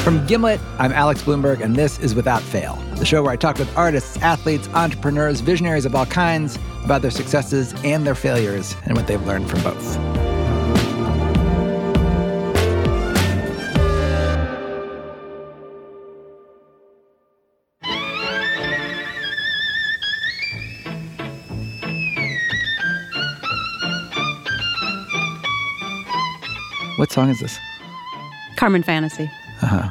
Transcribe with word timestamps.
From 0.00 0.26
Gimlet, 0.26 0.58
I'm 0.78 0.92
Alex 0.92 1.22
Blumberg, 1.22 1.60
and 1.60 1.76
this 1.76 1.98
is 1.98 2.14
Without 2.14 2.40
Fail, 2.40 2.76
the 2.96 3.04
show 3.04 3.22
where 3.22 3.32
I 3.32 3.36
talk 3.36 3.58
with 3.58 3.76
artists, 3.76 4.16
athletes, 4.18 4.68
entrepreneurs, 4.68 5.40
visionaries 5.40 5.84
of 5.84 5.94
all 5.94 6.06
kinds 6.06 6.58
about 6.82 7.02
their 7.02 7.10
successes 7.10 7.74
and 7.84 8.06
their 8.06 8.14
failures 8.14 8.74
and 8.86 8.96
what 8.96 9.06
they've 9.06 9.22
learned 9.26 9.50
from 9.50 9.62
both. 9.62 10.29
What 27.00 27.10
song 27.10 27.30
is 27.30 27.40
this? 27.40 27.58
Carmen 28.56 28.82
Fantasy. 28.82 29.30
Uh 29.62 29.66
huh. 29.66 29.90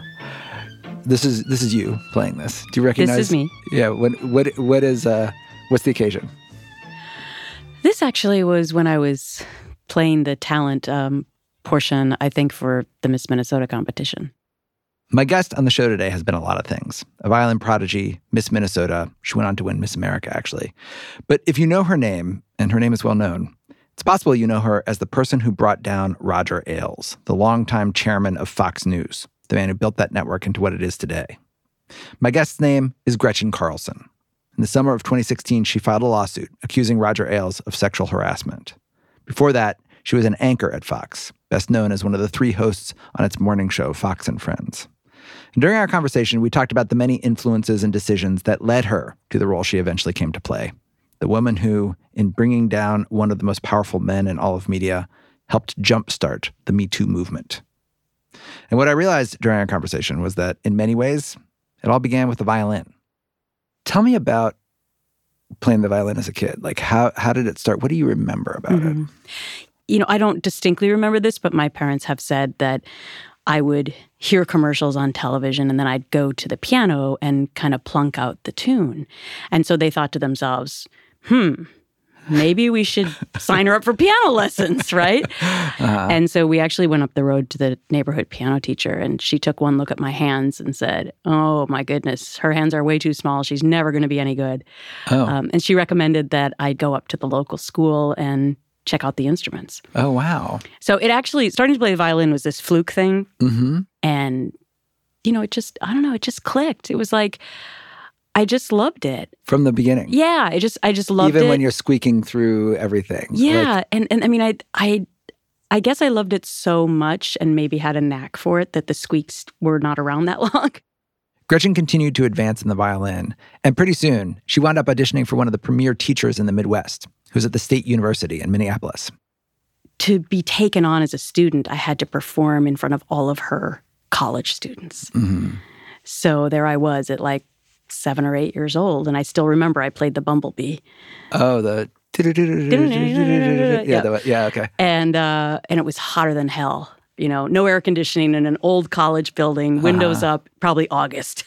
This 1.05 1.25
is 1.25 1.43
this 1.45 1.63
is 1.63 1.73
you 1.73 1.97
playing 2.13 2.37
this. 2.37 2.63
Do 2.71 2.79
you 2.79 2.85
recognize? 2.85 3.17
This 3.17 3.27
is 3.29 3.33
me. 3.33 3.49
Yeah. 3.71 3.89
What 3.89 4.23
what 4.25 4.59
what 4.59 4.83
is 4.83 5.07
uh 5.07 5.31
what's 5.69 5.85
the 5.85 5.89
occasion? 5.89 6.29
This 7.81 8.03
actually 8.03 8.43
was 8.43 8.75
when 8.75 8.85
I 8.85 8.99
was 8.99 9.43
playing 9.87 10.25
the 10.25 10.35
talent 10.35 10.87
um, 10.87 11.25
portion, 11.63 12.15
I 12.21 12.29
think, 12.29 12.53
for 12.53 12.85
the 13.01 13.09
Miss 13.09 13.27
Minnesota 13.27 13.65
competition. 13.65 14.31
My 15.11 15.25
guest 15.25 15.55
on 15.55 15.65
the 15.65 15.71
show 15.71 15.89
today 15.89 16.11
has 16.11 16.21
been 16.21 16.35
a 16.35 16.43
lot 16.43 16.59
of 16.59 16.67
things. 16.67 17.03
A 17.21 17.29
violin 17.29 17.57
prodigy, 17.57 18.21
Miss 18.31 18.51
Minnesota. 18.51 19.09
She 19.23 19.35
went 19.35 19.47
on 19.47 19.55
to 19.55 19.63
win 19.63 19.79
Miss 19.79 19.95
America, 19.95 20.31
actually. 20.37 20.75
But 21.27 21.41
if 21.47 21.57
you 21.57 21.65
know 21.65 21.83
her 21.83 21.97
name, 21.97 22.43
and 22.59 22.71
her 22.71 22.79
name 22.79 22.93
is 22.93 23.03
well 23.03 23.15
known, 23.15 23.55
it's 23.99 24.03
possible 24.05 24.33
you 24.33 24.47
know 24.47 24.61
her 24.61 24.81
as 24.87 24.99
the 24.99 25.05
person 25.05 25.41
who 25.41 25.51
brought 25.51 25.83
down 25.83 26.15
Roger 26.21 26.63
Ailes, 26.67 27.17
the 27.25 27.35
longtime 27.35 27.91
chairman 27.91 28.37
of 28.37 28.47
Fox 28.47 28.85
News, 28.85 29.27
the 29.49 29.57
man 29.57 29.67
who 29.67 29.75
built 29.75 29.97
that 29.97 30.13
network 30.13 30.45
into 30.45 30.61
what 30.61 30.71
it 30.71 30.81
is 30.81 30.97
today. 30.97 31.37
My 32.21 32.31
guest's 32.31 32.61
name 32.61 32.95
is 33.05 33.17
Gretchen 33.17 33.51
Carlson. 33.51 34.09
In 34.57 34.61
the 34.61 34.67
summer 34.67 34.93
of 34.93 35.03
2016, 35.03 35.65
she 35.65 35.79
filed 35.79 36.01
a 36.01 36.05
lawsuit 36.05 36.49
accusing 36.63 36.97
Roger 36.97 37.29
Ailes 37.29 37.59
of 37.61 37.75
sexual 37.75 38.07
harassment. 38.07 38.73
Before 39.25 39.51
that, 39.51 39.81
she 40.03 40.15
was 40.15 40.23
an 40.23 40.37
anchor 40.39 40.71
at 40.71 40.85
Fox, 40.85 41.33
best 41.49 41.69
known 41.69 41.91
as 41.91 42.01
one 42.01 42.15
of 42.15 42.21
the 42.21 42.29
three 42.29 42.53
hosts 42.53 42.93
on 43.15 43.25
its 43.25 43.37
morning 43.37 43.67
show, 43.67 43.91
Fox 43.91 44.29
and 44.29 44.41
Friends. 44.41 44.87
And 45.53 45.61
during 45.61 45.75
our 45.75 45.87
conversation, 45.87 46.39
we 46.39 46.49
talked 46.49 46.71
about 46.71 46.87
the 46.87 46.95
many 46.95 47.15
influences 47.15 47.83
and 47.83 47.91
decisions 47.91 48.43
that 48.43 48.63
led 48.63 48.85
her 48.85 49.17
to 49.29 49.37
the 49.37 49.45
role 49.45 49.63
she 49.63 49.77
eventually 49.77 50.13
came 50.13 50.31
to 50.31 50.39
play. 50.39 50.71
The 51.19 51.27
woman 51.27 51.57
who, 51.57 51.95
in 52.13 52.29
bringing 52.29 52.69
down 52.69 53.05
one 53.09 53.31
of 53.31 53.39
the 53.39 53.45
most 53.45 53.61
powerful 53.61 53.99
men 53.99 54.27
in 54.27 54.39
all 54.39 54.55
of 54.55 54.69
media, 54.69 55.07
helped 55.49 55.79
jumpstart 55.81 56.51
the 56.65 56.73
Me 56.73 56.87
Too 56.87 57.05
movement. 57.07 57.61
And 58.69 58.77
what 58.77 58.87
I 58.87 58.91
realized 58.91 59.39
during 59.41 59.59
our 59.59 59.65
conversation 59.67 60.21
was 60.21 60.35
that 60.35 60.57
in 60.63 60.75
many 60.75 60.95
ways, 60.95 61.35
it 61.83 61.89
all 61.89 61.99
began 61.99 62.27
with 62.27 62.37
the 62.37 62.43
violin. 62.43 62.93
Tell 63.85 64.03
me 64.03 64.15
about 64.15 64.55
playing 65.61 65.81
the 65.81 65.87
violin 65.89 66.17
as 66.17 66.27
a 66.27 66.33
kid. 66.33 66.61
Like 66.61 66.79
how 66.79 67.11
how 67.17 67.33
did 67.33 67.47
it 67.47 67.57
start? 67.57 67.81
What 67.81 67.89
do 67.89 67.95
you 67.95 68.05
remember 68.05 68.51
about 68.51 68.79
Mhm. 68.79 69.05
it? 69.09 69.09
You 69.87 69.97
know, 69.99 70.05
I 70.07 70.19
don't 70.19 70.43
distinctly 70.43 70.91
remember 70.91 71.19
this, 71.19 71.39
but 71.39 71.53
my 71.53 71.67
parents 71.69 72.05
have 72.05 72.21
said 72.21 72.53
that 72.59 72.83
I 73.47 73.61
would 73.61 73.91
hear 74.17 74.45
commercials 74.45 74.95
on 74.95 75.11
television 75.11 75.71
and 75.71 75.79
then 75.79 75.87
I'd 75.87 76.09
go 76.11 76.31
to 76.31 76.47
the 76.47 76.57
piano 76.57 77.17
and 77.19 77.51
kind 77.55 77.73
of 77.73 77.83
plunk 77.83 78.19
out 78.19 78.37
the 78.43 78.51
tune. 78.51 79.07
And 79.49 79.65
so 79.65 79.75
they 79.75 79.89
thought 79.89 80.11
to 80.11 80.19
themselves, 80.19 80.87
hmm, 81.23 81.63
maybe 82.29 82.69
we 82.69 82.83
should 82.83 83.13
sign 83.37 83.65
her 83.67 83.75
up 83.75 83.83
for 83.83 83.93
piano 83.93 84.31
lessons, 84.31 84.93
right? 84.93 85.25
And 85.79 86.29
so 86.29 86.45
we 86.47 86.59
actually 86.59 86.87
went 86.87 87.03
up 87.03 87.13
the 87.13 87.23
road 87.23 87.49
to 87.51 87.57
the 87.57 87.77
neighborhood 87.89 88.29
piano 88.29 88.59
teacher, 88.59 88.91
and 88.91 89.21
she 89.21 89.39
took 89.39 89.61
one 89.61 89.77
look 89.77 89.91
at 89.91 89.99
my 89.99 90.11
hands 90.11 90.59
and 90.59 90.75
said, 90.75 91.13
Oh 91.23 91.65
my 91.67 91.83
goodness, 91.83 92.37
her 92.37 92.51
hands 92.51 92.73
are 92.73 92.83
way 92.83 92.99
too 92.99 93.13
small. 93.13 93.43
She's 93.43 93.63
never 93.63 93.91
going 93.91 94.01
to 94.01 94.07
be 94.09 94.19
any 94.19 94.35
good. 94.35 94.63
Oh, 95.09 95.25
Um, 95.25 95.49
and 95.53 95.63
she 95.63 95.75
recommended 95.75 96.31
that 96.31 96.53
I 96.59 96.73
go 96.73 96.93
up 96.95 97.07
to 97.09 97.17
the 97.17 97.27
local 97.27 97.57
school 97.57 98.13
and 98.17 98.57
check 98.85 99.03
out 99.05 99.15
the 99.17 99.27
instruments. 99.27 99.81
oh 99.95 100.11
wow. 100.11 100.59
So 100.81 100.97
it 100.97 101.09
actually, 101.11 101.49
starting 101.51 101.75
to 101.75 101.79
play 101.79 101.91
the 101.91 101.97
violin 101.97 102.31
was 102.31 102.43
this 102.43 102.59
fluke 102.59 102.91
thing. 102.91 103.27
Mm-hmm. 103.39 103.81
And, 104.03 104.51
you 105.23 105.31
know, 105.31 105.41
it 105.41 105.51
just, 105.51 105.77
I 105.81 105.93
don't 105.93 106.01
know, 106.01 106.13
it 106.15 106.21
just 106.23 106.43
clicked. 106.43 106.89
It 106.91 106.95
was 106.95 107.13
like, 107.13 107.39
I 108.35 108.45
just 108.45 108.71
loved 108.71 109.05
it. 109.05 109.35
From 109.43 109.63
the 109.63 109.73
beginning. 109.73 110.07
Yeah, 110.09 110.49
I 110.51 110.59
just, 110.59 110.77
I 110.83 110.91
just 110.91 111.09
loved 111.09 111.35
it. 111.35 111.37
Even 111.37 111.47
it. 111.47 111.49
when 111.49 111.61
you're 111.61 111.71
squeaking 111.71 112.23
through 112.23 112.75
everything. 112.77 113.27
Yeah, 113.31 113.75
Like, 113.75 113.87
and 113.91 114.07
and 114.11 114.23
I 114.23 114.27
mean, 114.27 114.41
I 114.41 114.55
I 114.73 115.05
I 115.71 115.79
guess 115.79 116.01
I 116.01 116.07
loved 116.07 116.33
it 116.33 116.45
so 116.45 116.87
much, 116.87 117.37
and 117.41 117.55
maybe 117.55 117.77
had 117.77 117.95
a 117.95 118.01
knack 118.01 118.37
for 118.37 118.59
it 118.59 118.73
that 118.73 118.87
the 118.87 118.93
squeaks 118.93 119.45
were 119.61 119.79
not 119.79 119.99
around 119.99 120.25
that 120.25 120.41
long. 120.53 120.71
Gretchen 121.47 121.73
continued 121.73 122.13
to 122.15 122.25
advance 122.25 122.61
in 122.61 122.69
the 122.69 122.75
violin, 122.75 123.35
and 123.63 123.75
pretty 123.75 123.93
soon 123.93 124.39
she 124.45 124.59
wound 124.59 124.77
up 124.77 124.85
auditioning 124.85 125.27
for 125.27 125.35
one 125.35 125.47
of 125.47 125.51
the 125.51 125.57
premier 125.57 125.95
teachers 125.95 126.39
in 126.39 126.45
the 126.45 126.51
Midwest, 126.51 127.07
who's 127.31 127.45
at 127.45 127.53
the 127.53 127.59
State 127.59 127.87
University 127.87 128.39
in 128.39 128.51
Minneapolis. 128.51 129.11
to 129.99 130.19
be 130.19 130.41
taken 130.41 130.85
on 130.85 131.01
as 131.01 131.13
a 131.13 131.17
student, 131.17 131.67
I 131.69 131.75
had 131.75 131.99
to 131.99 132.05
perform 132.05 132.67
in 132.67 132.77
front 132.77 132.93
of 132.93 133.03
all 133.09 133.29
of 133.29 133.39
her 133.39 133.83
college 134.11 134.53
students. 134.53 135.09
Mm-hmm. 135.09 135.55
So 136.03 136.49
there 136.49 136.65
I 136.65 136.77
was 136.77 137.09
at 137.09 137.19
like 137.19 137.45
seven 137.91 138.25
or 138.25 138.35
eight 138.35 138.55
years 138.55 138.75
old, 138.75 139.07
and 139.07 139.17
I 139.17 139.23
still 139.23 139.47
remember 139.47 139.81
I 139.81 139.89
played 139.89 140.13
the 140.15 140.21
bumblebee, 140.21 140.77
Oh, 141.31 141.61
the 141.61 141.89
yeah, 142.17 143.81
Yeah. 143.81 144.01
the, 144.01 144.21
yeah, 144.25 144.45
okay. 144.45 144.69
and 144.77 145.15
uh, 145.15 145.59
and 145.69 145.79
it 145.79 145.83
was 145.85 145.97
hotter 145.97 146.33
than 146.33 146.47
hell. 146.47 146.91
You 147.17 147.27
know, 147.27 147.47
no 147.47 147.65
air 147.65 147.81
conditioning 147.81 148.33
in 148.33 148.45
an 148.45 148.57
old 148.61 148.91
college 148.91 149.35
building, 149.35 149.81
windows 149.81 150.23
up, 150.23 150.47
probably 150.61 150.89
August, 150.89 151.43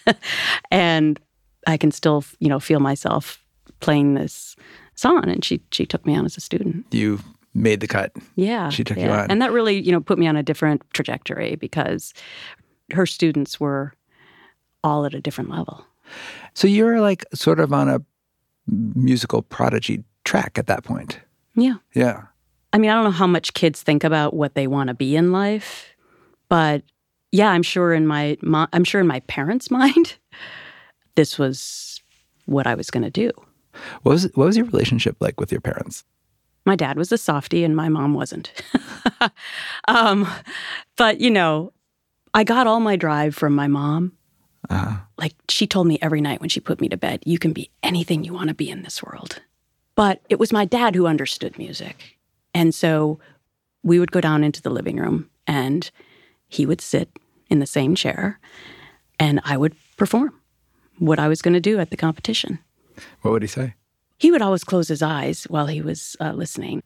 and 0.70 1.18
I 1.66 1.76
can 1.78 1.90
still, 1.90 2.24
you 2.40 2.48
know, 2.48 2.60
feel 2.60 2.78
myself 2.80 3.42
playing 3.80 4.14
this 4.14 4.54
song. 4.94 5.28
And 5.28 5.42
she 5.44 5.62
she 5.70 5.86
took 5.86 6.04
me 6.06 6.14
on 6.16 6.24
as 6.26 6.36
a 6.36 6.40
student. 6.40 6.84
You 6.90 7.20
made 7.54 7.80
the 7.80 7.86
cut. 7.88 8.12
Yeah, 8.36 8.68
She 8.70 8.84
took 8.84 8.98
you 8.98 9.08
on. 9.10 9.30
and 9.30 9.40
that 9.42 9.52
really, 9.52 9.80
you 9.80 9.92
know, 9.92 10.00
put 10.00 10.18
me 10.18 10.26
on 10.26 10.36
a 10.36 10.42
different 10.42 10.82
trajectory 10.94 11.56
because 11.56 12.12
her 12.92 13.04
students 13.06 13.58
were 13.60 13.92
all 14.84 15.04
at 15.06 15.14
a 15.14 15.20
different 15.20 15.50
level. 15.50 15.84
So 16.54 16.66
you're 16.66 17.00
like 17.00 17.24
sort 17.34 17.60
of 17.60 17.72
on 17.72 17.88
a 17.88 18.00
musical 18.66 19.42
prodigy 19.42 20.04
track 20.24 20.58
at 20.58 20.66
that 20.66 20.84
point. 20.84 21.20
Yeah. 21.54 21.76
Yeah. 21.94 22.22
I 22.72 22.78
mean, 22.78 22.90
I 22.90 22.94
don't 22.94 23.04
know 23.04 23.10
how 23.10 23.26
much 23.26 23.54
kids 23.54 23.82
think 23.82 24.02
about 24.04 24.34
what 24.34 24.54
they 24.54 24.66
want 24.66 24.88
to 24.88 24.94
be 24.94 25.14
in 25.16 25.32
life, 25.32 25.88
but 26.48 26.82
yeah, 27.30 27.50
I'm 27.50 27.62
sure 27.62 27.92
in 27.92 28.06
my 28.06 28.36
I'm 28.72 28.84
sure 28.84 29.00
in 29.00 29.06
my 29.06 29.20
parents' 29.20 29.70
mind, 29.78 30.14
this 31.14 31.38
was 31.38 32.00
what 32.46 32.66
I 32.66 32.74
was 32.74 32.90
going 32.90 33.04
to 33.04 33.10
do. 33.10 33.30
What 34.02 34.12
was 34.12 34.24
what 34.34 34.46
was 34.46 34.56
your 34.56 34.66
relationship 34.66 35.16
like 35.20 35.40
with 35.40 35.50
your 35.50 35.60
parents? 35.60 36.04
My 36.64 36.76
dad 36.76 36.96
was 36.96 37.10
a 37.10 37.18
softie, 37.18 37.64
and 37.64 37.74
my 37.74 37.88
mom 37.88 38.14
wasn't. 38.14 38.52
um, 39.88 40.28
but 40.96 41.20
you 41.20 41.30
know, 41.30 41.72
I 42.34 42.44
got 42.44 42.66
all 42.66 42.80
my 42.80 42.96
drive 42.96 43.34
from 43.34 43.54
my 43.54 43.66
mom. 43.66 44.12
Uh, 44.70 44.96
Like 45.18 45.34
she 45.48 45.66
told 45.66 45.86
me 45.86 45.98
every 46.00 46.20
night 46.20 46.40
when 46.40 46.48
she 46.48 46.60
put 46.60 46.80
me 46.80 46.88
to 46.88 46.96
bed, 46.96 47.22
"You 47.26 47.38
can 47.38 47.52
be 47.52 47.70
anything 47.82 48.24
you 48.24 48.32
want 48.32 48.48
to 48.48 48.54
be 48.54 48.70
in 48.70 48.82
this 48.82 49.02
world." 49.02 49.40
But 49.94 50.20
it 50.28 50.38
was 50.38 50.52
my 50.52 50.64
dad 50.64 50.94
who 50.94 51.06
understood 51.06 51.58
music, 51.58 52.18
and 52.54 52.74
so 52.74 53.18
we 53.82 53.98
would 53.98 54.12
go 54.12 54.20
down 54.20 54.44
into 54.44 54.62
the 54.62 54.70
living 54.70 54.96
room, 54.96 55.28
and 55.46 55.90
he 56.48 56.64
would 56.66 56.80
sit 56.80 57.08
in 57.50 57.58
the 57.58 57.66
same 57.66 57.94
chair, 57.94 58.38
and 59.18 59.40
I 59.44 59.56
would 59.56 59.74
perform 59.96 60.32
what 60.98 61.18
I 61.18 61.28
was 61.28 61.42
going 61.42 61.54
to 61.54 61.60
do 61.60 61.78
at 61.80 61.90
the 61.90 61.96
competition. 61.96 62.58
what 63.22 63.32
would 63.32 63.42
he 63.42 63.48
say? 63.48 63.74
He 64.18 64.30
would 64.30 64.42
always 64.42 64.64
close 64.64 64.88
his 64.88 65.02
eyes 65.02 65.44
while 65.44 65.66
he 65.66 65.82
was 65.82 66.16
uh, 66.20 66.32
listening, 66.32 66.82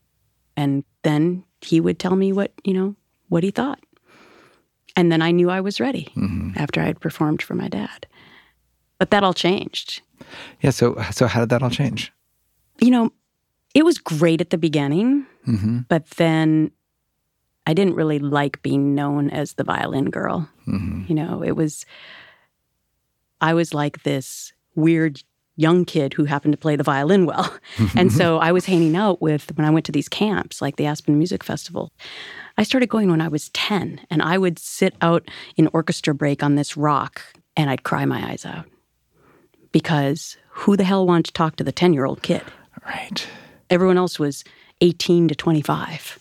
and 0.56 0.84
then 1.02 1.44
he 1.60 1.80
would 1.80 1.98
tell 1.98 2.16
me 2.16 2.32
what 2.32 2.52
you 2.64 2.72
know 2.74 2.96
what 3.28 3.44
he 3.44 3.50
thought, 3.50 3.80
and 4.96 5.12
then 5.12 5.22
I 5.22 5.30
knew 5.30 5.50
I 5.50 5.60
was 5.60 5.78
ready 5.80 6.08
after 6.56 6.80
I 6.80 6.86
had 6.86 7.00
performed 7.00 7.42
for 7.42 7.54
my 7.54 7.68
dad. 7.68 8.06
But 8.98 9.10
that 9.10 9.22
all 9.22 9.34
changed. 9.34 10.00
Yeah. 10.62 10.70
So 10.70 10.96
so 11.12 11.26
how 11.26 11.40
did 11.40 11.50
that 11.50 11.62
all 11.62 11.70
change? 11.70 12.12
You 12.80 12.90
know, 12.90 13.10
it 13.74 13.84
was 13.84 13.98
great 13.98 14.40
at 14.40 14.50
the 14.50 14.58
beginning, 14.58 15.26
Mm-hmm. 15.46 15.80
but 15.88 16.06
then 16.16 16.72
I 17.66 17.74
didn't 17.74 17.94
really 17.94 18.18
like 18.18 18.62
being 18.62 18.94
known 18.94 19.30
as 19.30 19.54
the 19.54 19.64
violin 19.64 20.10
girl. 20.10 20.48
Mm-hmm. 20.66 21.04
You 21.08 21.14
know, 21.14 21.42
it 21.42 21.52
was, 21.52 21.86
I 23.40 23.54
was 23.54 23.72
like 23.74 24.02
this 24.02 24.52
weird 24.74 25.22
young 25.56 25.84
kid 25.84 26.14
who 26.14 26.24
happened 26.24 26.52
to 26.52 26.58
play 26.58 26.76
the 26.76 26.82
violin 26.84 27.26
well. 27.26 27.52
and 27.96 28.12
so 28.12 28.38
I 28.38 28.52
was 28.52 28.66
hanging 28.66 28.96
out 28.96 29.20
with, 29.22 29.56
when 29.56 29.64
I 29.66 29.70
went 29.70 29.86
to 29.86 29.92
these 29.92 30.08
camps, 30.08 30.60
like 30.60 30.76
the 30.76 30.86
Aspen 30.86 31.16
Music 31.18 31.42
Festival, 31.44 31.92
I 32.58 32.62
started 32.62 32.88
going 32.88 33.10
when 33.10 33.20
I 33.20 33.28
was 33.28 33.50
10, 33.50 34.00
and 34.10 34.22
I 34.22 34.38
would 34.38 34.58
sit 34.58 34.94
out 35.00 35.28
in 35.56 35.68
orchestra 35.72 36.14
break 36.14 36.42
on 36.42 36.54
this 36.54 36.76
rock 36.76 37.22
and 37.56 37.70
I'd 37.70 37.82
cry 37.82 38.04
my 38.04 38.30
eyes 38.30 38.44
out. 38.44 38.66
Because 39.72 40.36
who 40.50 40.76
the 40.76 40.84
hell 40.84 41.06
wanted 41.06 41.26
to 41.26 41.32
talk 41.32 41.56
to 41.56 41.64
the 41.64 41.72
10 41.72 41.92
year 41.92 42.04
old 42.04 42.22
kid? 42.22 42.42
Right. 42.84 43.26
Everyone 43.68 43.98
else 43.98 44.18
was 44.18 44.44
18 44.80 45.28
to 45.28 45.34
25. 45.34 46.18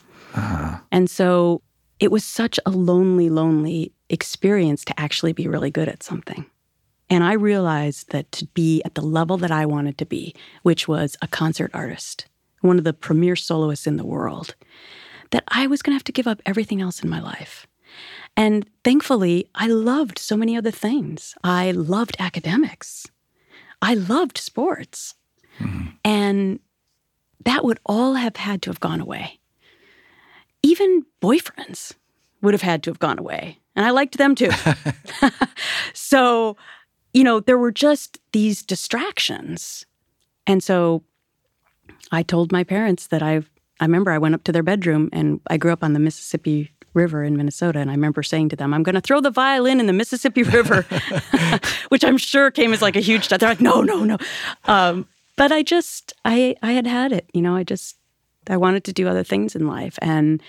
And 0.91 1.05
And 1.05 1.09
so 1.09 1.61
it 1.99 2.11
was 2.11 2.23
such 2.23 2.59
a 2.65 2.71
lonely, 2.71 3.29
lonely 3.29 3.93
experience 4.09 4.83
to 4.85 4.99
actually 4.99 5.33
be 5.33 5.47
really 5.47 5.71
good 5.71 5.87
at 5.87 6.03
something. 6.03 6.45
And 7.09 7.23
I 7.23 7.33
realized 7.33 8.11
that 8.11 8.31
to 8.33 8.45
be 8.47 8.81
at 8.83 8.95
the 8.95 9.01
level 9.01 9.37
that 9.37 9.51
I 9.51 9.65
wanted 9.65 9.97
to 9.99 10.05
be, 10.05 10.33
which 10.63 10.87
was 10.87 11.15
a 11.21 11.27
concert 11.27 11.71
artist, 11.73 12.25
one 12.61 12.77
of 12.77 12.83
the 12.83 12.93
premier 12.93 13.35
soloists 13.35 13.85
in 13.85 13.97
the 13.97 14.05
world, 14.05 14.55
that 15.35 15.43
I 15.49 15.67
was 15.67 15.81
going 15.81 15.91
to 15.91 15.97
have 15.97 16.05
to 16.05 16.13
give 16.13 16.27
up 16.27 16.41
everything 16.45 16.81
else 16.81 17.03
in 17.03 17.09
my 17.09 17.19
life. 17.19 17.67
And 18.37 18.65
thankfully, 18.85 19.49
I 19.53 19.67
loved 19.67 20.17
so 20.17 20.37
many 20.37 20.55
other 20.55 20.71
things. 20.71 21.35
I 21.43 21.71
loved 21.71 22.15
academics. 22.19 23.05
I 23.81 23.95
loved 23.95 24.37
sports. 24.37 25.15
Mm-hmm. 25.59 25.87
And 26.05 26.59
that 27.43 27.65
would 27.65 27.81
all 27.85 28.13
have 28.13 28.37
had 28.37 28.61
to 28.61 28.69
have 28.69 28.79
gone 28.79 29.01
away. 29.01 29.41
Even 30.63 31.05
boyfriends 31.21 31.95
would 32.41 32.53
have 32.53 32.61
had 32.61 32.81
to 32.83 32.89
have 32.89 32.99
gone 32.99 33.19
away. 33.19 33.59
And 33.75 33.85
I 33.85 33.89
liked 33.89 34.17
them 34.17 34.35
too. 34.35 34.51
so, 35.93 36.55
you 37.13 37.25
know, 37.25 37.41
there 37.41 37.57
were 37.57 37.73
just 37.73 38.19
these 38.31 38.63
distractions. 38.63 39.85
And 40.47 40.63
so 40.63 41.03
I 42.09 42.23
told 42.23 42.53
my 42.53 42.63
parents 42.63 43.07
that 43.07 43.21
I 43.21 43.43
I 43.79 43.85
remember 43.85 44.11
I 44.11 44.17
went 44.17 44.35
up 44.35 44.43
to 44.45 44.51
their 44.51 44.63
bedroom 44.63 45.09
and 45.11 45.41
I 45.47 45.57
grew 45.57 45.71
up 45.71 45.83
on 45.83 45.93
the 45.93 45.99
Mississippi 45.99 46.71
River 46.93 47.23
in 47.23 47.35
Minnesota 47.35 47.79
and 47.79 47.89
I 47.89 47.93
remember 47.93 48.23
saying 48.23 48.49
to 48.49 48.55
them, 48.55 48.73
I'm 48.73 48.83
going 48.83 48.95
to 48.95 49.01
throw 49.01 49.19
the 49.19 49.31
violin 49.31 49.79
in 49.79 49.85
the 49.85 49.93
Mississippi 49.93 50.43
River, 50.57 50.85
which 51.89 52.03
I'm 52.03 52.17
sure 52.17 52.51
came 52.51 52.73
as 52.73 52.81
like 52.81 52.95
a 52.95 53.01
huge 53.01 53.25
step. 53.25 53.39
they're 53.39 53.49
like 53.49 53.61
no, 53.61 53.81
no, 53.81 54.03
no. 54.03 54.17
Um, 54.65 55.07
but 55.35 55.51
I 55.51 55.63
just 55.63 56.13
I 56.23 56.55
I 56.61 56.71
had 56.71 56.87
had 56.87 57.11
it, 57.11 57.29
you 57.33 57.41
know, 57.41 57.55
I 57.55 57.63
just 57.63 57.97
I 58.49 58.57
wanted 58.57 58.83
to 58.85 58.93
do 58.93 59.07
other 59.07 59.23
things 59.23 59.55
in 59.55 59.67
life 59.67 59.99
and 60.01 60.41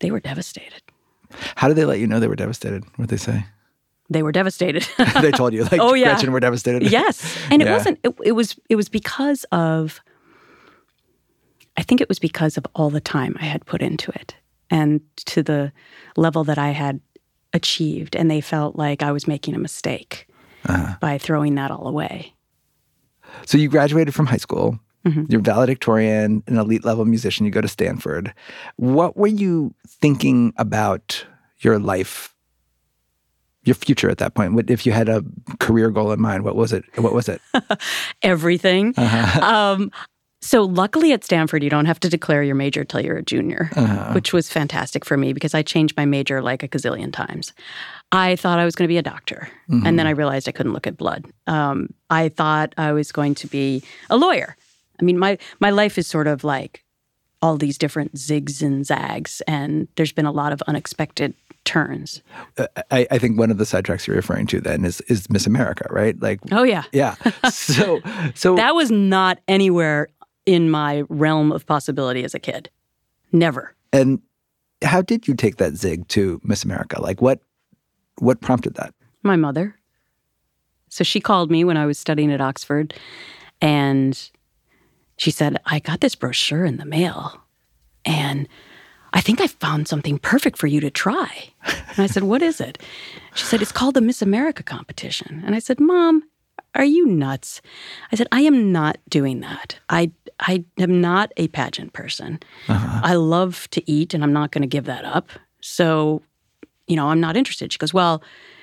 they 0.00 0.10
were 0.10 0.20
devastated. 0.20 0.82
How 1.56 1.68
did 1.68 1.76
they 1.76 1.84
let 1.84 1.98
you 1.98 2.06
know 2.06 2.20
they 2.20 2.28
were 2.28 2.36
devastated? 2.36 2.84
What 2.96 3.08
did 3.08 3.18
they 3.18 3.22
say? 3.22 3.46
They 4.08 4.22
were 4.22 4.32
devastated. 4.32 4.86
they 5.20 5.32
told 5.32 5.52
you, 5.52 5.64
like, 5.64 5.80
oh 5.80 5.94
yeah, 5.94 6.14
Gretchen, 6.14 6.32
we're 6.32 6.40
devastated. 6.40 6.90
Yes, 6.90 7.36
and 7.50 7.60
yeah. 7.60 7.68
it 7.68 7.72
wasn't. 7.72 7.98
It, 8.04 8.14
it 8.24 8.32
was. 8.32 8.58
It 8.68 8.76
was 8.76 8.88
because 8.88 9.44
of. 9.50 10.00
I 11.76 11.82
think 11.82 12.00
it 12.00 12.08
was 12.08 12.18
because 12.18 12.56
of 12.56 12.66
all 12.74 12.90
the 12.90 13.00
time 13.00 13.36
I 13.40 13.44
had 13.44 13.66
put 13.66 13.82
into 13.82 14.10
it, 14.12 14.34
and 14.70 15.00
to 15.26 15.42
the 15.42 15.72
level 16.16 16.44
that 16.44 16.58
I 16.58 16.70
had 16.70 17.00
achieved, 17.52 18.16
and 18.16 18.30
they 18.30 18.40
felt 18.40 18.76
like 18.76 19.02
I 19.02 19.12
was 19.12 19.26
making 19.26 19.54
a 19.54 19.58
mistake 19.58 20.28
uh-huh. 20.66 20.96
by 21.00 21.18
throwing 21.18 21.54
that 21.56 21.70
all 21.70 21.86
away. 21.86 22.34
So 23.44 23.58
you 23.58 23.68
graduated 23.68 24.14
from 24.14 24.26
high 24.26 24.36
school. 24.36 24.78
Mm-hmm. 25.04 25.24
You're 25.28 25.40
valedictorian, 25.40 26.42
an 26.46 26.58
elite 26.58 26.84
level 26.84 27.04
musician. 27.04 27.46
You 27.46 27.52
go 27.52 27.60
to 27.60 27.68
Stanford. 27.68 28.34
What 28.76 29.16
were 29.16 29.28
you 29.28 29.74
thinking 29.86 30.52
about 30.56 31.24
your 31.60 31.78
life, 31.78 32.34
your 33.62 33.74
future 33.74 34.10
at 34.10 34.18
that 34.18 34.34
point? 34.34 34.68
If 34.68 34.84
you 34.84 34.92
had 34.92 35.08
a 35.08 35.24
career 35.60 35.90
goal 35.90 36.10
in 36.10 36.20
mind, 36.20 36.42
what 36.42 36.56
was 36.56 36.72
it? 36.72 36.84
What 36.96 37.12
was 37.12 37.28
it? 37.28 37.40
Everything. 38.22 38.94
Uh-huh. 38.96 39.40
Um, 39.46 39.92
so 40.42 40.62
luckily 40.62 41.12
at 41.12 41.24
Stanford, 41.24 41.62
you 41.62 41.70
don't 41.70 41.86
have 41.86 41.98
to 42.00 42.08
declare 42.08 42.42
your 42.42 42.54
major 42.54 42.84
till 42.84 43.00
you're 43.00 43.16
a 43.16 43.22
junior, 43.22 43.70
uh-huh. 43.74 44.12
which 44.12 44.32
was 44.32 44.50
fantastic 44.50 45.04
for 45.04 45.16
me 45.16 45.32
because 45.32 45.54
I 45.54 45.62
changed 45.62 45.96
my 45.96 46.04
major 46.04 46.42
like 46.42 46.62
a 46.62 46.68
gazillion 46.68 47.12
times. 47.12 47.52
I 48.12 48.36
thought 48.36 48.58
I 48.58 48.64
was 48.64 48.76
going 48.76 48.86
to 48.86 48.92
be 48.92 48.98
a 48.98 49.02
doctor, 49.02 49.48
mm-hmm. 49.68 49.86
and 49.86 49.98
then 49.98 50.06
I 50.06 50.10
realized 50.10 50.48
I 50.48 50.52
couldn't 50.52 50.72
look 50.72 50.86
at 50.86 50.96
blood. 50.96 51.24
Um, 51.46 51.88
I 52.10 52.28
thought 52.28 52.74
I 52.76 52.92
was 52.92 53.12
going 53.12 53.34
to 53.36 53.46
be 53.46 53.82
a 54.10 54.16
lawyer. 54.16 54.56
I 55.00 55.04
mean, 55.04 55.18
my 55.18 55.38
my 55.58 55.70
life 55.70 55.98
is 55.98 56.06
sort 56.06 56.26
of 56.26 56.44
like 56.44 56.84
all 57.42 57.56
these 57.56 57.78
different 57.78 58.14
zigs 58.14 58.62
and 58.62 58.86
zags, 58.86 59.42
and 59.48 59.88
there's 59.96 60.12
been 60.12 60.26
a 60.26 60.32
lot 60.32 60.52
of 60.52 60.62
unexpected 60.62 61.34
turns. 61.64 62.22
Uh, 62.56 62.66
I, 62.90 63.06
I, 63.10 63.18
think 63.18 63.38
one 63.38 63.50
of 63.50 63.58
the 63.58 63.64
sidetracks 63.64 64.06
you're 64.06 64.16
referring 64.16 64.46
to 64.46 64.60
then 64.60 64.84
is 64.84 65.00
is 65.02 65.28
Miss 65.28 65.46
America, 65.46 65.86
right? 65.90 66.18
Like, 66.20 66.40
oh 66.52 66.62
yeah, 66.62 66.84
yeah. 66.92 67.16
So, 67.50 68.00
so 68.34 68.54
that 68.54 68.74
was 68.74 68.90
not 68.90 69.40
anywhere 69.48 70.08
in 70.46 70.70
my 70.70 71.02
realm 71.08 71.52
of 71.52 71.66
possibility 71.66 72.24
as 72.24 72.34
a 72.34 72.38
kid. 72.38 72.70
Never. 73.32 73.74
And 73.92 74.20
how 74.82 75.02
did 75.02 75.28
you 75.28 75.34
take 75.34 75.56
that 75.56 75.74
zig 75.74 76.06
to 76.08 76.40
Miss 76.44 76.64
America? 76.64 77.00
Like, 77.00 77.20
what 77.20 77.40
what 78.18 78.40
prompted 78.40 78.74
that? 78.74 78.94
My 79.22 79.36
mother. 79.36 79.76
So 80.88 81.04
she 81.04 81.20
called 81.20 81.50
me 81.50 81.64
when 81.64 81.76
I 81.76 81.84
was 81.84 81.98
studying 81.98 82.32
at 82.32 82.40
Oxford 82.40 82.94
and 83.60 84.30
she 85.18 85.30
said, 85.30 85.58
I 85.66 85.80
got 85.80 86.00
this 86.00 86.14
brochure 86.14 86.64
in 86.64 86.78
the 86.78 86.86
mail 86.86 87.42
and 88.04 88.48
I 89.12 89.20
think 89.20 89.40
I 89.40 89.46
found 89.46 89.88
something 89.88 90.18
perfect 90.18 90.58
for 90.58 90.66
you 90.66 90.80
to 90.80 90.90
try. 90.90 91.50
And 91.64 91.98
I 91.98 92.06
said, 92.06 92.24
What 92.24 92.42
is 92.42 92.60
it? 92.60 92.78
She 93.34 93.44
said, 93.44 93.62
It's 93.62 93.72
called 93.72 93.94
the 93.94 94.00
Miss 94.00 94.20
America 94.20 94.62
competition. 94.62 95.42
And 95.46 95.54
I 95.54 95.58
said, 95.58 95.80
Mom, 95.80 96.22
are 96.76 96.84
you 96.84 97.06
nuts? 97.06 97.60
I 98.12 98.16
said, 98.16 98.28
I 98.32 98.42
am 98.42 98.72
not 98.72 98.98
doing 99.08 99.40
that. 99.40 99.78
I, 99.88 100.12
I 100.40 100.64
am 100.78 101.00
not 101.00 101.32
a 101.36 101.48
pageant 101.48 101.92
person. 101.92 102.40
Uh-huh. 102.68 103.00
I 103.02 103.14
love 103.14 103.68
to 103.70 103.90
eat 103.90 104.14
and 104.14 104.22
I'm 104.22 104.32
not 104.32 104.52
going 104.52 104.62
to 104.62 104.68
give 104.68 104.84
that 104.84 105.04
up. 105.04 105.30
So 105.60 106.22
you 106.86 106.96
know, 106.96 107.08
I'm 107.08 107.20
not 107.20 107.36
interested. 107.36 107.72
She 107.72 107.78
goes, 107.78 107.94
Well, 107.94 108.22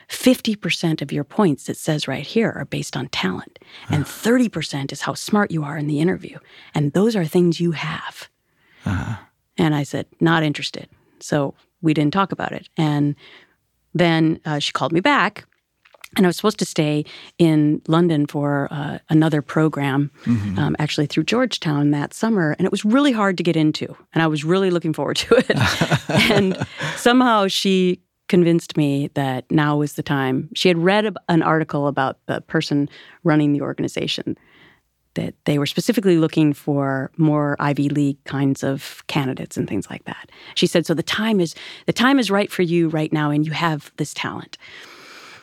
50% 0.09 1.01
of 1.01 1.11
your 1.11 1.23
points, 1.23 1.69
it 1.69 1.77
says 1.77 2.07
right 2.07 2.25
here, 2.25 2.51
are 2.51 2.65
based 2.65 2.95
on 2.95 3.07
talent. 3.09 3.57
And 3.89 4.03
30% 4.05 4.91
is 4.91 5.01
how 5.01 5.13
smart 5.13 5.49
you 5.49 5.63
are 5.63 5.77
in 5.77 5.87
the 5.87 5.99
interview. 5.99 6.37
And 6.75 6.93
those 6.93 7.15
are 7.15 7.25
things 7.25 7.59
you 7.59 7.71
have. 7.71 8.29
Uh-huh. 8.85 9.15
And 9.57 9.73
I 9.73 9.83
said, 9.83 10.07
Not 10.19 10.43
interested. 10.43 10.89
So 11.19 11.53
we 11.81 11.93
didn't 11.93 12.13
talk 12.13 12.31
about 12.31 12.51
it. 12.51 12.69
And 12.77 13.15
then 13.93 14.39
uh, 14.45 14.59
she 14.59 14.71
called 14.71 14.91
me 14.91 14.99
back. 14.99 15.45
And 16.15 16.25
I 16.25 16.29
was 16.29 16.35
supposed 16.35 16.59
to 16.59 16.65
stay 16.65 17.05
in 17.37 17.81
London 17.87 18.27
for 18.27 18.67
uh, 18.71 18.99
another 19.09 19.41
program, 19.41 20.11
mm-hmm. 20.25 20.59
um, 20.59 20.75
actually 20.79 21.07
through 21.07 21.23
Georgetown 21.23 21.91
that 21.91 22.13
summer. 22.13 22.55
And 22.57 22.65
it 22.65 22.71
was 22.71 22.85
really 22.85 23.11
hard 23.11 23.37
to 23.37 23.43
get 23.43 23.55
into. 23.55 23.95
And 24.13 24.21
I 24.21 24.27
was 24.27 24.43
really 24.43 24.69
looking 24.69 24.93
forward 24.93 25.17
to 25.17 25.35
it. 25.35 26.09
and 26.31 26.57
somehow 26.95 27.47
she 27.47 27.99
convinced 28.29 28.77
me 28.77 29.09
that 29.15 29.49
now 29.51 29.77
was 29.77 29.93
the 29.93 30.03
time. 30.03 30.49
She 30.53 30.67
had 30.67 30.77
read 30.77 31.15
an 31.29 31.41
article 31.41 31.87
about 31.87 32.17
the 32.27 32.41
person 32.41 32.89
running 33.23 33.53
the 33.53 33.61
organization 33.61 34.37
that 35.15 35.35
they 35.45 35.59
were 35.59 35.65
specifically 35.65 36.17
looking 36.17 36.53
for 36.53 37.11
more 37.17 37.55
Ivy 37.59 37.89
League 37.89 38.23
kinds 38.23 38.63
of 38.63 39.03
candidates 39.07 39.57
and 39.57 39.67
things 39.67 39.89
like 39.89 40.05
that. 40.05 40.31
She 40.55 40.67
said, 40.67 40.85
"So 40.85 40.93
the 40.93 41.03
time 41.03 41.39
is 41.39 41.55
the 41.85 41.93
time 41.93 42.19
is 42.19 42.31
right 42.31 42.51
for 42.51 42.63
you 42.63 42.89
right 42.89 43.13
now, 43.13 43.29
and 43.29 43.45
you 43.45 43.51
have 43.51 43.91
this 43.97 44.13
talent." 44.13 44.57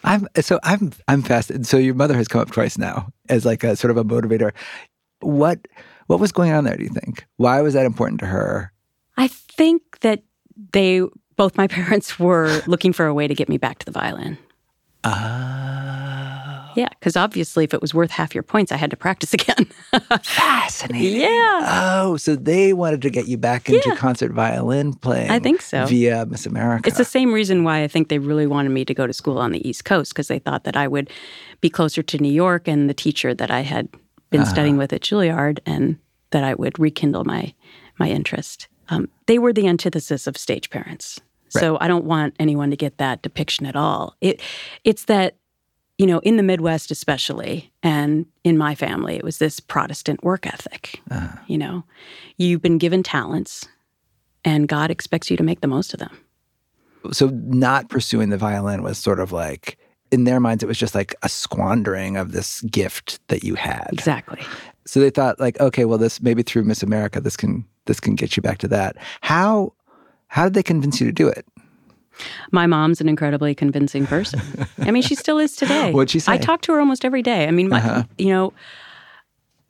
I'm 0.05 0.27
so 0.41 0.59
I'm 0.63 0.93
I'm 1.09 1.23
fascinated. 1.23 1.67
So 1.67 1.77
your 1.77 1.95
mother 1.95 2.15
has 2.15 2.29
come 2.29 2.41
up 2.41 2.51
twice 2.51 2.79
now 2.79 3.13
as 3.29 3.45
like 3.45 3.65
a 3.65 3.77
sort 3.77 3.91
of 3.91 3.97
a 3.97 4.05
motivator. 4.05 4.53
What 5.21 5.67
what 6.07 6.21
was 6.21 6.33
going 6.33 6.53
on 6.53 6.65
there? 6.65 6.77
Do 6.77 6.83
you 6.83 6.91
think? 6.91 7.27
Why 7.37 7.61
was 7.61 7.75
that 7.75 7.87
important 7.87 8.21
to 8.21 8.27
her? 8.27 8.73
I 9.17 9.29
think 9.29 9.83
that 10.01 10.23
they 10.73 11.03
both 11.37 11.57
my 11.57 11.67
parents 11.79 12.19
were 12.19 12.63
looking 12.67 12.93
for 12.93 13.07
a 13.07 13.15
way 13.15 13.29
to 13.29 13.35
get 13.35 13.49
me 13.49 13.59
back 13.59 13.79
to 13.81 13.87
the 13.87 13.93
violin. 13.93 14.39
Oh. 15.05 16.30
Yeah, 16.77 16.89
because 16.89 17.17
obviously, 17.17 17.65
if 17.65 17.75
it 17.75 17.81
was 17.81 17.95
worth 17.95 18.11
half 18.11 18.35
your 18.35 18.43
points, 18.43 18.73
I 18.73 18.77
had 18.77 18.91
to 18.91 18.97
practice 18.97 19.35
again. 19.41 19.67
Fascinating. 20.23 21.21
Yeah. 21.21 22.01
Oh, 22.03 22.17
so 22.17 22.37
they 22.37 22.73
wanted 22.73 23.03
to 23.03 23.11
get 23.11 23.27
you 23.27 23.37
back 23.37 23.69
into 23.69 23.89
yeah. 23.89 23.97
concert 23.97 24.33
violin 24.33 24.95
playing. 24.95 25.31
I 25.31 25.39
think 25.39 25.63
so. 25.63 25.87
Via 25.87 26.27
Miss 26.27 26.47
America. 26.47 26.89
It's 26.89 26.99
the 26.99 27.05
same 27.05 27.33
reason 27.33 27.65
why 27.65 27.83
I 27.83 27.89
think 27.89 28.09
they 28.09 28.19
really 28.19 28.47
wanted 28.47 28.71
me 28.71 28.85
to 28.85 28.95
go 28.95 29.07
to 29.07 29.13
school 29.13 29.39
on 29.39 29.53
the 29.53 29.67
East 29.69 29.85
Coast 29.85 30.13
because 30.13 30.29
they 30.29 30.39
thought 30.39 30.65
that 30.65 30.77
I 30.77 30.89
would 30.89 31.11
be 31.61 31.71
closer 31.71 32.03
to 32.03 32.19
New 32.19 32.33
York 32.33 32.69
and 32.69 32.89
the 32.89 32.95
teacher 32.95 33.35
that 33.35 33.51
I 33.51 33.61
had 33.61 33.89
been 34.31 34.43
uh-huh. 34.43 34.51
studying 34.51 34.77
with 34.77 34.93
at 34.93 35.03
Juilliard, 35.03 35.59
and 35.67 35.99
that 36.31 36.45
I 36.45 36.55
would 36.55 36.79
rekindle 36.79 37.25
my 37.25 37.55
my 37.99 38.09
interest. 38.09 38.69
Um, 38.89 39.09
they 39.27 39.39
were 39.39 39.53
the 39.53 39.69
antithesis 39.69 40.27
of 40.27 40.37
stage 40.37 40.71
parents. 40.71 41.21
Right. 41.55 41.61
So 41.61 41.79
I 41.81 41.89
don't 41.89 42.05
want 42.05 42.35
anyone 42.39 42.71
to 42.71 42.77
get 42.77 42.99
that 42.99 43.23
depiction 43.23 43.67
at 43.67 43.77
all. 43.77 44.17
It 44.21 44.41
it's 44.85 45.05
that 45.07 45.37
you 46.01 46.07
know, 46.07 46.21
in 46.21 46.39
the 46.39 46.43
Midwest 46.43 46.91
especially, 46.91 47.71
and 47.83 48.25
in 48.43 48.57
my 48.57 48.75
family, 48.75 49.17
it 49.17 49.23
was 49.23 49.37
this 49.37 49.61
Protestant 49.61 50.25
work 50.25 50.47
ethic. 50.47 50.99
Uh-huh. 51.11 51.37
You 51.47 51.59
know, 51.59 51.85
you've 52.39 52.63
been 52.63 52.79
given 52.79 53.03
talents, 53.03 53.69
and 54.43 54.67
God 54.67 54.91
expects 54.91 55.31
you 55.31 55.37
to 55.37 55.43
make 55.43 55.61
the 55.61 55.67
most 55.67 55.93
of 55.93 56.01
them. 56.01 56.17
So, 57.13 57.29
not 57.29 57.91
pursuing 57.91 58.31
the 58.31 58.39
violin 58.39 58.83
was 58.83 58.97
sort 58.97 59.21
of 59.21 59.31
like, 59.31 59.77
in 60.11 60.25
their 60.25 60.41
minds, 60.41 60.63
it 60.63 60.67
was 60.67 60.79
just 60.79 60.95
like 60.95 61.15
a 61.23 61.29
squandering 61.29 62.17
of 62.17 62.33
this 62.33 62.63
gift 62.63 63.21
that 63.29 63.45
you 63.45 63.55
had. 63.55 63.91
Exactly. 63.93 64.41
So 64.87 65.01
they 65.01 65.11
thought, 65.11 65.39
like, 65.39 65.61
okay, 65.61 65.85
well, 65.85 65.99
this 65.99 66.23
maybe 66.23 66.43
through 66.43 66.65
Miss 66.65 66.83
America, 66.83 67.21
this 67.21 67.37
can 67.37 67.67
this 67.85 68.01
can 68.01 68.15
get 68.15 68.39
you 68.39 68.43
back 68.43 68.57
to 68.59 68.69
that. 68.69 68.97
How 69.21 69.75
how 70.29 70.45
did 70.45 70.55
they 70.55 70.63
convince 70.63 70.99
you 70.99 71.07
to 71.09 71.13
do 71.13 71.29
it? 71.29 71.45
My 72.51 72.67
mom's 72.67 73.01
an 73.01 73.09
incredibly 73.09 73.55
convincing 73.55 74.07
person. 74.07 74.41
I 74.79 74.91
mean, 74.91 75.03
she 75.03 75.15
still 75.15 75.39
is 75.39 75.57
today. 75.57 75.91
What'd 75.93 76.11
she 76.11 76.21
say? 76.21 76.33
I 76.33 76.39
talk 76.39 76.61
to 76.63 76.73
her 76.73 76.81
almost 76.81 77.05
every 77.05 77.23
day. 77.23 77.47
I 77.47 77.51
mean, 77.51 77.69
my, 77.69 77.79
uh-huh. 77.79 78.03
you 78.19 78.29
know, 78.29 78.53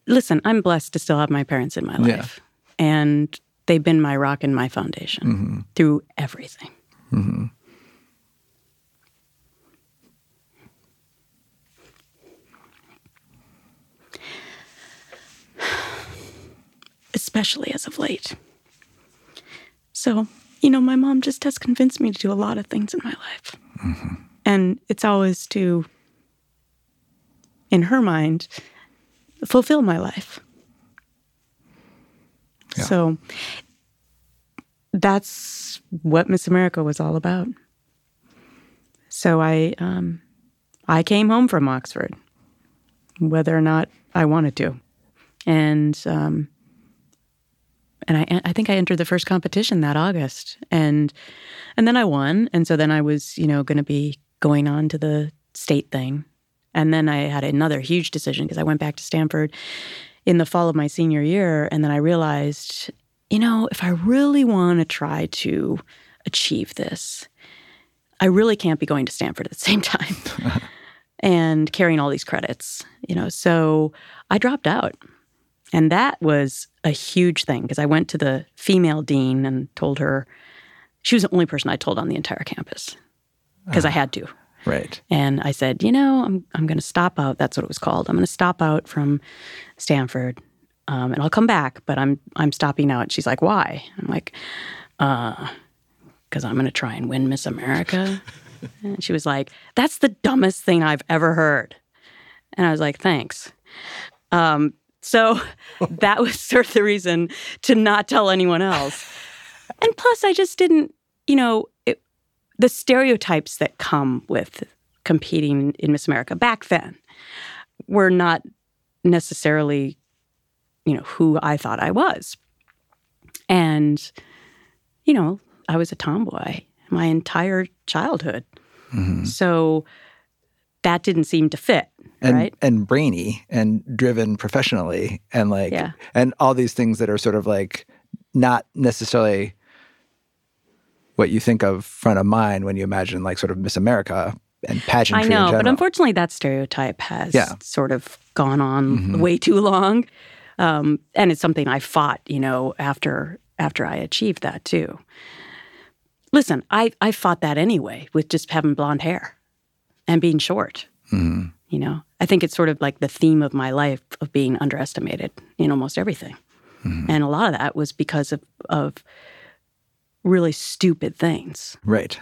listen, 0.07 0.40
I'm 0.45 0.62
blessed 0.62 0.92
to 0.95 0.99
still 0.99 1.19
have 1.19 1.30
my 1.30 1.45
parents 1.45 1.76
in 1.76 1.87
my 1.87 1.97
life. 1.97 2.40
Yeah. 2.78 2.87
And 2.87 3.40
they've 3.66 3.83
been 3.83 4.00
my 4.00 4.16
rock 4.16 4.42
and 4.42 4.54
my 4.54 4.69
foundation 4.69 5.26
Mm-hmm. 5.26 5.61
through 5.75 6.02
everything. 6.19 6.71
Especially 17.14 17.73
as 17.73 17.87
of 17.87 17.99
late. 17.99 18.35
So, 19.92 20.26
you 20.60 20.70
know, 20.70 20.80
my 20.80 20.96
mom 20.96 21.20
just 21.20 21.44
has 21.44 21.58
convinced 21.58 22.00
me 22.00 22.12
to 22.12 22.18
do 22.18 22.32
a 22.32 22.34
lot 22.34 22.58
of 22.58 22.66
things 22.66 22.94
in 22.94 23.00
my 23.02 23.10
life. 23.12 23.56
And 24.44 24.78
it's 24.88 25.04
always 25.04 25.46
to, 25.48 25.84
in 27.70 27.82
her 27.82 28.00
mind, 28.00 28.48
fulfill 29.44 29.82
my 29.82 29.98
life. 29.98 30.40
Yeah. 32.76 32.84
So 32.84 33.18
that's 34.92 35.80
what 36.02 36.28
Miss 36.28 36.46
America 36.46 36.82
was 36.82 37.00
all 37.00 37.16
about. 37.16 37.48
So 39.08 39.40
I 39.40 39.74
um, 39.78 40.22
I 40.86 41.02
came 41.02 41.28
home 41.28 41.48
from 41.48 41.68
Oxford, 41.68 42.14
whether 43.18 43.56
or 43.56 43.60
not 43.60 43.88
I 44.14 44.24
wanted 44.24 44.56
to, 44.56 44.78
and 45.46 46.00
um, 46.06 46.48
and 48.10 48.18
I 48.18 48.40
I 48.44 48.52
think 48.52 48.68
I 48.68 48.74
entered 48.74 48.98
the 48.98 49.04
first 49.04 49.26
competition 49.26 49.82
that 49.82 49.96
August, 49.96 50.58
and 50.70 51.12
and 51.76 51.86
then 51.86 51.96
I 51.96 52.04
won, 52.04 52.50
and 52.52 52.66
so 52.66 52.76
then 52.76 52.90
I 52.90 53.00
was 53.00 53.38
you 53.38 53.46
know 53.46 53.62
going 53.62 53.78
to 53.78 53.84
be 53.84 54.18
going 54.40 54.66
on 54.66 54.88
to 54.88 54.98
the 54.98 55.30
state 55.54 55.90
thing, 55.92 56.24
and 56.74 56.92
then 56.92 57.08
I 57.08 57.28
had 57.28 57.44
another 57.44 57.78
huge 57.78 58.10
decision 58.10 58.46
because 58.46 58.58
I 58.58 58.64
went 58.64 58.80
back 58.80 58.96
to 58.96 59.04
Stanford 59.04 59.52
in 60.26 60.38
the 60.38 60.46
fall 60.46 60.68
of 60.68 60.74
my 60.74 60.88
senior 60.88 61.22
year, 61.22 61.68
and 61.70 61.84
then 61.84 61.92
I 61.92 61.96
realized, 61.96 62.90
you 63.30 63.38
know, 63.38 63.68
if 63.70 63.84
I 63.84 63.90
really 63.90 64.44
want 64.44 64.80
to 64.80 64.84
try 64.84 65.26
to 65.26 65.78
achieve 66.26 66.74
this, 66.74 67.28
I 68.18 68.26
really 68.26 68.56
can't 68.56 68.80
be 68.80 68.86
going 68.86 69.06
to 69.06 69.12
Stanford 69.12 69.46
at 69.46 69.52
the 69.52 69.58
same 69.70 69.82
time 69.82 70.16
and 71.20 71.72
carrying 71.72 72.00
all 72.00 72.10
these 72.10 72.24
credits, 72.24 72.84
you 73.08 73.14
know. 73.14 73.28
So 73.28 73.92
I 74.30 74.38
dropped 74.38 74.66
out. 74.66 74.96
And 75.72 75.90
that 75.92 76.20
was 76.20 76.68
a 76.84 76.90
huge 76.90 77.44
thing 77.44 77.62
because 77.62 77.78
I 77.78 77.86
went 77.86 78.08
to 78.10 78.18
the 78.18 78.44
female 78.56 79.02
dean 79.02 79.46
and 79.46 79.74
told 79.76 79.98
her 79.98 80.26
she 81.02 81.14
was 81.14 81.22
the 81.22 81.32
only 81.32 81.46
person 81.46 81.70
I 81.70 81.76
told 81.76 81.98
on 81.98 82.08
the 82.08 82.16
entire 82.16 82.42
campus 82.44 82.96
because 83.66 83.84
I 83.84 83.90
had 83.90 84.12
to. 84.12 84.26
Right. 84.66 85.00
And 85.10 85.40
I 85.40 85.52
said, 85.52 85.82
you 85.82 85.92
know, 85.92 86.22
I'm 86.24 86.44
I'm 86.54 86.66
going 86.66 86.78
to 86.78 86.84
stop 86.84 87.18
out. 87.18 87.38
That's 87.38 87.56
what 87.56 87.64
it 87.64 87.68
was 87.68 87.78
called. 87.78 88.08
I'm 88.08 88.16
going 88.16 88.26
to 88.26 88.32
stop 88.32 88.60
out 88.60 88.86
from 88.86 89.20
Stanford, 89.78 90.40
um, 90.88 91.12
and 91.12 91.22
I'll 91.22 91.30
come 91.30 91.46
back. 91.46 91.80
But 91.86 91.98
I'm 91.98 92.18
I'm 92.36 92.52
stopping 92.52 92.90
out. 92.90 93.02
And 93.02 93.12
she's 93.12 93.26
like, 93.26 93.40
why? 93.40 93.82
I'm 93.98 94.06
like, 94.06 94.34
because 94.98 96.44
I'm 96.44 96.54
going 96.54 96.66
to 96.66 96.70
try 96.70 96.94
and 96.94 97.08
win 97.08 97.28
Miss 97.28 97.46
America. 97.46 98.20
and 98.82 99.02
she 99.02 99.12
was 99.14 99.24
like, 99.24 99.50
that's 99.76 99.98
the 99.98 100.10
dumbest 100.10 100.62
thing 100.62 100.82
I've 100.82 101.02
ever 101.08 101.32
heard. 101.32 101.74
And 102.54 102.66
I 102.66 102.70
was 102.70 102.80
like, 102.80 102.98
thanks. 102.98 103.52
Um, 104.30 104.74
so 105.00 105.40
that 105.90 106.21
was 106.21 106.38
sort 106.38 106.66
of 106.66 106.73
the 106.75 106.83
reason 106.83 107.28
to 107.62 107.75
not 107.75 108.09
tell 108.09 108.30
anyone 108.30 108.62
else. 108.62 109.11
And 109.83 109.97
plus, 109.97 110.25
I 110.25 110.33
just 110.33 110.59
didn't, 110.59 110.95
you 111.26 111.37
know, 111.37 111.66
it, 111.87 112.02
the 112.59 112.69
stereotypes 112.69 113.57
that 113.59 113.78
come 113.78 114.25
with 114.28 114.64
competing 115.04 115.73
in 115.78 115.92
Miss 115.92 116.07
America 116.07 116.37
back 116.37 116.66
then 116.66 116.97
were 117.87 118.11
not 118.11 118.42
necessarily, 119.04 119.97
you 120.85 120.95
know, 120.95 121.02
who 121.02 121.38
I 121.42 121.57
thought 121.57 121.80
I 121.80 121.90
was. 121.90 122.37
And, 123.49 124.12
you 125.04 125.14
know, 125.14 125.40
I 125.69 125.76
was 125.76 125.92
a 125.92 125.97
tomboy 125.97 126.62
my 126.90 127.04
entire 127.07 127.66
childhood. 127.87 128.45
Mm-hmm. 128.92 129.25
So 129.25 129.85
that 130.83 131.02
didn't 131.02 131.25
seem 131.25 131.49
to 131.50 131.57
fit, 131.57 131.88
and 132.22 132.36
right? 132.36 132.54
and 132.62 132.86
brainy 132.86 133.44
and 133.48 133.82
driven 133.96 134.36
professionally 134.36 135.20
and 135.32 135.50
like 135.50 135.72
Yeah. 135.72 135.92
and 136.14 136.34
all 136.40 136.54
these 136.54 136.74
things 136.74 136.98
that 136.98 137.08
are 137.10 137.18
sort 137.18 137.34
of 137.34 137.46
like 137.46 137.86
not 138.34 138.66
necessarily 138.74 139.54
what 141.16 141.30
you 141.30 141.40
think 141.40 141.62
of 141.62 141.84
front 141.84 142.18
of 142.18 142.26
mind 142.26 142.64
when 142.64 142.76
you 142.76 142.84
imagine 142.84 143.22
like 143.22 143.38
sort 143.38 143.50
of 143.50 143.58
Miss 143.58 143.76
America 143.76 144.34
and 144.68 144.80
pageantry. 144.82 145.24
I 145.26 145.28
know, 145.28 145.52
but 145.52 145.66
unfortunately, 145.66 146.12
that 146.12 146.30
stereotype 146.30 147.00
has 147.00 147.34
Yeah. 147.34 147.46
Mm-hmm. 147.46 147.54
sort 147.62 147.92
of 147.92 148.18
gone 148.34 148.60
on 148.60 149.18
way 149.20 149.36
too 149.38 149.60
long, 149.60 150.04
um, 150.58 150.98
and 151.14 151.32
it's 151.32 151.40
something 151.40 151.66
I 151.68 151.78
fought, 151.78 152.20
you 152.26 152.40
know, 152.40 152.74
after 152.78 153.38
after 153.58 153.84
I 153.84 153.96
achieved 153.96 154.42
that 154.42 154.64
too. 154.64 154.98
Listen, 156.32 156.62
I 156.70 156.92
I 157.00 157.12
fought 157.12 157.40
that 157.40 157.58
anyway 157.58 158.08
with 158.12 158.28
just 158.28 158.50
having 158.50 158.74
blonde 158.74 159.02
hair 159.02 159.36
and 160.06 160.20
being 160.20 160.38
short. 160.38 160.86
Mm-hmm. 161.12 161.48
You 161.68 161.78
know, 161.78 162.02
I 162.20 162.26
think 162.26 162.42
it's 162.44 162.54
sort 162.54 162.68
of 162.68 162.80
like 162.80 163.00
the 163.00 163.08
theme 163.08 163.42
of 163.42 163.54
my 163.54 163.70
life 163.70 164.02
of 164.20 164.30
being 164.32 164.56
underestimated 164.58 165.30
in 165.58 165.70
almost 165.70 165.98
everything, 165.98 166.36
Mm-hmm. 166.84 167.10
and 167.10 167.22
a 167.22 167.28
lot 167.28 167.52
of 167.52 167.58
that 167.58 167.76
was 167.76 167.92
because 167.92 168.32
of 168.32 168.40
of 168.70 168.94
really 170.24 170.52
stupid 170.52 171.14
things 171.16 171.76
right. 171.84 172.18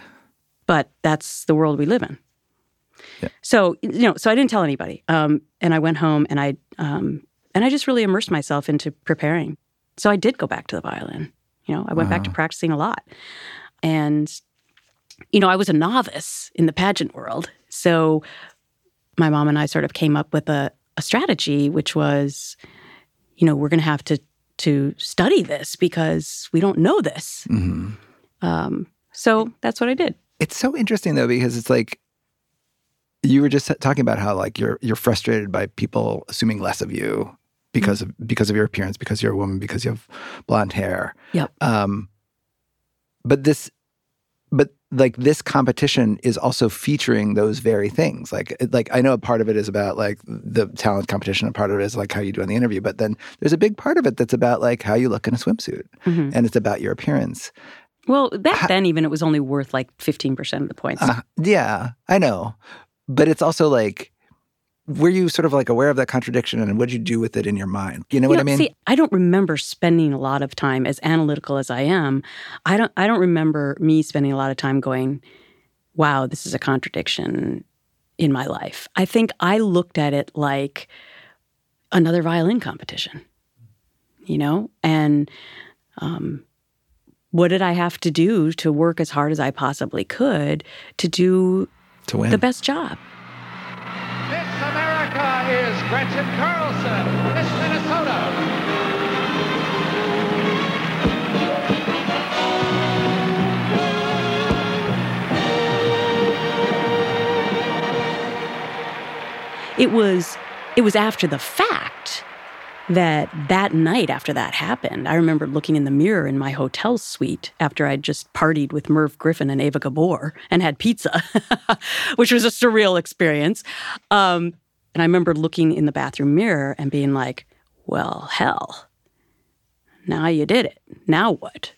but 0.65 0.89
that's 1.01 1.45
the 1.45 1.55
world 1.55 1.79
we 1.79 1.85
live 1.85 2.01
in. 2.03 2.17
Yeah. 3.21 3.29
So 3.41 3.77
you 3.81 3.89
know, 3.99 4.15
so 4.17 4.29
I 4.29 4.35
didn't 4.35 4.49
tell 4.49 4.63
anybody, 4.63 5.03
um, 5.07 5.41
and 5.61 5.73
I 5.73 5.79
went 5.79 5.97
home 5.97 6.27
and 6.29 6.39
I 6.39 6.57
um, 6.77 7.23
and 7.55 7.63
I 7.63 7.69
just 7.69 7.87
really 7.87 8.03
immersed 8.03 8.31
myself 8.31 8.67
into 8.67 8.91
preparing. 8.91 9.57
So 9.97 10.09
I 10.09 10.17
did 10.17 10.37
go 10.37 10.47
back 10.47 10.67
to 10.67 10.75
the 10.75 10.81
violin. 10.81 11.31
You 11.65 11.75
know, 11.75 11.85
I 11.87 11.93
went 11.93 12.09
back 12.09 12.23
to 12.25 12.29
practicing 12.29 12.71
a 12.71 12.77
lot, 12.77 13.01
and 13.81 14.29
you 15.31 15.39
know, 15.39 15.47
I 15.49 15.55
was 15.55 15.69
a 15.69 15.73
novice 15.73 16.51
in 16.55 16.65
the 16.65 16.73
pageant 16.73 17.15
world. 17.15 17.49
So 17.69 18.23
my 19.19 19.29
mom 19.29 19.47
and 19.47 19.59
I 19.59 19.65
sort 19.65 19.85
of 19.85 19.93
came 19.93 20.17
up 20.17 20.33
with 20.33 20.49
a, 20.49 20.71
a 20.97 21.01
strategy, 21.01 21.69
which 21.69 21.95
was, 21.95 22.57
you 23.35 23.45
know, 23.45 23.55
we're 23.55 23.69
going 23.69 23.79
to 23.79 23.85
have 23.85 24.03
to 24.05 24.19
to 24.57 24.93
study 24.97 25.41
this 25.41 25.77
because 25.77 26.49
we 26.51 26.59
don't 26.59 26.77
know 26.77 26.99
this. 27.01 27.45
hmm 27.47 27.91
Um, 28.41 28.87
so 29.13 29.51
that's 29.61 29.79
what 29.79 29.89
I 29.89 29.93
did. 29.93 30.15
It's 30.39 30.57
so 30.57 30.75
interesting 30.75 31.15
though 31.15 31.27
because 31.27 31.57
it's 31.57 31.69
like 31.69 31.99
you 33.23 33.41
were 33.41 33.49
just 33.49 33.71
talking 33.81 34.01
about 34.01 34.19
how 34.19 34.35
like 34.35 34.59
you're 34.59 34.79
you're 34.81 34.95
frustrated 34.95 35.51
by 35.51 35.67
people 35.67 36.23
assuming 36.29 36.59
less 36.59 36.81
of 36.81 36.91
you 36.91 37.37
because 37.73 38.01
of 38.01 38.11
because 38.25 38.49
of 38.49 38.55
your 38.55 38.65
appearance, 38.65 38.97
because 38.97 39.21
you're 39.21 39.33
a 39.33 39.37
woman, 39.37 39.59
because 39.59 39.85
you 39.85 39.91
have 39.91 40.07
blonde 40.47 40.73
hair. 40.73 41.15
Yep. 41.33 41.51
Um, 41.61 42.09
but 43.25 43.43
this, 43.43 43.69
but 44.51 44.73
like 44.91 45.15
this 45.17 45.41
competition 45.41 46.17
is 46.23 46.37
also 46.37 46.67
featuring 46.69 47.35
those 47.35 47.59
very 47.59 47.89
things. 47.89 48.31
Like, 48.33 48.55
like 48.71 48.89
I 48.91 49.01
know 49.01 49.13
a 49.13 49.17
part 49.19 49.41
of 49.41 49.47
it 49.49 49.55
is 49.55 49.67
about 49.67 49.97
like 49.97 50.19
the 50.25 50.67
talent 50.77 51.07
competition, 51.07 51.47
and 51.47 51.53
part 51.55 51.69
of 51.71 51.79
it 51.79 51.83
is 51.83 51.95
like 51.95 52.11
how 52.11 52.21
you 52.21 52.31
do 52.31 52.41
in 52.41 52.49
the 52.49 52.55
interview. 52.55 52.81
But 52.81 52.97
then 52.97 53.15
there's 53.39 53.53
a 53.53 53.57
big 53.57 53.77
part 53.77 53.97
of 53.97 54.07
it 54.07 54.17
that's 54.17 54.33
about 54.33 54.61
like 54.61 54.81
how 54.81 54.95
you 54.95 55.09
look 55.09 55.27
in 55.27 55.33
a 55.35 55.37
swimsuit, 55.37 55.83
Mhm. 56.05 56.31
and 56.33 56.45
it's 56.45 56.55
about 56.55 56.81
your 56.81 56.91
appearance. 56.91 57.51
Well, 58.07 58.29
back 58.39 58.67
then, 58.67 58.87
even 58.87 59.03
it 59.03 59.11
was 59.11 59.21
only 59.21 59.39
worth 59.39 59.73
like 59.73 59.95
15% 59.99 60.63
of 60.63 60.67
the 60.67 60.73
points. 60.73 61.01
Uh, 61.03 61.21
yeah, 61.39 61.89
I 62.07 62.17
know, 62.17 62.55
but 63.07 63.27
it's 63.27 63.41
also 63.41 63.69
like. 63.69 64.11
Were 64.97 65.09
you 65.09 65.29
sort 65.29 65.45
of 65.45 65.53
like 65.53 65.69
aware 65.69 65.91
of 65.91 65.97
that 65.97 66.07
contradiction, 66.07 66.59
and 66.59 66.79
what 66.79 66.89
did 66.89 66.93
you 66.93 66.99
do 66.99 67.19
with 67.19 67.37
it 67.37 67.45
in 67.45 67.55
your 67.55 67.67
mind? 67.67 68.05
You 68.09 68.19
know 68.19 68.25
You 68.25 68.29
what 68.29 68.35
know, 68.37 68.41
I 68.41 68.43
mean? 68.43 68.57
See, 68.57 68.75
I 68.87 68.95
don't 68.95 69.11
remember 69.11 69.55
spending 69.55 70.13
a 70.13 70.17
lot 70.17 70.41
of 70.41 70.55
time 70.55 70.87
as 70.87 70.99
analytical 71.03 71.57
as 71.57 71.69
I 71.69 71.81
am. 71.81 72.23
I 72.65 72.75
don't. 72.75 72.91
I 72.97 73.05
don't 73.05 73.19
remember 73.19 73.77
me 73.79 74.01
spending 74.01 74.31
a 74.31 74.35
lot 74.35 74.49
of 74.49 74.57
time 74.57 74.79
going, 74.79 75.21
"Wow, 75.95 76.25
this 76.25 76.47
is 76.47 76.55
a 76.55 76.59
contradiction 76.59 77.63
in 78.17 78.31
my 78.31 78.47
life." 78.47 78.87
I 78.95 79.05
think 79.05 79.29
I 79.39 79.59
looked 79.59 79.99
at 79.99 80.13
it 80.13 80.31
like 80.33 80.87
another 81.91 82.23
violin 82.23 82.59
competition, 82.59 83.23
you 84.25 84.39
know, 84.39 84.71
and 84.81 85.29
um, 85.99 86.43
what 87.29 87.49
did 87.49 87.61
I 87.61 87.73
have 87.73 87.99
to 87.99 88.09
do 88.09 88.51
to 88.53 88.71
work 88.71 88.99
as 88.99 89.11
hard 89.11 89.31
as 89.31 89.39
I 89.39 89.51
possibly 89.51 90.03
could 90.03 90.63
to 90.97 91.07
do 91.07 91.69
to 92.07 92.17
win, 92.17 92.31
the 92.31 92.39
best 92.39 92.63
job? 92.63 92.97
Gretchen 95.89 96.25
Carlson, 96.37 97.05
Miss 97.33 97.51
Minnesota. 97.59 98.79
it 109.79 109.91
was 109.91 110.37
it 110.75 110.81
was 110.81 110.95
after 110.95 111.25
the 111.25 111.39
fact 111.39 112.23
that 112.89 113.29
that 113.47 113.73
night 113.73 114.09
after 114.09 114.33
that 114.33 114.53
happened 114.53 115.07
i 115.07 115.13
remember 115.13 115.47
looking 115.47 115.75
in 115.77 115.85
the 115.85 115.91
mirror 115.91 116.27
in 116.27 116.37
my 116.37 116.51
hotel 116.51 116.97
suite 116.97 117.53
after 117.59 117.87
i'd 117.87 118.03
just 118.03 118.31
partied 118.33 118.73
with 118.73 118.89
merv 118.89 119.17
griffin 119.17 119.49
and 119.49 119.61
eva 119.61 119.79
gabor 119.79 120.33
and 120.51 120.61
had 120.61 120.77
pizza 120.77 121.23
which 122.17 122.31
was 122.31 122.43
a 122.43 122.49
surreal 122.49 122.99
experience 122.99 123.63
um, 124.11 124.53
and 124.93 125.01
i 125.01 125.05
remember 125.05 125.33
looking 125.33 125.71
in 125.73 125.85
the 125.85 125.91
bathroom 125.91 126.35
mirror 126.35 126.75
and 126.77 126.91
being 126.91 127.13
like 127.13 127.45
well 127.85 128.27
hell 128.31 128.87
Now 130.07 130.27
you 130.27 130.45
did 130.45 130.65
it. 130.65 130.79
Now 131.07 131.33
what? 131.33 131.73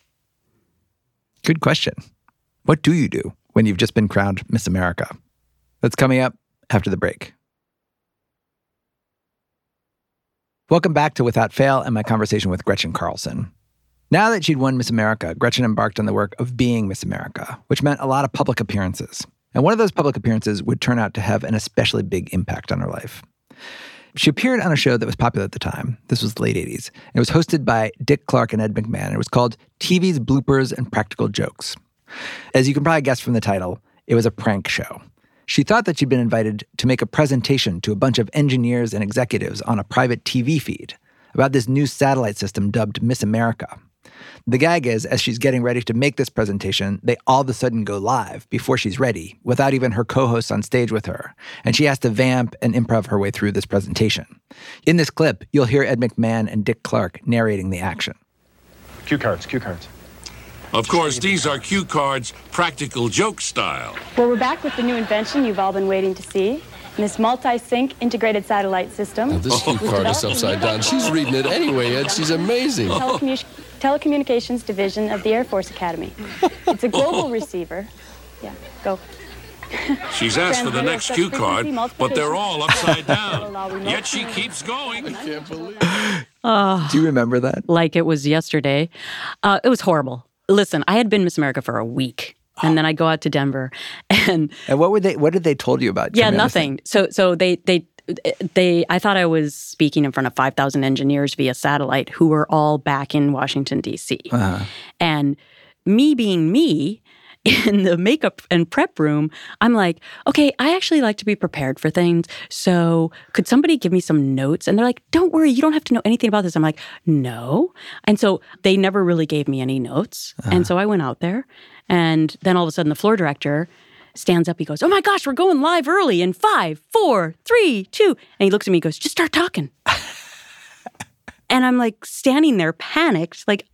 Good 1.44 1.60
question. 1.60 1.94
What 2.64 2.80
do 2.82 2.92
you 2.94 3.08
do 3.08 3.32
when 3.52 3.66
you've 3.66 3.76
just 3.76 3.94
been 3.94 4.08
crowned 4.08 4.42
Miss 4.48 4.66
America? 4.66 5.06
That's 5.80 5.96
coming 5.96 6.20
up 6.20 6.34
after 6.70 6.88
the 6.88 6.96
break. 6.96 7.34
Welcome 10.70 10.94
back 10.94 11.14
to 11.14 11.24
Without 11.24 11.52
Fail 11.52 11.82
and 11.82 11.92
my 11.92 12.02
conversation 12.02 12.50
with 12.50 12.64
Gretchen 12.64 12.92
Carlson. 12.92 13.50
Now 14.10 14.30
that 14.30 14.44
she'd 14.44 14.56
won 14.56 14.76
Miss 14.78 14.88
America, 14.90 15.34
Gretchen 15.34 15.64
embarked 15.64 15.98
on 15.98 16.06
the 16.06 16.12
work 16.14 16.34
of 16.38 16.56
being 16.56 16.88
Miss 16.88 17.02
America, 17.02 17.60
which 17.66 17.82
meant 17.82 18.00
a 18.00 18.06
lot 18.06 18.24
of 18.24 18.32
public 18.32 18.60
appearances. 18.60 19.26
And 19.54 19.62
one 19.62 19.72
of 19.72 19.78
those 19.78 19.92
public 19.92 20.16
appearances 20.16 20.62
would 20.62 20.80
turn 20.80 20.98
out 20.98 21.14
to 21.14 21.20
have 21.20 21.44
an 21.44 21.54
especially 21.54 22.02
big 22.02 22.32
impact 22.32 22.72
on 22.72 22.80
her 22.80 22.88
life. 22.88 23.22
She 24.14 24.28
appeared 24.28 24.60
on 24.60 24.72
a 24.72 24.76
show 24.76 24.96
that 24.96 25.06
was 25.06 25.16
popular 25.16 25.44
at 25.44 25.52
the 25.52 25.58
time. 25.58 25.96
This 26.08 26.22
was 26.22 26.34
the 26.34 26.42
late 26.42 26.56
80s. 26.56 26.90
It 27.14 27.18
was 27.18 27.30
hosted 27.30 27.64
by 27.64 27.92
Dick 28.04 28.26
Clark 28.26 28.52
and 28.52 28.60
Ed 28.60 28.74
McMahon. 28.74 29.12
It 29.12 29.18
was 29.18 29.28
called 29.28 29.56
TV's 29.80 30.18
Bloopers 30.18 30.76
and 30.76 30.90
Practical 30.92 31.28
Jokes. 31.28 31.76
As 32.54 32.68
you 32.68 32.74
can 32.74 32.84
probably 32.84 33.00
guess 33.00 33.20
from 33.20 33.32
the 33.32 33.40
title, 33.40 33.78
it 34.06 34.14
was 34.14 34.26
a 34.26 34.30
prank 34.30 34.68
show. 34.68 35.00
She 35.46 35.62
thought 35.62 35.86
that 35.86 35.98
she'd 35.98 36.08
been 36.08 36.20
invited 36.20 36.64
to 36.76 36.86
make 36.86 37.02
a 37.02 37.06
presentation 37.06 37.80
to 37.82 37.92
a 37.92 37.96
bunch 37.96 38.18
of 38.18 38.30
engineers 38.32 38.92
and 38.92 39.02
executives 39.02 39.62
on 39.62 39.78
a 39.78 39.84
private 39.84 40.24
TV 40.24 40.60
feed 40.60 40.94
about 41.34 41.52
this 41.52 41.68
new 41.68 41.86
satellite 41.86 42.36
system 42.36 42.70
dubbed 42.70 43.02
Miss 43.02 43.22
America. 43.22 43.78
The 44.46 44.58
gag 44.58 44.86
is, 44.86 45.06
as 45.06 45.20
she's 45.20 45.38
getting 45.38 45.62
ready 45.62 45.82
to 45.82 45.94
make 45.94 46.16
this 46.16 46.28
presentation, 46.28 47.00
they 47.02 47.16
all 47.26 47.42
of 47.42 47.48
a 47.48 47.52
sudden 47.52 47.84
go 47.84 47.98
live 47.98 48.48
before 48.50 48.76
she's 48.76 48.98
ready, 48.98 49.38
without 49.44 49.72
even 49.72 49.92
her 49.92 50.04
co 50.04 50.26
hosts 50.26 50.50
on 50.50 50.62
stage 50.62 50.90
with 50.90 51.06
her. 51.06 51.34
And 51.64 51.76
she 51.76 51.84
has 51.84 51.98
to 52.00 52.10
vamp 52.10 52.56
and 52.60 52.74
improv 52.74 53.06
her 53.06 53.18
way 53.18 53.30
through 53.30 53.52
this 53.52 53.66
presentation. 53.66 54.26
In 54.84 54.96
this 54.96 55.10
clip, 55.10 55.44
you'll 55.52 55.66
hear 55.66 55.84
Ed 55.84 56.00
McMahon 56.00 56.50
and 56.50 56.64
Dick 56.64 56.82
Clark 56.82 57.26
narrating 57.26 57.70
the 57.70 57.78
action. 57.78 58.14
Cue 59.06 59.18
cards, 59.18 59.46
cue 59.46 59.60
cards. 59.60 59.88
Of 60.72 60.88
course, 60.88 61.18
these 61.18 61.46
are 61.46 61.58
cue 61.58 61.84
cards, 61.84 62.32
practical 62.50 63.08
joke 63.08 63.40
style. 63.40 63.94
Well, 64.16 64.28
we're 64.28 64.36
back 64.36 64.64
with 64.64 64.74
the 64.74 64.82
new 64.82 64.96
invention 64.96 65.44
you've 65.44 65.58
all 65.58 65.72
been 65.72 65.86
waiting 65.86 66.14
to 66.14 66.22
see. 66.22 66.62
This 66.96 67.18
multi-sync 67.18 67.94
integrated 68.00 68.44
satellite 68.44 68.90
system. 68.90 69.30
Now, 69.30 69.38
this 69.38 69.62
cue 69.62 69.78
card 69.78 70.06
is 70.06 70.24
upside 70.24 70.60
down. 70.60 70.82
She's 70.82 71.10
reading 71.10 71.34
it 71.34 71.46
anyway, 71.46 71.94
Ed. 71.94 72.10
She's 72.10 72.30
amazing. 72.30 72.90
Telecommu- 73.82 74.24
Telecommunications 74.24 74.64
Division 74.64 75.10
of 75.10 75.22
the 75.22 75.32
Air 75.34 75.44
Force 75.44 75.70
Academy. 75.70 76.12
It's 76.66 76.84
a 76.84 76.88
global 76.88 77.30
receiver. 77.38 77.86
Yeah, 78.42 78.52
go. 78.84 78.98
She's 80.12 80.36
asked 80.36 80.62
for 80.62 80.70
the 80.70 80.82
next 80.82 81.12
cue 81.14 81.30
card, 81.30 81.66
but 81.96 82.14
they're 82.14 82.34
all 82.34 82.62
upside 82.62 83.06
down. 83.18 83.86
Yet 83.86 84.06
she 84.06 84.24
keeps 84.24 84.60
going. 84.62 85.06
I 85.16 85.24
Can't 85.24 85.48
believe 85.48 85.78
Do 86.90 86.98
you 86.98 87.04
remember 87.06 87.40
that? 87.40 87.68
like 87.68 87.96
it 87.96 88.02
was 88.02 88.26
yesterday. 88.26 88.90
Uh, 89.42 89.60
it 89.64 89.68
was 89.70 89.80
horrible. 89.80 90.26
Listen, 90.48 90.84
I 90.88 90.96
had 90.98 91.08
been 91.08 91.24
Miss 91.24 91.38
America 91.38 91.62
for 91.62 91.78
a 91.78 91.84
week. 91.86 92.36
And 92.62 92.76
then 92.76 92.84
I 92.84 92.92
go 92.92 93.06
out 93.08 93.22
to 93.22 93.30
Denver 93.30 93.72
and 94.10 94.52
And 94.68 94.78
what 94.78 94.90
were 94.90 95.00
they 95.00 95.16
what 95.16 95.32
did 95.32 95.42
they 95.42 95.54
told 95.54 95.80
you 95.80 95.88
about? 95.88 96.14
yeah, 96.14 96.28
nothing. 96.28 96.80
So 96.84 97.08
so 97.10 97.34
they 97.34 97.56
they 97.64 97.86
they 98.54 98.84
I 98.88 98.98
thought 98.98 99.16
I 99.16 99.26
was 99.26 99.54
speaking 99.54 100.04
in 100.04 100.12
front 100.12 100.26
of 100.26 100.34
5,000 100.34 100.84
engineers 100.84 101.34
via 101.34 101.54
satellite 101.54 102.08
who 102.10 102.28
were 102.28 102.50
all 102.50 102.78
back 102.78 103.14
in 103.14 103.32
Washington 103.32 103.80
D.C. 103.80 104.20
Uh-huh. 104.30 104.64
And 105.00 105.36
me 105.84 106.14
being 106.14 106.52
me 106.52 107.02
in 107.66 107.82
the 107.82 107.96
makeup 107.96 108.40
and 108.50 108.70
prep 108.70 108.98
room, 108.98 109.30
I'm 109.60 109.74
like, 109.74 109.98
okay, 110.28 110.52
I 110.58 110.76
actually 110.76 111.00
like 111.00 111.16
to 111.16 111.24
be 111.24 111.34
prepared 111.34 111.80
for 111.80 111.90
things. 111.90 112.26
So 112.48 113.10
could 113.32 113.48
somebody 113.48 113.76
give 113.76 113.90
me 113.90 114.00
some 114.00 114.34
notes? 114.34 114.68
And 114.68 114.78
they're 114.78 114.86
like, 114.86 115.02
don't 115.10 115.32
worry, 115.32 115.50
you 115.50 115.60
don't 115.60 115.72
have 115.72 115.84
to 115.84 115.94
know 115.94 116.02
anything 116.04 116.28
about 116.28 116.44
this. 116.44 116.54
I'm 116.54 116.62
like, 116.62 116.78
no. 117.04 117.72
And 118.04 118.20
so 118.20 118.40
they 118.62 118.76
never 118.76 119.02
really 119.02 119.26
gave 119.26 119.48
me 119.48 119.60
any 119.60 119.80
notes. 119.80 120.34
And 120.44 120.66
so 120.66 120.78
I 120.78 120.86
went 120.86 121.02
out 121.02 121.18
there. 121.18 121.46
And 121.88 122.36
then 122.42 122.56
all 122.56 122.62
of 122.62 122.68
a 122.68 122.72
sudden, 122.72 122.90
the 122.90 122.94
floor 122.94 123.16
director 123.16 123.68
stands 124.14 124.48
up. 124.48 124.58
He 124.58 124.64
goes, 124.64 124.82
oh 124.82 124.88
my 124.88 125.00
gosh, 125.00 125.26
we're 125.26 125.32
going 125.32 125.60
live 125.60 125.88
early 125.88 126.22
in 126.22 126.32
five, 126.32 126.80
four, 126.92 127.34
three, 127.44 127.84
two. 127.86 128.16
And 128.38 128.46
he 128.46 128.50
looks 128.50 128.66
at 128.66 128.70
me 128.70 128.78
and 128.78 128.82
goes, 128.82 128.98
just 128.98 129.12
start 129.12 129.32
talking. 129.32 129.70
and 131.50 131.64
I'm 131.64 131.78
like 131.78 132.04
standing 132.04 132.56
there 132.56 132.72
panicked, 132.72 133.46
like, 133.46 133.66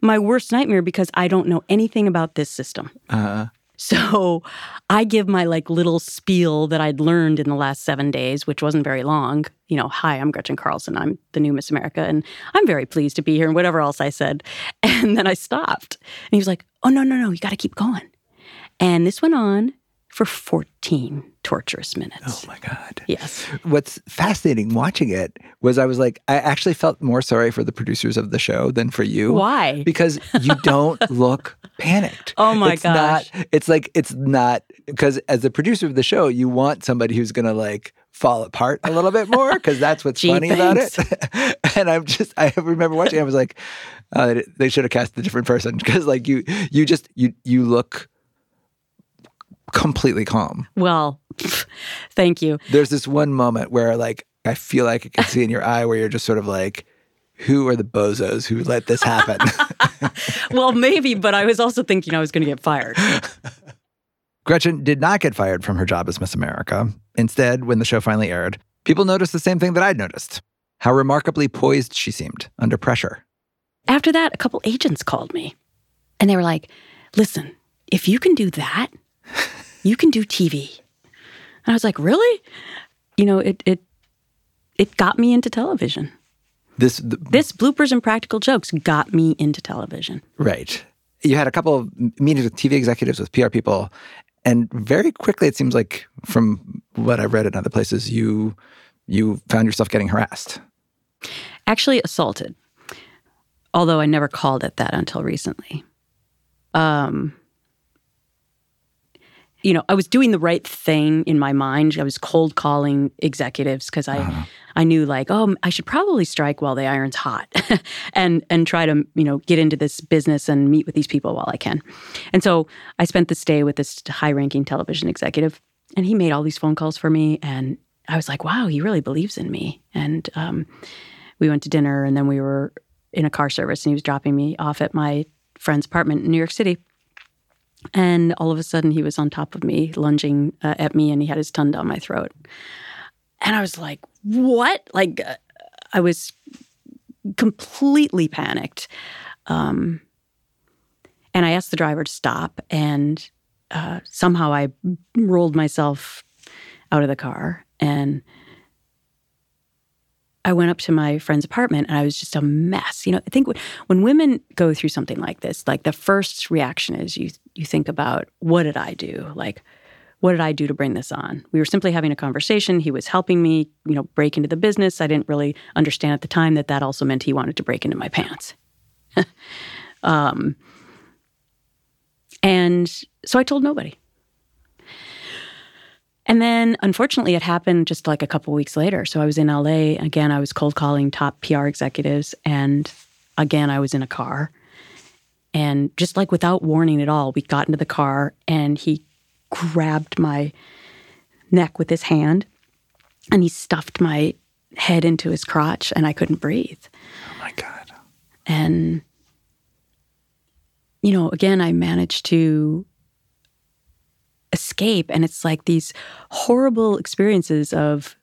my 0.00 0.18
worst 0.18 0.52
nightmare 0.52 0.82
because 0.82 1.10
I 1.14 1.28
don't 1.28 1.48
know 1.48 1.62
anything 1.68 2.06
about 2.06 2.34
this 2.34 2.50
system. 2.50 2.90
Uh-huh. 3.08 3.46
So 3.80 4.42
I 4.90 5.04
give 5.04 5.28
my 5.28 5.44
like 5.44 5.70
little 5.70 6.00
spiel 6.00 6.66
that 6.66 6.80
I'd 6.80 6.98
learned 6.98 7.38
in 7.38 7.48
the 7.48 7.54
last 7.54 7.84
seven 7.84 8.10
days, 8.10 8.44
which 8.44 8.60
wasn't 8.60 8.82
very 8.82 9.04
long. 9.04 9.44
You 9.68 9.76
know, 9.76 9.88
hi, 9.88 10.16
I'm 10.16 10.32
Gretchen 10.32 10.56
Carlson. 10.56 10.96
I'm 10.96 11.16
the 11.32 11.40
new 11.40 11.52
Miss 11.52 11.70
America, 11.70 12.00
and 12.00 12.24
I'm 12.54 12.66
very 12.66 12.86
pleased 12.86 13.14
to 13.16 13.22
be 13.22 13.36
here, 13.36 13.46
and 13.46 13.54
whatever 13.54 13.80
else 13.80 14.00
I 14.00 14.10
said. 14.10 14.42
And 14.82 15.16
then 15.16 15.28
I 15.28 15.34
stopped. 15.34 15.96
And 16.00 16.32
he 16.32 16.38
was 16.38 16.48
like, 16.48 16.64
oh, 16.82 16.88
no, 16.88 17.04
no, 17.04 17.14
no, 17.14 17.30
you 17.30 17.38
got 17.38 17.50
to 17.50 17.56
keep 17.56 17.76
going. 17.76 18.02
And 18.80 19.06
this 19.06 19.20
went 19.22 19.34
on 19.34 19.72
for 20.08 20.24
14 20.24 21.22
torturous 21.44 21.96
minutes. 21.96 22.44
Oh 22.44 22.48
my 22.48 22.58
God. 22.60 23.02
Yes. 23.06 23.44
What's 23.62 24.00
fascinating 24.08 24.74
watching 24.74 25.10
it 25.10 25.36
was 25.60 25.78
I 25.78 25.86
was 25.86 25.98
like, 25.98 26.20
I 26.28 26.36
actually 26.36 26.74
felt 26.74 27.00
more 27.00 27.22
sorry 27.22 27.50
for 27.50 27.62
the 27.62 27.72
producers 27.72 28.16
of 28.16 28.30
the 28.30 28.38
show 28.38 28.70
than 28.70 28.90
for 28.90 29.02
you. 29.02 29.32
Why? 29.32 29.82
Because 29.84 30.18
you 30.40 30.54
don't 30.62 31.00
look 31.10 31.56
panicked. 31.78 32.34
Oh 32.36 32.54
my 32.54 32.72
it's 32.74 32.82
gosh. 32.82 33.30
Not, 33.34 33.46
it's 33.52 33.68
like, 33.68 33.90
it's 33.94 34.12
not, 34.14 34.64
because 34.86 35.18
as 35.28 35.40
the 35.42 35.50
producer 35.50 35.86
of 35.86 35.94
the 35.94 36.02
show, 36.02 36.26
you 36.28 36.48
want 36.48 36.84
somebody 36.84 37.14
who's 37.14 37.30
going 37.32 37.46
to 37.46 37.52
like 37.54 37.94
fall 38.12 38.42
apart 38.42 38.80
a 38.84 38.90
little 38.90 39.12
bit 39.12 39.28
more 39.28 39.54
because 39.54 39.78
that's 39.78 40.04
what's 40.04 40.20
Gee, 40.22 40.28
funny 40.28 40.50
about 40.50 40.76
it. 40.78 40.90
thanks. 40.90 41.54
and 41.76 41.88
I'm 41.88 42.04
just, 42.04 42.32
I 42.36 42.52
remember 42.56 42.96
watching, 42.96 43.20
I 43.20 43.22
was 43.24 43.34
like, 43.34 43.58
uh, 44.16 44.34
they- 44.34 44.44
they 44.58 44.68
should 44.68 44.84
have 44.84 44.90
cast 44.90 45.16
a 45.18 45.22
different 45.22 45.46
person 45.46 45.76
because 45.76 46.06
like 46.06 46.26
you, 46.26 46.42
you 46.72 46.84
just, 46.86 47.08
you, 47.14 47.34
you 47.44 47.64
look 47.64 48.08
completely 49.72 50.24
calm. 50.24 50.66
Well, 50.76 51.20
thank 52.10 52.42
you. 52.42 52.58
there's 52.70 52.90
this 52.90 53.06
one 53.06 53.32
moment 53.32 53.70
where 53.70 53.96
like 53.96 54.26
I 54.44 54.54
feel 54.54 54.84
like 54.84 55.06
I 55.06 55.08
can 55.10 55.24
see 55.24 55.42
in 55.42 55.50
your 55.50 55.64
eye 55.64 55.84
where 55.84 55.96
you're 55.98 56.08
just 56.08 56.24
sort 56.24 56.38
of 56.38 56.46
like, 56.46 56.86
who 57.34 57.68
are 57.68 57.76
the 57.76 57.84
bozos 57.84 58.46
who 58.46 58.64
let 58.64 58.86
this 58.86 59.02
happen? 59.02 59.38
Well, 60.50 60.72
maybe, 60.72 61.14
but 61.14 61.34
I 61.34 61.44
was 61.44 61.60
also 61.60 61.82
thinking 61.82 62.14
I 62.14 62.20
was 62.20 62.32
going 62.32 62.42
to 62.42 62.50
get 62.50 62.60
fired. 62.60 62.96
Gretchen 64.44 64.82
did 64.82 65.00
not 65.00 65.20
get 65.20 65.34
fired 65.34 65.62
from 65.62 65.76
her 65.76 65.84
job 65.84 66.08
as 66.08 66.20
Miss 66.20 66.34
America. 66.34 66.88
Instead, 67.16 67.64
when 67.64 67.78
the 67.78 67.84
show 67.84 68.00
finally 68.00 68.30
aired, 68.30 68.58
people 68.84 69.04
noticed 69.04 69.32
the 69.32 69.38
same 69.38 69.58
thing 69.58 69.74
that 69.74 69.82
I'd 69.82 69.98
noticed 69.98 70.40
how 70.80 70.92
remarkably 70.92 71.48
poised 71.48 71.92
she 71.92 72.10
seemed 72.10 72.48
under 72.58 72.78
pressure. 72.78 73.24
After 73.88 74.10
that, 74.12 74.32
a 74.32 74.38
couple 74.38 74.60
agents 74.64 75.02
called 75.02 75.34
me 75.34 75.54
and 76.20 76.30
they 76.30 76.36
were 76.36 76.42
like, 76.42 76.70
listen, 77.16 77.54
if 77.90 78.08
you 78.08 78.18
can 78.18 78.34
do 78.34 78.50
that, 78.52 78.88
you 79.88 79.96
can 79.96 80.10
do 80.10 80.24
TV. 80.24 80.80
And 81.64 81.72
I 81.72 81.72
was 81.72 81.84
like, 81.84 81.98
really? 81.98 82.40
You 83.16 83.26
know, 83.26 83.38
it, 83.38 83.62
it, 83.66 83.80
it 84.76 84.96
got 84.96 85.18
me 85.18 85.32
into 85.32 85.50
television. 85.50 86.12
This, 86.78 86.98
th- 87.00 87.14
This 87.30 87.52
bloopers 87.52 87.90
and 87.92 88.02
practical 88.02 88.38
jokes 88.40 88.70
got 88.70 89.12
me 89.12 89.34
into 89.38 89.60
television. 89.60 90.22
right. 90.38 90.84
You 91.24 91.34
had 91.34 91.48
a 91.48 91.50
couple 91.50 91.74
of 91.74 91.90
meetings 92.20 92.44
with 92.44 92.54
TV 92.54 92.72
executives, 92.74 93.18
with 93.18 93.32
PR 93.32 93.48
people, 93.48 93.90
and 94.44 94.70
very 94.72 95.10
quickly, 95.10 95.48
it 95.48 95.56
seems 95.56 95.74
like 95.74 96.06
from 96.24 96.80
what 96.94 97.18
I've 97.18 97.32
read 97.32 97.44
in 97.46 97.56
other 97.56 97.70
places, 97.70 98.08
you 98.08 98.54
you 99.08 99.40
found 99.48 99.66
yourself 99.66 99.88
getting 99.88 100.06
harassed. 100.06 100.60
Actually, 101.66 102.00
assaulted, 102.04 102.54
although 103.74 103.98
I 103.98 104.06
never 104.06 104.28
called 104.28 104.62
it 104.62 104.76
that 104.76 104.94
until 104.94 105.24
recently. 105.24 105.82
Um, 106.72 107.34
you 109.62 109.72
know, 109.72 109.82
I 109.88 109.94
was 109.94 110.06
doing 110.06 110.30
the 110.30 110.38
right 110.38 110.66
thing 110.66 111.24
in 111.24 111.38
my 111.38 111.52
mind. 111.52 111.96
I 111.98 112.04
was 112.04 112.16
cold 112.18 112.54
calling 112.54 113.10
executives 113.18 113.86
because 113.86 114.06
I, 114.06 114.46
I 114.76 114.84
knew 114.84 115.04
like, 115.04 115.30
oh, 115.30 115.56
I 115.62 115.70
should 115.70 115.86
probably 115.86 116.24
strike 116.24 116.62
while 116.62 116.76
the 116.76 116.86
iron's 116.86 117.16
hot, 117.16 117.48
and 118.12 118.44
and 118.50 118.66
try 118.66 118.86
to 118.86 119.04
you 119.14 119.24
know 119.24 119.38
get 119.38 119.58
into 119.58 119.76
this 119.76 120.00
business 120.00 120.48
and 120.48 120.70
meet 120.70 120.86
with 120.86 120.94
these 120.94 121.08
people 121.08 121.34
while 121.34 121.48
I 121.48 121.56
can. 121.56 121.82
And 122.32 122.42
so 122.42 122.68
I 122.98 123.04
spent 123.04 123.28
this 123.28 123.44
day 123.44 123.64
with 123.64 123.76
this 123.76 124.00
high-ranking 124.08 124.64
television 124.64 125.08
executive, 125.08 125.60
and 125.96 126.06
he 126.06 126.14
made 126.14 126.30
all 126.30 126.42
these 126.42 126.58
phone 126.58 126.76
calls 126.76 126.96
for 126.96 127.10
me, 127.10 127.40
and 127.42 127.78
I 128.08 128.16
was 128.16 128.28
like, 128.28 128.44
wow, 128.44 128.68
he 128.68 128.80
really 128.80 129.00
believes 129.00 129.36
in 129.36 129.50
me. 129.50 129.82
And 129.92 130.28
um, 130.34 130.66
we 131.40 131.48
went 131.48 131.64
to 131.64 131.68
dinner, 131.68 132.04
and 132.04 132.16
then 132.16 132.26
we 132.26 132.40
were 132.40 132.72
in 133.12 133.24
a 133.24 133.30
car 133.30 133.50
service, 133.50 133.84
and 133.84 133.90
he 133.90 133.94
was 133.94 134.02
dropping 134.02 134.36
me 134.36 134.56
off 134.58 134.80
at 134.80 134.94
my 134.94 135.24
friend's 135.58 135.86
apartment 135.86 136.24
in 136.24 136.30
New 136.30 136.38
York 136.38 136.52
City. 136.52 136.78
And 137.94 138.34
all 138.38 138.50
of 138.50 138.58
a 138.58 138.62
sudden, 138.62 138.90
he 138.90 139.02
was 139.02 139.18
on 139.18 139.30
top 139.30 139.54
of 139.54 139.62
me, 139.62 139.92
lunging 139.94 140.52
uh, 140.62 140.74
at 140.78 140.94
me, 140.94 141.10
and 141.10 141.22
he 141.22 141.28
had 141.28 141.36
his 141.36 141.50
tongue 141.50 141.70
down 141.70 141.86
my 141.86 141.98
throat. 141.98 142.32
And 143.40 143.54
I 143.54 143.60
was 143.60 143.78
like, 143.78 144.00
what? 144.22 144.88
Like, 144.92 145.20
uh, 145.24 145.36
I 145.92 146.00
was 146.00 146.32
completely 147.36 148.28
panicked. 148.28 148.88
Um, 149.46 150.00
and 151.32 151.46
I 151.46 151.50
asked 151.52 151.70
the 151.70 151.76
driver 151.76 152.04
to 152.04 152.10
stop, 152.10 152.60
and 152.68 153.30
uh, 153.70 154.00
somehow 154.04 154.52
I 154.52 154.68
rolled 155.16 155.54
myself 155.54 156.24
out 156.90 157.02
of 157.02 157.08
the 157.08 157.16
car. 157.16 157.64
And 157.78 158.22
I 160.48 160.54
went 160.54 160.70
up 160.70 160.78
to 160.78 160.92
my 160.92 161.18
friend's 161.18 161.44
apartment 161.44 161.88
and 161.90 161.98
I 161.98 162.04
was 162.04 162.18
just 162.18 162.34
a 162.34 162.40
mess. 162.40 163.04
You 163.04 163.12
know, 163.12 163.18
I 163.18 163.30
think 163.30 163.48
when, 163.86 164.00
women 164.00 164.40
go 164.54 164.72
through 164.72 164.88
something 164.88 165.18
like 165.18 165.40
this, 165.40 165.62
like 165.68 165.82
the 165.82 165.92
first 165.92 166.50
reaction 166.50 166.94
is 166.94 167.18
you 167.18 167.28
you 167.54 167.66
think 167.66 167.86
about 167.86 168.30
what 168.38 168.62
did 168.62 168.78
I 168.78 168.94
do? 168.94 169.30
Like 169.34 169.62
what 170.20 170.32
did 170.32 170.40
I 170.40 170.52
do 170.52 170.66
to 170.66 170.72
bring 170.72 170.94
this 170.94 171.12
on? 171.12 171.44
We 171.52 171.58
were 171.58 171.66
simply 171.66 171.92
having 171.92 172.12
a 172.12 172.16
conversation. 172.16 172.80
He 172.80 172.90
was 172.90 173.06
helping 173.06 173.42
me, 173.42 173.68
you 173.84 173.94
know, 173.94 174.04
break 174.14 174.38
into 174.38 174.48
the 174.48 174.56
business. 174.56 175.02
I 175.02 175.06
didn't 175.06 175.28
really 175.28 175.54
understand 175.76 176.14
at 176.14 176.22
the 176.22 176.28
time 176.28 176.54
that 176.54 176.68
that 176.68 176.82
also 176.82 177.04
meant 177.04 177.24
he 177.24 177.34
wanted 177.34 177.58
to 177.58 177.62
break 177.62 177.84
into 177.84 177.98
my 177.98 178.08
pants. 178.08 178.54
um, 180.02 180.56
and 182.42 182.90
so 183.26 183.38
I 183.38 183.42
told 183.42 183.62
nobody. 183.62 183.92
And 186.28 186.42
then 186.42 186.76
unfortunately, 186.82 187.34
it 187.34 187.42
happened 187.42 187.86
just 187.86 188.06
like 188.06 188.22
a 188.22 188.26
couple 188.26 188.52
weeks 188.52 188.76
later. 188.76 189.06
So 189.06 189.20
I 189.20 189.26
was 189.26 189.38
in 189.38 189.46
LA. 189.46 189.96
Again, 189.98 190.30
I 190.30 190.38
was 190.38 190.52
cold 190.52 190.74
calling 190.74 191.10
top 191.10 191.40
PR 191.40 191.66
executives. 191.66 192.34
And 192.44 192.92
again, 193.38 193.70
I 193.70 193.80
was 193.80 193.94
in 193.94 194.02
a 194.02 194.06
car. 194.06 194.52
And 195.54 195.96
just 195.96 196.18
like 196.18 196.30
without 196.30 196.62
warning 196.62 197.00
at 197.00 197.08
all, 197.08 197.32
we 197.32 197.40
got 197.40 197.66
into 197.66 197.78
the 197.78 197.86
car 197.86 198.34
and 198.46 198.76
he 198.76 199.02
grabbed 199.50 200.18
my 200.18 200.52
neck 201.50 201.78
with 201.78 201.88
his 201.88 202.02
hand 202.02 202.44
and 203.32 203.42
he 203.42 203.48
stuffed 203.48 203.98
my 203.98 204.34
head 204.76 205.06
into 205.06 205.30
his 205.30 205.44
crotch 205.44 205.94
and 205.96 206.06
I 206.06 206.12
couldn't 206.12 206.36
breathe. 206.36 206.82
Oh 207.30 207.38
my 207.40 207.52
God. 207.52 207.90
And, 208.46 209.00
you 211.00 211.12
know, 211.12 211.30
again, 211.30 211.62
I 211.62 211.72
managed 211.72 212.26
to 212.26 212.84
escape. 214.52 215.10
And 215.10 215.24
it's 215.24 215.44
like 215.44 215.64
these 215.64 215.92
horrible 216.30 216.96
experiences 216.96 217.72
of 217.72 218.16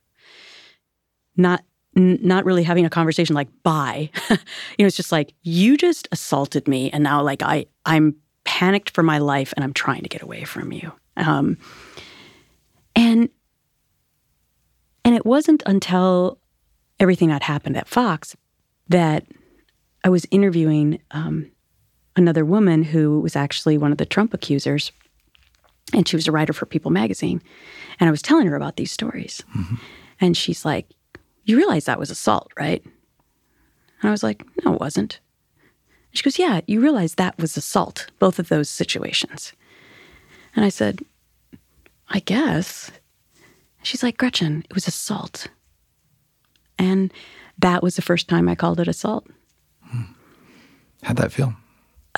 not 1.37 1.63
n- 1.95 2.19
not 2.21 2.45
really 2.45 2.63
having 2.63 2.85
a 2.85 2.89
conversation 2.89 3.35
like 3.35 3.49
bye 3.63 4.09
you 4.29 4.37
know 4.79 4.85
it's 4.85 4.95
just 4.95 5.11
like 5.11 5.33
you 5.43 5.77
just 5.77 6.07
assaulted 6.11 6.67
me 6.67 6.89
and 6.91 7.03
now 7.03 7.21
like 7.21 7.41
i 7.41 7.65
i'm 7.85 8.15
panicked 8.43 8.89
for 8.91 9.03
my 9.03 9.17
life 9.17 9.53
and 9.55 9.63
i'm 9.63 9.73
trying 9.73 10.03
to 10.03 10.09
get 10.09 10.21
away 10.21 10.43
from 10.43 10.71
you 10.71 10.91
um 11.17 11.57
and 12.95 13.29
and 15.03 15.15
it 15.15 15.25
wasn't 15.25 15.63
until 15.65 16.39
everything 16.99 17.29
that 17.29 17.43
happened 17.43 17.77
at 17.77 17.87
fox 17.87 18.35
that 18.87 19.25
i 20.03 20.09
was 20.09 20.25
interviewing 20.31 20.99
um, 21.11 21.51
another 22.15 22.45
woman 22.45 22.83
who 22.83 23.19
was 23.19 23.35
actually 23.35 23.77
one 23.77 23.91
of 23.91 23.97
the 23.97 24.05
trump 24.05 24.33
accusers 24.33 24.91
and 25.93 26.07
she 26.07 26.15
was 26.15 26.27
a 26.27 26.31
writer 26.31 26.53
for 26.53 26.65
People 26.65 26.91
magazine. 26.91 27.41
And 27.99 28.07
I 28.07 28.11
was 28.11 28.21
telling 28.21 28.47
her 28.47 28.55
about 28.55 28.77
these 28.77 28.91
stories. 28.91 29.43
Mm-hmm. 29.55 29.75
And 30.19 30.37
she's 30.37 30.65
like, 30.65 30.87
You 31.43 31.57
realize 31.57 31.85
that 31.85 31.99
was 31.99 32.09
assault, 32.09 32.51
right? 32.57 32.83
And 32.83 34.09
I 34.09 34.11
was 34.11 34.23
like, 34.23 34.43
No, 34.63 34.73
it 34.73 34.79
wasn't. 34.79 35.19
And 36.09 36.17
she 36.17 36.23
goes, 36.23 36.39
Yeah, 36.39 36.61
you 36.67 36.81
realize 36.81 37.15
that 37.15 37.37
was 37.37 37.55
assault, 37.57 38.07
both 38.19 38.39
of 38.39 38.49
those 38.49 38.69
situations. 38.69 39.53
And 40.55 40.65
I 40.65 40.69
said, 40.69 40.99
I 42.09 42.19
guess. 42.19 42.91
She's 43.83 44.01
like, 44.01 44.17
Gretchen, 44.17 44.63
it 44.69 44.73
was 44.73 44.87
assault. 44.87 45.47
And 46.79 47.13
that 47.57 47.83
was 47.83 47.95
the 47.95 48.01
first 48.01 48.27
time 48.27 48.49
I 48.49 48.55
called 48.55 48.79
it 48.79 48.87
assault. 48.87 49.27
Hmm. 49.83 50.01
How'd 51.03 51.17
that 51.17 51.31
feel? 51.31 51.53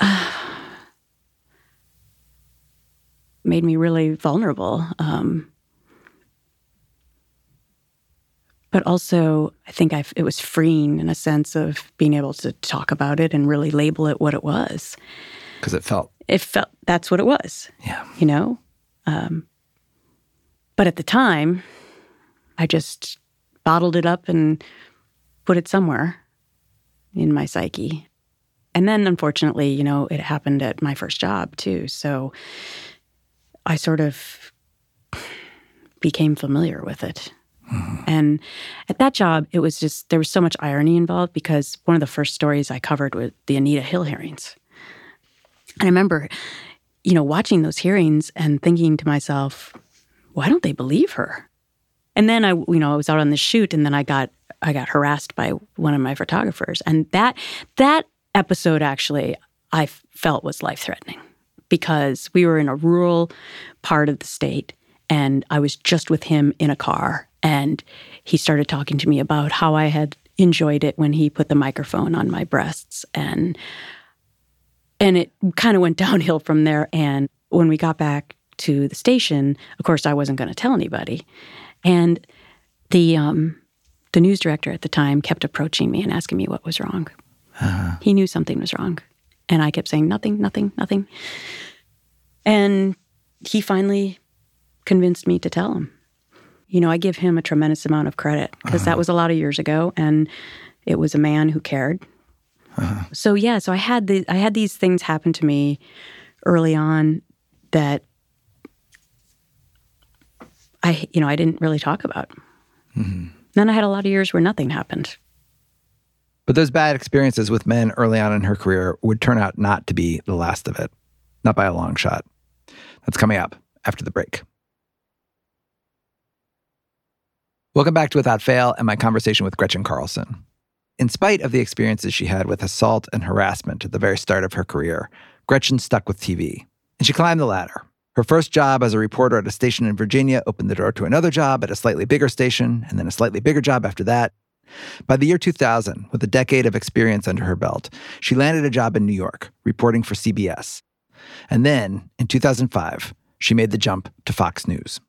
made 3.48 3.64
me 3.64 3.76
really 3.76 4.14
vulnerable. 4.14 4.86
Um, 4.98 5.50
but 8.70 8.86
also, 8.86 9.52
I 9.66 9.72
think 9.72 9.92
I've, 9.92 10.12
it 10.14 10.22
was 10.22 10.38
freeing 10.38 11.00
in 11.00 11.08
a 11.08 11.14
sense 11.14 11.56
of 11.56 11.90
being 11.96 12.14
able 12.14 12.34
to 12.34 12.52
talk 12.52 12.90
about 12.90 13.18
it 13.18 13.32
and 13.32 13.48
really 13.48 13.70
label 13.70 14.06
it 14.06 14.20
what 14.20 14.34
it 14.34 14.44
was. 14.44 14.96
Because 15.58 15.74
it 15.74 15.82
felt. 15.82 16.12
It 16.28 16.40
felt 16.40 16.68
that's 16.86 17.10
what 17.10 17.20
it 17.20 17.26
was. 17.26 17.70
Yeah. 17.84 18.06
You 18.18 18.26
know? 18.26 18.58
Um, 19.06 19.46
but 20.76 20.86
at 20.86 20.96
the 20.96 21.02
time, 21.02 21.62
I 22.58 22.66
just 22.66 23.18
bottled 23.64 23.96
it 23.96 24.04
up 24.04 24.28
and 24.28 24.62
put 25.46 25.56
it 25.56 25.66
somewhere 25.66 26.16
in 27.14 27.32
my 27.32 27.46
psyche. 27.46 28.06
And 28.74 28.86
then, 28.86 29.06
unfortunately, 29.06 29.70
you 29.70 29.82
know, 29.82 30.06
it 30.10 30.20
happened 30.20 30.62
at 30.62 30.82
my 30.82 30.94
first 30.94 31.18
job 31.18 31.56
too. 31.56 31.88
So 31.88 32.32
I 33.66 33.76
sort 33.76 34.00
of 34.00 34.52
became 36.00 36.36
familiar 36.36 36.82
with 36.82 37.02
it. 37.04 37.32
Mm-hmm. 37.72 38.04
And 38.06 38.40
at 38.88 38.98
that 38.98 39.14
job, 39.14 39.46
it 39.52 39.60
was 39.60 39.78
just, 39.78 40.08
there 40.08 40.18
was 40.18 40.30
so 40.30 40.40
much 40.40 40.56
irony 40.60 40.96
involved 40.96 41.32
because 41.32 41.76
one 41.84 41.94
of 41.94 42.00
the 42.00 42.06
first 42.06 42.34
stories 42.34 42.70
I 42.70 42.78
covered 42.78 43.14
was 43.14 43.30
the 43.46 43.56
Anita 43.56 43.82
Hill 43.82 44.04
hearings. 44.04 44.56
And 45.74 45.82
I 45.82 45.86
remember, 45.86 46.28
you 47.04 47.14
know, 47.14 47.22
watching 47.22 47.62
those 47.62 47.78
hearings 47.78 48.32
and 48.34 48.62
thinking 48.62 48.96
to 48.96 49.06
myself, 49.06 49.74
why 50.32 50.48
don't 50.48 50.62
they 50.62 50.72
believe 50.72 51.12
her? 51.12 51.48
And 52.16 52.28
then 52.28 52.44
I, 52.44 52.50
you 52.50 52.78
know, 52.78 52.92
I 52.92 52.96
was 52.96 53.08
out 53.08 53.20
on 53.20 53.30
the 53.30 53.36
shoot 53.36 53.74
and 53.74 53.84
then 53.84 53.94
I 53.94 54.02
got, 54.02 54.30
I 54.62 54.72
got 54.72 54.88
harassed 54.88 55.34
by 55.34 55.50
one 55.76 55.94
of 55.94 56.00
my 56.00 56.14
photographers. 56.14 56.80
And 56.86 57.08
that, 57.10 57.36
that 57.76 58.06
episode 58.34 58.82
actually, 58.82 59.36
I 59.72 59.86
felt 59.86 60.42
was 60.42 60.62
life 60.62 60.80
threatening 60.80 61.20
because 61.68 62.30
we 62.34 62.46
were 62.46 62.58
in 62.58 62.68
a 62.68 62.74
rural 62.74 63.30
part 63.82 64.08
of 64.08 64.18
the 64.18 64.26
state 64.26 64.72
and 65.10 65.44
I 65.50 65.58
was 65.58 65.76
just 65.76 66.10
with 66.10 66.24
him 66.24 66.52
in 66.58 66.70
a 66.70 66.76
car 66.76 67.28
and 67.42 67.82
he 68.24 68.36
started 68.36 68.68
talking 68.68 68.98
to 68.98 69.08
me 69.08 69.20
about 69.20 69.52
how 69.52 69.74
I 69.74 69.86
had 69.86 70.16
enjoyed 70.36 70.84
it 70.84 70.98
when 70.98 71.12
he 71.12 71.30
put 71.30 71.48
the 71.48 71.54
microphone 71.54 72.14
on 72.14 72.30
my 72.30 72.44
breasts 72.44 73.04
and 73.14 73.56
and 75.00 75.16
it 75.16 75.30
kind 75.56 75.76
of 75.76 75.82
went 75.82 75.96
downhill 76.04 76.40
from 76.40 76.64
there 76.64 76.88
and 76.92 77.28
when 77.48 77.68
we 77.68 77.76
got 77.76 77.98
back 77.98 78.36
to 78.58 78.88
the 78.88 78.94
station 78.94 79.56
of 79.78 79.84
course 79.84 80.06
I 80.06 80.14
wasn't 80.14 80.38
going 80.38 80.48
to 80.48 80.54
tell 80.54 80.74
anybody 80.74 81.26
and 81.84 82.24
the 82.90 83.16
um 83.16 83.60
the 84.12 84.20
news 84.20 84.40
director 84.40 84.72
at 84.72 84.82
the 84.82 84.88
time 84.88 85.22
kept 85.22 85.44
approaching 85.44 85.90
me 85.90 86.02
and 86.02 86.12
asking 86.12 86.38
me 86.38 86.46
what 86.46 86.64
was 86.64 86.80
wrong. 86.80 87.08
Uh-huh. 87.60 87.96
He 88.00 88.14
knew 88.14 88.26
something 88.26 88.58
was 88.58 88.72
wrong. 88.74 88.98
And 89.48 89.62
I 89.62 89.70
kept 89.70 89.88
saying, 89.88 90.08
nothing, 90.08 90.40
nothing, 90.40 90.72
nothing. 90.76 91.06
And 92.44 92.96
he 93.46 93.60
finally 93.60 94.18
convinced 94.84 95.26
me 95.26 95.38
to 95.38 95.50
tell 95.50 95.74
him. 95.74 95.92
You 96.68 96.80
know, 96.80 96.90
I 96.90 96.98
give 96.98 97.16
him 97.16 97.38
a 97.38 97.42
tremendous 97.42 97.86
amount 97.86 98.08
of 98.08 98.16
credit 98.16 98.54
because 98.64 98.82
uh-huh. 98.82 98.90
that 98.90 98.98
was 98.98 99.08
a 99.08 99.14
lot 99.14 99.30
of 99.30 99.36
years 99.36 99.58
ago. 99.58 99.92
And 99.96 100.28
it 100.84 100.98
was 100.98 101.14
a 101.14 101.18
man 101.18 101.48
who 101.48 101.60
cared. 101.60 102.02
Uh-huh. 102.76 103.04
So 103.12 103.34
yeah, 103.34 103.58
so 103.58 103.72
I 103.72 103.76
had 103.76 104.06
the 104.06 104.24
I 104.28 104.36
had 104.36 104.54
these 104.54 104.76
things 104.76 105.02
happen 105.02 105.32
to 105.34 105.44
me 105.44 105.80
early 106.46 106.74
on 106.74 107.22
that 107.72 108.04
I 110.82 111.08
you 111.12 111.20
know 111.20 111.28
I 111.28 111.36
didn't 111.36 111.60
really 111.60 111.78
talk 111.78 112.04
about. 112.04 112.30
Mm-hmm. 112.96 113.28
Then 113.54 113.68
I 113.68 113.72
had 113.72 113.84
a 113.84 113.88
lot 113.88 114.00
of 114.00 114.06
years 114.06 114.32
where 114.32 114.40
nothing 114.40 114.70
happened. 114.70 115.16
But 116.48 116.54
those 116.54 116.70
bad 116.70 116.96
experiences 116.96 117.50
with 117.50 117.66
men 117.66 117.92
early 117.98 118.18
on 118.18 118.32
in 118.32 118.40
her 118.44 118.56
career 118.56 118.96
would 119.02 119.20
turn 119.20 119.36
out 119.36 119.58
not 119.58 119.86
to 119.86 119.92
be 119.92 120.22
the 120.24 120.34
last 120.34 120.66
of 120.66 120.78
it, 120.78 120.90
not 121.44 121.54
by 121.54 121.66
a 121.66 121.74
long 121.74 121.94
shot. 121.94 122.24
That's 123.04 123.18
coming 123.18 123.36
up 123.36 123.54
after 123.84 124.02
the 124.02 124.10
break. 124.10 124.40
Welcome 127.74 127.92
back 127.92 128.08
to 128.12 128.18
Without 128.18 128.40
Fail 128.40 128.74
and 128.78 128.86
my 128.86 128.96
conversation 128.96 129.44
with 129.44 129.58
Gretchen 129.58 129.84
Carlson. 129.84 130.42
In 130.98 131.10
spite 131.10 131.42
of 131.42 131.52
the 131.52 131.60
experiences 131.60 132.14
she 132.14 132.24
had 132.24 132.46
with 132.46 132.62
assault 132.62 133.08
and 133.12 133.24
harassment 133.24 133.84
at 133.84 133.92
the 133.92 133.98
very 133.98 134.16
start 134.16 134.42
of 134.42 134.54
her 134.54 134.64
career, 134.64 135.10
Gretchen 135.46 135.78
stuck 135.78 136.08
with 136.08 136.18
TV 136.18 136.64
and 136.98 137.06
she 137.06 137.12
climbed 137.12 137.40
the 137.40 137.44
ladder. 137.44 137.82
Her 138.16 138.24
first 138.24 138.52
job 138.52 138.82
as 138.82 138.94
a 138.94 138.98
reporter 138.98 139.36
at 139.36 139.46
a 139.46 139.50
station 139.50 139.84
in 139.84 139.98
Virginia 139.98 140.42
opened 140.46 140.70
the 140.70 140.74
door 140.76 140.92
to 140.92 141.04
another 141.04 141.30
job 141.30 141.62
at 141.62 141.70
a 141.70 141.76
slightly 141.76 142.06
bigger 142.06 142.30
station, 142.30 142.86
and 142.88 142.98
then 142.98 143.06
a 143.06 143.10
slightly 143.10 143.40
bigger 143.40 143.60
job 143.60 143.84
after 143.84 144.02
that. 144.04 144.32
By 145.06 145.16
the 145.16 145.26
year 145.26 145.38
2000, 145.38 146.06
with 146.12 146.22
a 146.22 146.26
decade 146.26 146.66
of 146.66 146.74
experience 146.74 147.28
under 147.28 147.44
her 147.44 147.56
belt, 147.56 147.90
she 148.20 148.34
landed 148.34 148.64
a 148.64 148.70
job 148.70 148.96
in 148.96 149.06
New 149.06 149.12
York, 149.12 149.52
reporting 149.64 150.02
for 150.02 150.14
CBS. 150.14 150.82
And 151.50 151.64
then, 151.64 152.10
in 152.18 152.26
2005, 152.26 153.14
she 153.38 153.54
made 153.54 153.70
the 153.70 153.78
jump 153.78 154.08
to 154.24 154.32
Fox 154.32 154.66
News. 154.66 155.00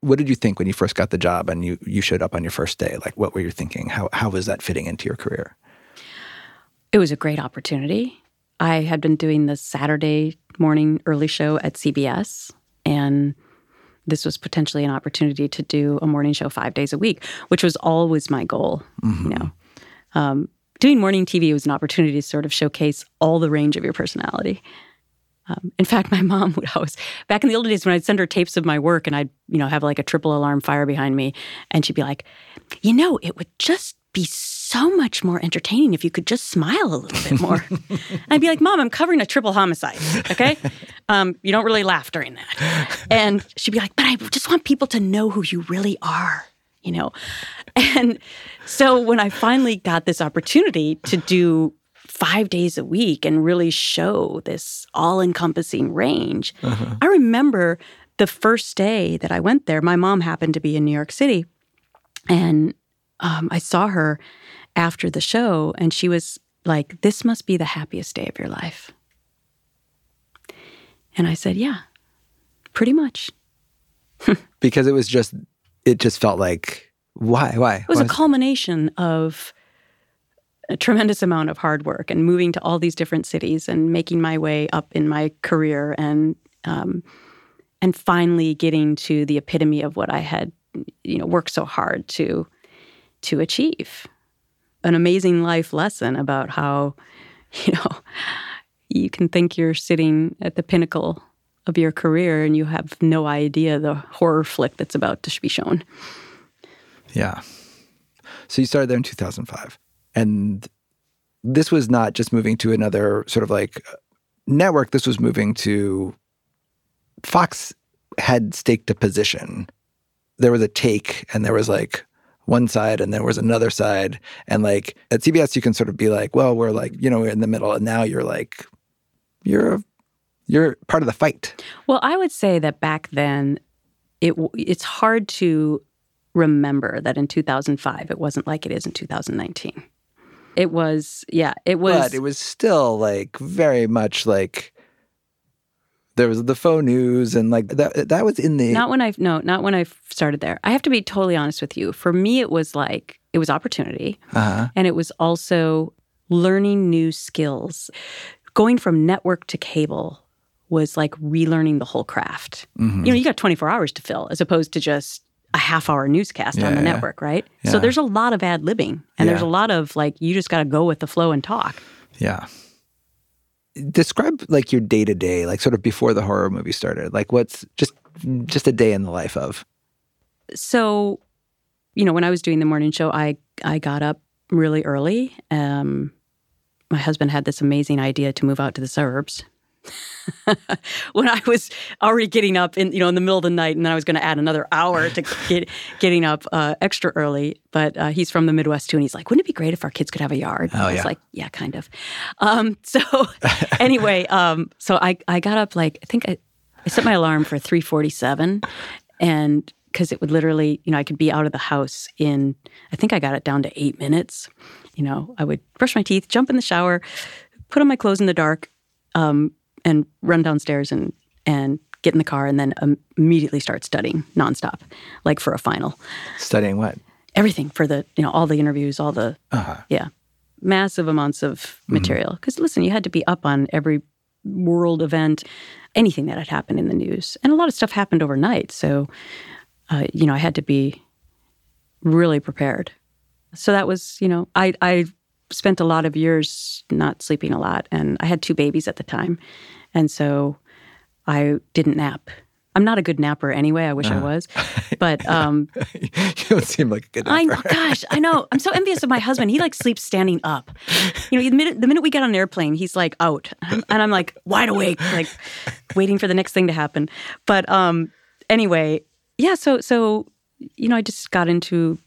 What 0.00 0.18
did 0.18 0.28
you 0.28 0.34
think 0.34 0.58
when 0.58 0.68
you 0.68 0.74
first 0.74 0.94
got 0.94 1.10
the 1.10 1.18
job 1.18 1.50
and 1.50 1.64
you, 1.64 1.78
you 1.84 2.00
showed 2.00 2.22
up 2.22 2.34
on 2.34 2.44
your 2.44 2.52
first 2.52 2.78
day? 2.78 2.96
Like, 3.04 3.16
what 3.16 3.34
were 3.34 3.40
you 3.40 3.50
thinking? 3.50 3.88
How, 3.88 4.08
how 4.12 4.28
was 4.28 4.46
that 4.46 4.62
fitting 4.62 4.86
into 4.86 5.06
your 5.06 5.16
career? 5.16 5.56
It 6.92 6.98
was 6.98 7.10
a 7.10 7.16
great 7.16 7.40
opportunity. 7.40 8.22
I 8.60 8.82
had 8.82 9.00
been 9.00 9.16
doing 9.16 9.46
the 9.46 9.56
Saturday 9.56 10.38
morning 10.58 11.00
early 11.06 11.26
show 11.26 11.58
at 11.58 11.74
CBS, 11.74 12.50
and 12.84 13.34
this 14.08 14.24
was 14.24 14.36
potentially 14.36 14.84
an 14.84 14.90
opportunity 14.90 15.48
to 15.48 15.62
do 15.62 15.98
a 16.02 16.06
morning 16.06 16.32
show 16.32 16.48
five 16.48 16.74
days 16.74 16.92
a 16.92 16.98
week, 16.98 17.24
which 17.48 17.62
was 17.62 17.76
always 17.76 18.30
my 18.30 18.44
goal. 18.44 18.82
Mm-hmm. 19.02 19.32
You 19.32 19.38
know, 19.38 19.52
um, 20.14 20.48
doing 20.80 20.98
morning 20.98 21.26
TV 21.26 21.52
was 21.52 21.66
an 21.66 21.72
opportunity 21.72 22.14
to 22.14 22.22
sort 22.22 22.44
of 22.44 22.52
showcase 22.52 23.04
all 23.20 23.38
the 23.38 23.50
range 23.50 23.76
of 23.76 23.84
your 23.84 23.92
personality. 23.92 24.62
Um, 25.48 25.72
in 25.78 25.84
fact, 25.84 26.10
my 26.12 26.22
mom 26.22 26.54
would 26.54 26.68
always, 26.74 26.96
back 27.26 27.42
in 27.42 27.48
the 27.48 27.56
old 27.56 27.66
days 27.66 27.86
when 27.86 27.94
I'd 27.94 28.04
send 28.04 28.18
her 28.18 28.26
tapes 28.26 28.56
of 28.56 28.64
my 28.64 28.78
work 28.78 29.06
and 29.06 29.14
I'd, 29.16 29.30
you 29.48 29.58
know, 29.58 29.68
have 29.68 29.82
like 29.82 29.98
a 29.98 30.02
triple 30.02 30.36
alarm 30.36 30.60
fire 30.60 30.86
behind 30.86 31.16
me, 31.16 31.34
and 31.70 31.84
she'd 31.84 31.96
be 31.96 32.02
like, 32.02 32.24
you 32.82 32.92
know, 32.92 33.18
it 33.22 33.36
would 33.36 33.48
just 33.58 33.96
be 34.12 34.24
so 34.24 34.57
much 34.74 35.24
more 35.24 35.42
entertaining 35.42 35.94
if 35.94 36.04
you 36.04 36.10
could 36.10 36.26
just 36.26 36.48
smile 36.48 36.94
a 36.94 36.96
little 36.96 37.30
bit 37.30 37.40
more. 37.40 37.64
I'd 38.30 38.40
be 38.40 38.48
like, 38.48 38.60
Mom, 38.60 38.80
I'm 38.80 38.90
covering 38.90 39.20
a 39.20 39.26
triple 39.26 39.52
homicide. 39.52 39.98
Okay. 40.30 40.56
Um, 41.10 41.36
you 41.42 41.52
don't 41.52 41.64
really 41.64 41.84
laugh 41.84 42.10
during 42.10 42.34
that. 42.34 42.98
And 43.10 43.42
she'd 43.56 43.70
be 43.70 43.78
like, 43.78 43.96
But 43.96 44.04
I 44.04 44.16
just 44.16 44.50
want 44.50 44.64
people 44.64 44.86
to 44.88 45.00
know 45.00 45.30
who 45.30 45.42
you 45.42 45.62
really 45.62 45.96
are, 46.02 46.44
you 46.82 46.92
know? 46.92 47.12
And 47.76 48.18
so 48.66 49.00
when 49.00 49.18
I 49.18 49.30
finally 49.30 49.76
got 49.76 50.04
this 50.04 50.20
opportunity 50.20 50.96
to 51.06 51.16
do 51.16 51.72
five 51.94 52.50
days 52.50 52.76
a 52.76 52.84
week 52.84 53.24
and 53.24 53.42
really 53.42 53.70
show 53.70 54.42
this 54.44 54.86
all 54.92 55.22
encompassing 55.22 55.94
range, 55.94 56.52
I 56.62 57.06
remember 57.06 57.78
the 58.18 58.26
first 58.26 58.76
day 58.76 59.16
that 59.16 59.32
I 59.32 59.40
went 59.40 59.64
there, 59.64 59.80
my 59.80 59.96
mom 59.96 60.20
happened 60.20 60.52
to 60.54 60.60
be 60.60 60.76
in 60.76 60.84
New 60.84 60.92
York 60.92 61.10
City. 61.10 61.46
And 62.28 62.74
um, 63.20 63.48
I 63.50 63.58
saw 63.58 63.88
her 63.88 64.18
after 64.78 65.10
the 65.10 65.20
show, 65.20 65.74
and 65.76 65.92
she 65.92 66.08
was 66.08 66.38
like, 66.64 67.00
This 67.02 67.24
must 67.24 67.46
be 67.46 67.58
the 67.58 67.64
happiest 67.64 68.14
day 68.16 68.26
of 68.26 68.38
your 68.38 68.48
life. 68.48 68.92
And 71.16 71.26
I 71.26 71.34
said, 71.34 71.56
Yeah, 71.56 71.80
pretty 72.72 72.94
much. 72.94 73.30
Because 74.60 74.88
it 74.88 74.92
was 74.92 75.06
just, 75.06 75.34
it 75.84 76.00
just 76.00 76.20
felt 76.20 76.40
like, 76.40 76.92
why? 77.14 77.52
Why? 77.56 77.76
It 77.76 77.88
was 77.88 78.00
Why 78.00 78.06
a 78.06 78.08
culmination 78.08 78.90
of 78.96 79.52
a 80.68 80.76
tremendous 80.76 81.22
amount 81.22 81.50
of 81.50 81.58
hard 81.58 81.86
work 81.86 82.10
and 82.10 82.24
moving 82.24 82.50
to 82.52 82.62
all 82.62 82.80
these 82.80 82.96
different 82.96 83.24
cities 83.24 83.68
and 83.68 83.92
making 83.92 84.20
my 84.20 84.36
way 84.36 84.68
up 84.70 84.88
in 84.96 85.08
my 85.08 85.30
career 85.42 85.94
and 85.96 86.34
um, 86.64 87.02
and 87.80 87.94
finally 87.96 88.54
getting 88.54 88.96
to 88.96 89.24
the 89.26 89.38
epitome 89.38 89.82
of 89.82 89.96
what 89.96 90.12
I 90.12 90.18
had, 90.18 90.50
you 91.04 91.18
know, 91.18 91.26
worked 91.26 91.50
so 91.50 91.64
hard 91.64 92.06
to 92.08 92.46
to 93.22 93.40
achieve. 93.40 94.06
An 94.84 94.94
amazing 94.94 95.42
life 95.42 95.72
lesson 95.72 96.16
about 96.16 96.50
how, 96.50 96.94
you 97.64 97.72
know, 97.72 97.98
you 98.88 99.10
can 99.10 99.28
think 99.28 99.56
you're 99.56 99.74
sitting 99.74 100.36
at 100.40 100.56
the 100.56 100.62
pinnacle 100.62 101.22
of 101.66 101.76
your 101.76 101.92
career 101.92 102.44
and 102.44 102.56
you 102.56 102.64
have 102.64 103.00
no 103.02 103.26
idea 103.26 103.78
the 103.78 103.94
horror 103.94 104.44
flick 104.44 104.76
that's 104.76 104.94
about 104.94 105.22
to 105.22 105.40
be 105.40 105.48
shown. 105.48 105.84
Yeah. 107.12 107.42
So 108.48 108.62
you 108.62 108.66
started 108.66 108.88
there 108.88 108.96
in 108.96 109.02
2005. 109.02 109.78
And 110.14 110.66
this 111.44 111.70
was 111.70 111.90
not 111.90 112.14
just 112.14 112.32
moving 112.32 112.56
to 112.58 112.72
another 112.72 113.24
sort 113.28 113.44
of 113.44 113.50
like 113.50 113.84
network, 114.46 114.90
this 114.90 115.06
was 115.06 115.20
moving 115.20 115.54
to 115.54 116.14
Fox 117.22 117.74
had 118.18 118.54
staked 118.54 118.90
a 118.90 118.94
position. 118.94 119.68
There 120.38 120.52
was 120.52 120.62
a 120.62 120.68
take 120.68 121.26
and 121.34 121.44
there 121.44 121.52
was 121.52 121.68
like 121.68 122.04
one 122.48 122.66
side 122.66 123.00
and 123.00 123.12
there 123.12 123.22
was 123.22 123.36
another 123.36 123.68
side. 123.68 124.18
And 124.48 124.62
like 124.62 124.96
at 125.10 125.20
CBS, 125.20 125.54
you 125.54 125.62
can 125.62 125.74
sort 125.74 125.88
of 125.88 125.96
be 125.96 126.08
like, 126.08 126.34
well, 126.34 126.56
we're 126.56 126.70
like, 126.70 126.94
you 126.98 127.10
know, 127.10 127.20
we're 127.20 127.28
in 127.28 127.40
the 127.40 127.46
middle. 127.46 127.72
And 127.72 127.84
now 127.84 128.02
you're 128.02 128.24
like, 128.24 128.66
you're 129.44 129.82
you're 130.46 130.76
part 130.86 131.02
of 131.02 131.06
the 131.06 131.12
fight. 131.12 131.62
Well, 131.86 132.00
I 132.02 132.16
would 132.16 132.32
say 132.32 132.58
that 132.58 132.80
back 132.80 133.10
then, 133.12 133.60
it 134.22 134.34
it's 134.54 134.82
hard 134.82 135.28
to 135.28 135.82
remember 136.34 137.00
that 137.02 137.18
in 137.18 137.26
2005 137.26 138.10
it 138.10 138.18
wasn't 138.18 138.46
like 138.46 138.64
it 138.64 138.72
is 138.72 138.86
in 138.86 138.92
2019. 138.92 139.82
It 140.56 140.72
was, 140.72 141.24
yeah, 141.30 141.54
it 141.66 141.78
was. 141.78 142.00
but 142.00 142.14
it 142.14 142.20
was 142.20 142.38
still 142.38 142.98
like 142.98 143.38
very 143.38 143.86
much 143.86 144.26
like 144.26 144.72
there 146.18 146.28
was 146.28 146.44
the 146.44 146.54
faux 146.54 146.84
news 146.84 147.34
and 147.34 147.50
like 147.50 147.68
that 147.68 148.08
that 148.10 148.24
was 148.24 148.38
in 148.38 148.58
the 148.58 148.72
not 148.72 148.90
when 148.90 149.00
I 149.00 149.14
no, 149.16 149.40
not 149.42 149.62
when 149.62 149.74
I 149.74 149.84
started 150.10 150.40
there. 150.40 150.60
I 150.64 150.72
have 150.72 150.82
to 150.82 150.90
be 150.90 151.00
totally 151.00 151.36
honest 151.36 151.62
with 151.62 151.76
you. 151.76 151.92
For 151.94 152.12
me, 152.12 152.40
it 152.40 152.50
was 152.50 152.74
like 152.74 153.18
it 153.32 153.38
was 153.38 153.48
opportunity, 153.48 154.20
uh-huh. 154.34 154.68
and 154.76 154.86
it 154.86 154.94
was 154.94 155.10
also 155.12 155.94
learning 156.28 156.90
new 156.90 157.10
skills. 157.12 157.90
Going 158.52 158.76
from 158.76 159.06
network 159.06 159.46
to 159.46 159.56
cable 159.56 160.20
was 160.68 160.96
like 160.96 161.12
relearning 161.12 161.78
the 161.78 161.84
whole 161.84 162.04
craft. 162.04 162.66
Mm-hmm. 162.78 163.06
You 163.06 163.12
know, 163.12 163.16
you 163.16 163.24
got 163.24 163.36
24 163.36 163.70
hours 163.70 163.92
to 163.92 164.02
fill 164.02 164.28
as 164.30 164.40
opposed 164.40 164.72
to 164.72 164.80
just 164.80 165.22
a 165.54 165.58
half 165.58 165.88
hour 165.88 166.08
newscast 166.08 166.58
Yeah, 166.58 166.66
on 166.66 166.74
the 166.74 166.82
yeah. 166.82 166.92
network, 166.92 167.22
right? 167.22 167.46
Yeah. 167.62 167.70
So 167.70 167.78
there's 167.78 167.96
a 167.96 168.02
lot 168.02 168.32
of 168.34 168.42
ad 168.42 168.62
libbing 168.62 169.02
and 169.16 169.28
there's 169.28 169.40
a 169.40 169.46
lot 169.46 169.70
of 169.70 169.96
like, 169.96 170.20
you 170.20 170.34
just 170.34 170.50
got 170.50 170.58
to 170.58 170.64
go 170.66 170.84
with 170.84 170.98
the 170.98 171.06
flow 171.06 171.32
and 171.32 171.42
talk. 171.42 171.82
Yeah. 172.18 172.46
Describe 173.90 174.44
like 174.48 174.72
your 174.72 174.80
day 174.80 175.04
to 175.04 175.14
day, 175.14 175.46
like 175.46 175.60
sort 175.60 175.74
of 175.74 175.82
before 175.82 176.14
the 176.14 176.22
horror 176.22 176.50
movie 176.50 176.72
started. 176.72 177.12
Like 177.12 177.32
what's 177.32 177.64
just 177.76 177.92
just 178.46 178.66
a 178.66 178.72
day 178.72 178.92
in 178.92 179.02
the 179.02 179.10
life 179.10 179.36
of. 179.36 179.64
So, 180.54 181.20
you 181.94 182.04
know, 182.04 182.12
when 182.12 182.24
I 182.24 182.30
was 182.30 182.42
doing 182.42 182.58
the 182.58 182.64
morning 182.64 182.90
show, 182.90 183.10
I, 183.12 183.36
I 183.64 183.78
got 183.78 184.02
up 184.02 184.20
really 184.50 184.82
early. 184.84 185.36
Um, 185.50 186.12
my 186.90 186.98
husband 186.98 187.30
had 187.30 187.44
this 187.44 187.60
amazing 187.60 188.00
idea 188.00 188.32
to 188.32 188.46
move 188.46 188.60
out 188.60 188.74
to 188.74 188.80
the 188.80 188.88
suburbs. 188.88 189.44
when 191.12 191.28
I 191.28 191.40
was 191.46 191.70
already 192.02 192.26
getting 192.26 192.56
up 192.56 192.76
in 192.76 192.92
you 192.92 192.98
know 192.98 193.08
in 193.08 193.14
the 193.14 193.20
middle 193.20 193.38
of 193.38 193.42
the 193.42 193.50
night, 193.50 193.76
and 193.76 193.84
then 193.84 193.92
I 193.92 193.94
was 193.94 194.04
going 194.04 194.16
to 194.16 194.24
add 194.24 194.38
another 194.38 194.66
hour 194.72 195.08
to 195.10 195.22
get 195.48 195.68
getting 196.00 196.24
up 196.24 196.44
uh, 196.52 196.74
extra 196.80 197.12
early. 197.14 197.60
But 197.70 197.96
uh, 197.96 198.08
he's 198.08 198.30
from 198.30 198.46
the 198.46 198.52
Midwest 198.52 198.90
too, 198.90 198.96
and 198.96 199.02
he's 199.02 199.14
like, 199.14 199.30
"Wouldn't 199.30 199.44
it 199.44 199.46
be 199.46 199.52
great 199.52 199.72
if 199.72 199.84
our 199.84 199.90
kids 199.90 200.10
could 200.10 200.20
have 200.20 200.32
a 200.32 200.36
yard?" 200.36 200.70
Oh, 200.74 200.78
I 200.78 200.92
was 200.92 200.96
yeah. 200.96 201.04
like, 201.04 201.18
"Yeah, 201.32 201.48
kind 201.48 201.74
of." 201.74 201.88
Um, 202.38 202.76
so 202.82 203.00
anyway, 203.80 204.26
um, 204.26 204.70
so 204.78 204.96
I 205.00 205.18
I 205.26 205.40
got 205.40 205.58
up 205.58 205.76
like 205.76 205.98
I 206.02 206.06
think 206.06 206.28
I, 206.28 206.38
I 206.84 206.88
set 206.88 207.04
my 207.04 207.12
alarm 207.12 207.44
for 207.44 207.58
three 207.58 207.80
forty 207.80 208.10
seven, 208.10 208.62
and 209.20 209.72
because 209.92 210.12
it 210.12 210.20
would 210.20 210.30
literally 210.30 210.80
you 210.84 210.92
know 210.92 210.98
I 210.98 211.04
could 211.04 211.18
be 211.18 211.32
out 211.32 211.46
of 211.46 211.52
the 211.52 211.58
house 211.58 212.08
in 212.18 212.54
I 212.92 212.96
think 212.96 213.12
I 213.12 213.18
got 213.18 213.34
it 213.34 213.44
down 213.44 213.62
to 213.62 213.82
eight 213.82 213.98
minutes. 213.98 214.48
You 214.94 215.04
know, 215.04 215.34
I 215.38 215.44
would 215.44 215.60
brush 215.74 215.94
my 215.94 216.02
teeth, 216.02 216.26
jump 216.26 216.50
in 216.50 216.56
the 216.56 216.62
shower, 216.62 217.00
put 217.68 217.80
on 217.80 217.86
my 217.86 217.94
clothes 217.94 218.18
in 218.18 218.26
the 218.26 218.34
dark, 218.34 218.68
um, 219.14 219.52
and 219.84 220.06
run 220.22 220.42
downstairs 220.42 220.92
and 220.92 221.12
and 221.46 221.78
get 222.02 222.14
in 222.14 222.18
the 222.18 222.24
car 222.24 222.46
and 222.46 222.60
then 222.60 222.72
um, 222.82 222.96
immediately 223.16 223.58
start 223.60 223.84
studying 223.84 224.22
nonstop, 224.36 224.80
like 225.24 225.40
for 225.40 225.52
a 225.52 225.58
final. 225.58 225.98
Studying 226.38 226.76
what? 226.76 226.96
Everything 227.34 227.70
for 227.70 227.86
the 227.86 228.04
you 228.16 228.22
know 228.22 228.30
all 228.30 228.46
the 228.46 228.58
interviews, 228.60 229.00
all 229.00 229.12
the 229.12 229.36
Uh-huh. 229.52 229.76
yeah, 229.88 230.08
massive 230.60 231.08
amounts 231.08 231.42
of 231.42 231.80
material. 231.88 232.32
Because 232.34 232.58
listen, 232.58 232.82
you 232.84 232.90
had 232.90 233.04
to 233.04 233.10
be 233.10 233.26
up 233.26 233.44
on 233.46 233.66
every 233.72 234.02
world 234.44 235.02
event, 235.02 235.44
anything 235.94 236.26
that 236.26 236.38
had 236.38 236.48
happened 236.48 236.78
in 236.78 236.88
the 236.88 236.94
news, 236.94 237.36
and 237.42 237.52
a 237.52 237.56
lot 237.56 237.68
of 237.68 237.74
stuff 237.74 237.92
happened 237.92 238.22
overnight. 238.22 238.70
So, 238.72 239.08
uh, 239.90 240.06
you 240.12 240.26
know, 240.26 240.34
I 240.34 240.38
had 240.38 240.54
to 240.54 240.62
be 240.62 241.02
really 242.02 242.40
prepared. 242.40 242.92
So 243.54 243.72
that 243.72 243.86
was, 243.86 244.18
you 244.20 244.28
know, 244.28 244.48
I 244.54 244.74
I 244.80 245.06
spent 245.50 245.80
a 245.80 245.84
lot 245.84 246.04
of 246.04 246.16
years 246.16 246.84
not 246.90 247.22
sleeping 247.22 247.52
a 247.52 247.58
lot, 247.58 247.88
and 247.90 248.16
I 248.20 248.26
had 248.26 248.42
two 248.42 248.54
babies 248.54 248.88
at 248.88 248.96
the 248.96 249.02
time, 249.02 249.38
and 249.94 250.10
so 250.10 250.56
I 251.26 251.56
didn't 251.74 251.96
nap. 251.96 252.30
I'm 252.74 252.84
not 252.84 252.98
a 252.98 253.02
good 253.02 253.18
napper 253.18 253.50
anyway. 253.50 253.86
I 253.86 253.92
wish 253.92 254.08
I 254.08 254.20
was, 254.20 254.46
but 255.00 255.26
um, 255.26 255.68
you 256.00 256.08
don't 256.48 256.64
seem 256.64 256.90
like 256.90 257.06
a 257.06 257.08
good 257.08 257.28
I 257.28 257.42
napper. 257.42 257.68
gosh, 257.70 258.04
I 258.10 258.20
know. 258.20 258.46
I'm 258.52 258.60
so 258.60 258.70
envious 258.70 259.02
of 259.02 259.08
my 259.08 259.18
husband. 259.18 259.50
He 259.50 259.58
like 259.58 259.74
sleeps 259.74 260.02
standing 260.02 260.40
up. 260.44 260.70
You 261.30 261.38
know, 261.38 261.50
the 261.50 261.56
minute, 261.56 261.80
the 261.80 261.88
minute 261.88 262.02
we 262.02 262.10
get 262.10 262.22
on 262.22 262.28
an 262.28 262.36
airplane, 262.36 262.74
he's 262.74 262.94
like 262.94 263.16
out, 263.18 263.52
and 263.62 263.84
I'm 263.88 264.10
like 264.10 264.36
wide 264.44 264.68
awake, 264.68 265.00
like 265.12 265.26
waiting 265.96 266.18
for 266.18 266.28
the 266.28 266.34
next 266.34 266.52
thing 266.52 266.68
to 266.68 266.72
happen. 266.72 267.08
But 267.46 267.68
um, 267.68 268.12
anyway, 268.48 269.00
yeah. 269.38 269.56
So 269.56 269.80
so 269.80 270.26
you 270.76 270.88
know, 270.88 270.96
I 270.96 271.02
just 271.02 271.30
got 271.32 271.48
into 271.48 271.98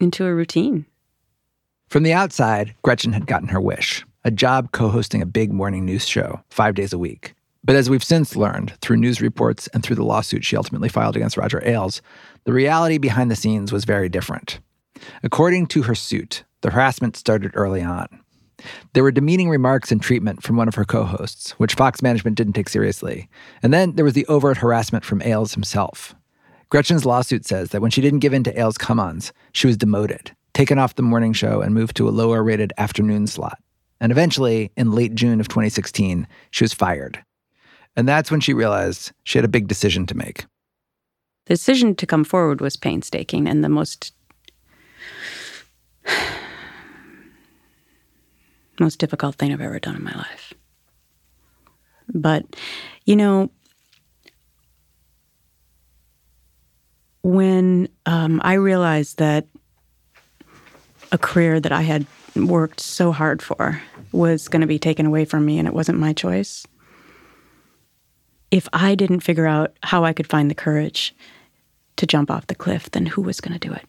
into 0.00 0.24
a 0.24 0.34
routine. 0.34 0.86
From 1.92 2.04
the 2.04 2.14
outside, 2.14 2.74
Gretchen 2.80 3.12
had 3.12 3.26
gotten 3.26 3.48
her 3.48 3.60
wish 3.60 4.02
a 4.24 4.30
job 4.30 4.72
co 4.72 4.88
hosting 4.88 5.20
a 5.20 5.26
big 5.26 5.52
morning 5.52 5.84
news 5.84 6.08
show 6.08 6.40
five 6.48 6.74
days 6.74 6.94
a 6.94 6.98
week. 6.98 7.34
But 7.62 7.76
as 7.76 7.90
we've 7.90 8.02
since 8.02 8.34
learned 8.34 8.72
through 8.80 8.96
news 8.96 9.20
reports 9.20 9.66
and 9.74 9.82
through 9.82 9.96
the 9.96 10.02
lawsuit 10.02 10.42
she 10.42 10.56
ultimately 10.56 10.88
filed 10.88 11.16
against 11.16 11.36
Roger 11.36 11.60
Ailes, 11.68 12.00
the 12.44 12.52
reality 12.54 12.96
behind 12.96 13.30
the 13.30 13.36
scenes 13.36 13.72
was 13.72 13.84
very 13.84 14.08
different. 14.08 14.58
According 15.22 15.66
to 15.66 15.82
her 15.82 15.94
suit, 15.94 16.44
the 16.62 16.70
harassment 16.70 17.14
started 17.14 17.52
early 17.52 17.82
on. 17.82 18.08
There 18.94 19.02
were 19.02 19.12
demeaning 19.12 19.50
remarks 19.50 19.92
and 19.92 20.00
treatment 20.00 20.42
from 20.42 20.56
one 20.56 20.68
of 20.68 20.76
her 20.76 20.86
co 20.86 21.04
hosts, 21.04 21.50
which 21.58 21.74
Fox 21.74 22.00
management 22.00 22.38
didn't 22.38 22.54
take 22.54 22.70
seriously. 22.70 23.28
And 23.62 23.70
then 23.70 23.96
there 23.96 24.04
was 24.06 24.14
the 24.14 24.26
overt 24.28 24.56
harassment 24.56 25.04
from 25.04 25.20
Ailes 25.20 25.52
himself. 25.52 26.14
Gretchen's 26.70 27.04
lawsuit 27.04 27.44
says 27.44 27.68
that 27.68 27.82
when 27.82 27.90
she 27.90 28.00
didn't 28.00 28.20
give 28.20 28.32
in 28.32 28.44
to 28.44 28.58
Ailes' 28.58 28.78
come 28.78 28.98
ons, 28.98 29.34
she 29.52 29.66
was 29.66 29.76
demoted, 29.76 30.34
taken 30.54 30.78
off 30.78 30.94
the 30.94 31.02
morning 31.02 31.32
show, 31.32 31.60
and 31.60 31.74
moved 31.74 31.96
to 31.96 32.08
a 32.08 32.10
lower 32.10 32.42
rated 32.42 32.72
afternoon 32.78 33.26
slot. 33.26 33.58
And 34.00 34.10
eventually, 34.10 34.72
in 34.76 34.92
late 34.92 35.14
June 35.14 35.40
of 35.40 35.48
2016, 35.48 36.26
she 36.50 36.64
was 36.64 36.74
fired. 36.74 37.22
And 37.96 38.08
that's 38.08 38.30
when 38.30 38.40
she 38.40 38.54
realized 38.54 39.12
she 39.24 39.38
had 39.38 39.44
a 39.44 39.48
big 39.48 39.68
decision 39.68 40.06
to 40.06 40.16
make. 40.16 40.44
The 41.46 41.54
decision 41.54 41.94
to 41.96 42.06
come 42.06 42.24
forward 42.24 42.60
was 42.60 42.76
painstaking 42.76 43.48
and 43.48 43.62
the 43.62 43.68
most 43.68 44.12
most 48.80 48.98
difficult 48.98 49.36
thing 49.36 49.52
I've 49.52 49.60
ever 49.60 49.78
done 49.78 49.96
in 49.96 50.02
my 50.02 50.14
life. 50.14 50.54
But 52.12 52.44
you 53.04 53.16
know, 53.16 53.50
when 57.22 57.88
um, 58.06 58.40
I 58.42 58.54
realized 58.54 59.18
that 59.18 59.46
a 61.12 61.18
career 61.18 61.60
that 61.60 61.72
I 61.72 61.82
had 61.82 62.06
worked 62.34 62.80
so 62.80 63.12
hard 63.12 63.42
for 63.42 63.80
was 64.10 64.48
going 64.48 64.62
to 64.62 64.66
be 64.66 64.78
taken 64.78 65.06
away 65.06 65.24
from 65.24 65.44
me 65.44 65.58
and 65.58 65.68
it 65.68 65.74
wasn't 65.74 65.98
my 65.98 66.12
choice. 66.12 66.66
If 68.50 68.68
I 68.72 68.94
didn't 68.94 69.20
figure 69.20 69.46
out 69.46 69.76
how 69.82 70.04
I 70.04 70.12
could 70.12 70.26
find 70.26 70.50
the 70.50 70.54
courage 70.54 71.14
to 71.96 72.06
jump 72.06 72.30
off 72.30 72.48
the 72.48 72.54
cliff, 72.54 72.90
then 72.90 73.06
who 73.06 73.22
was 73.22 73.40
going 73.40 73.58
to 73.58 73.68
do 73.68 73.72
it? 73.72 73.84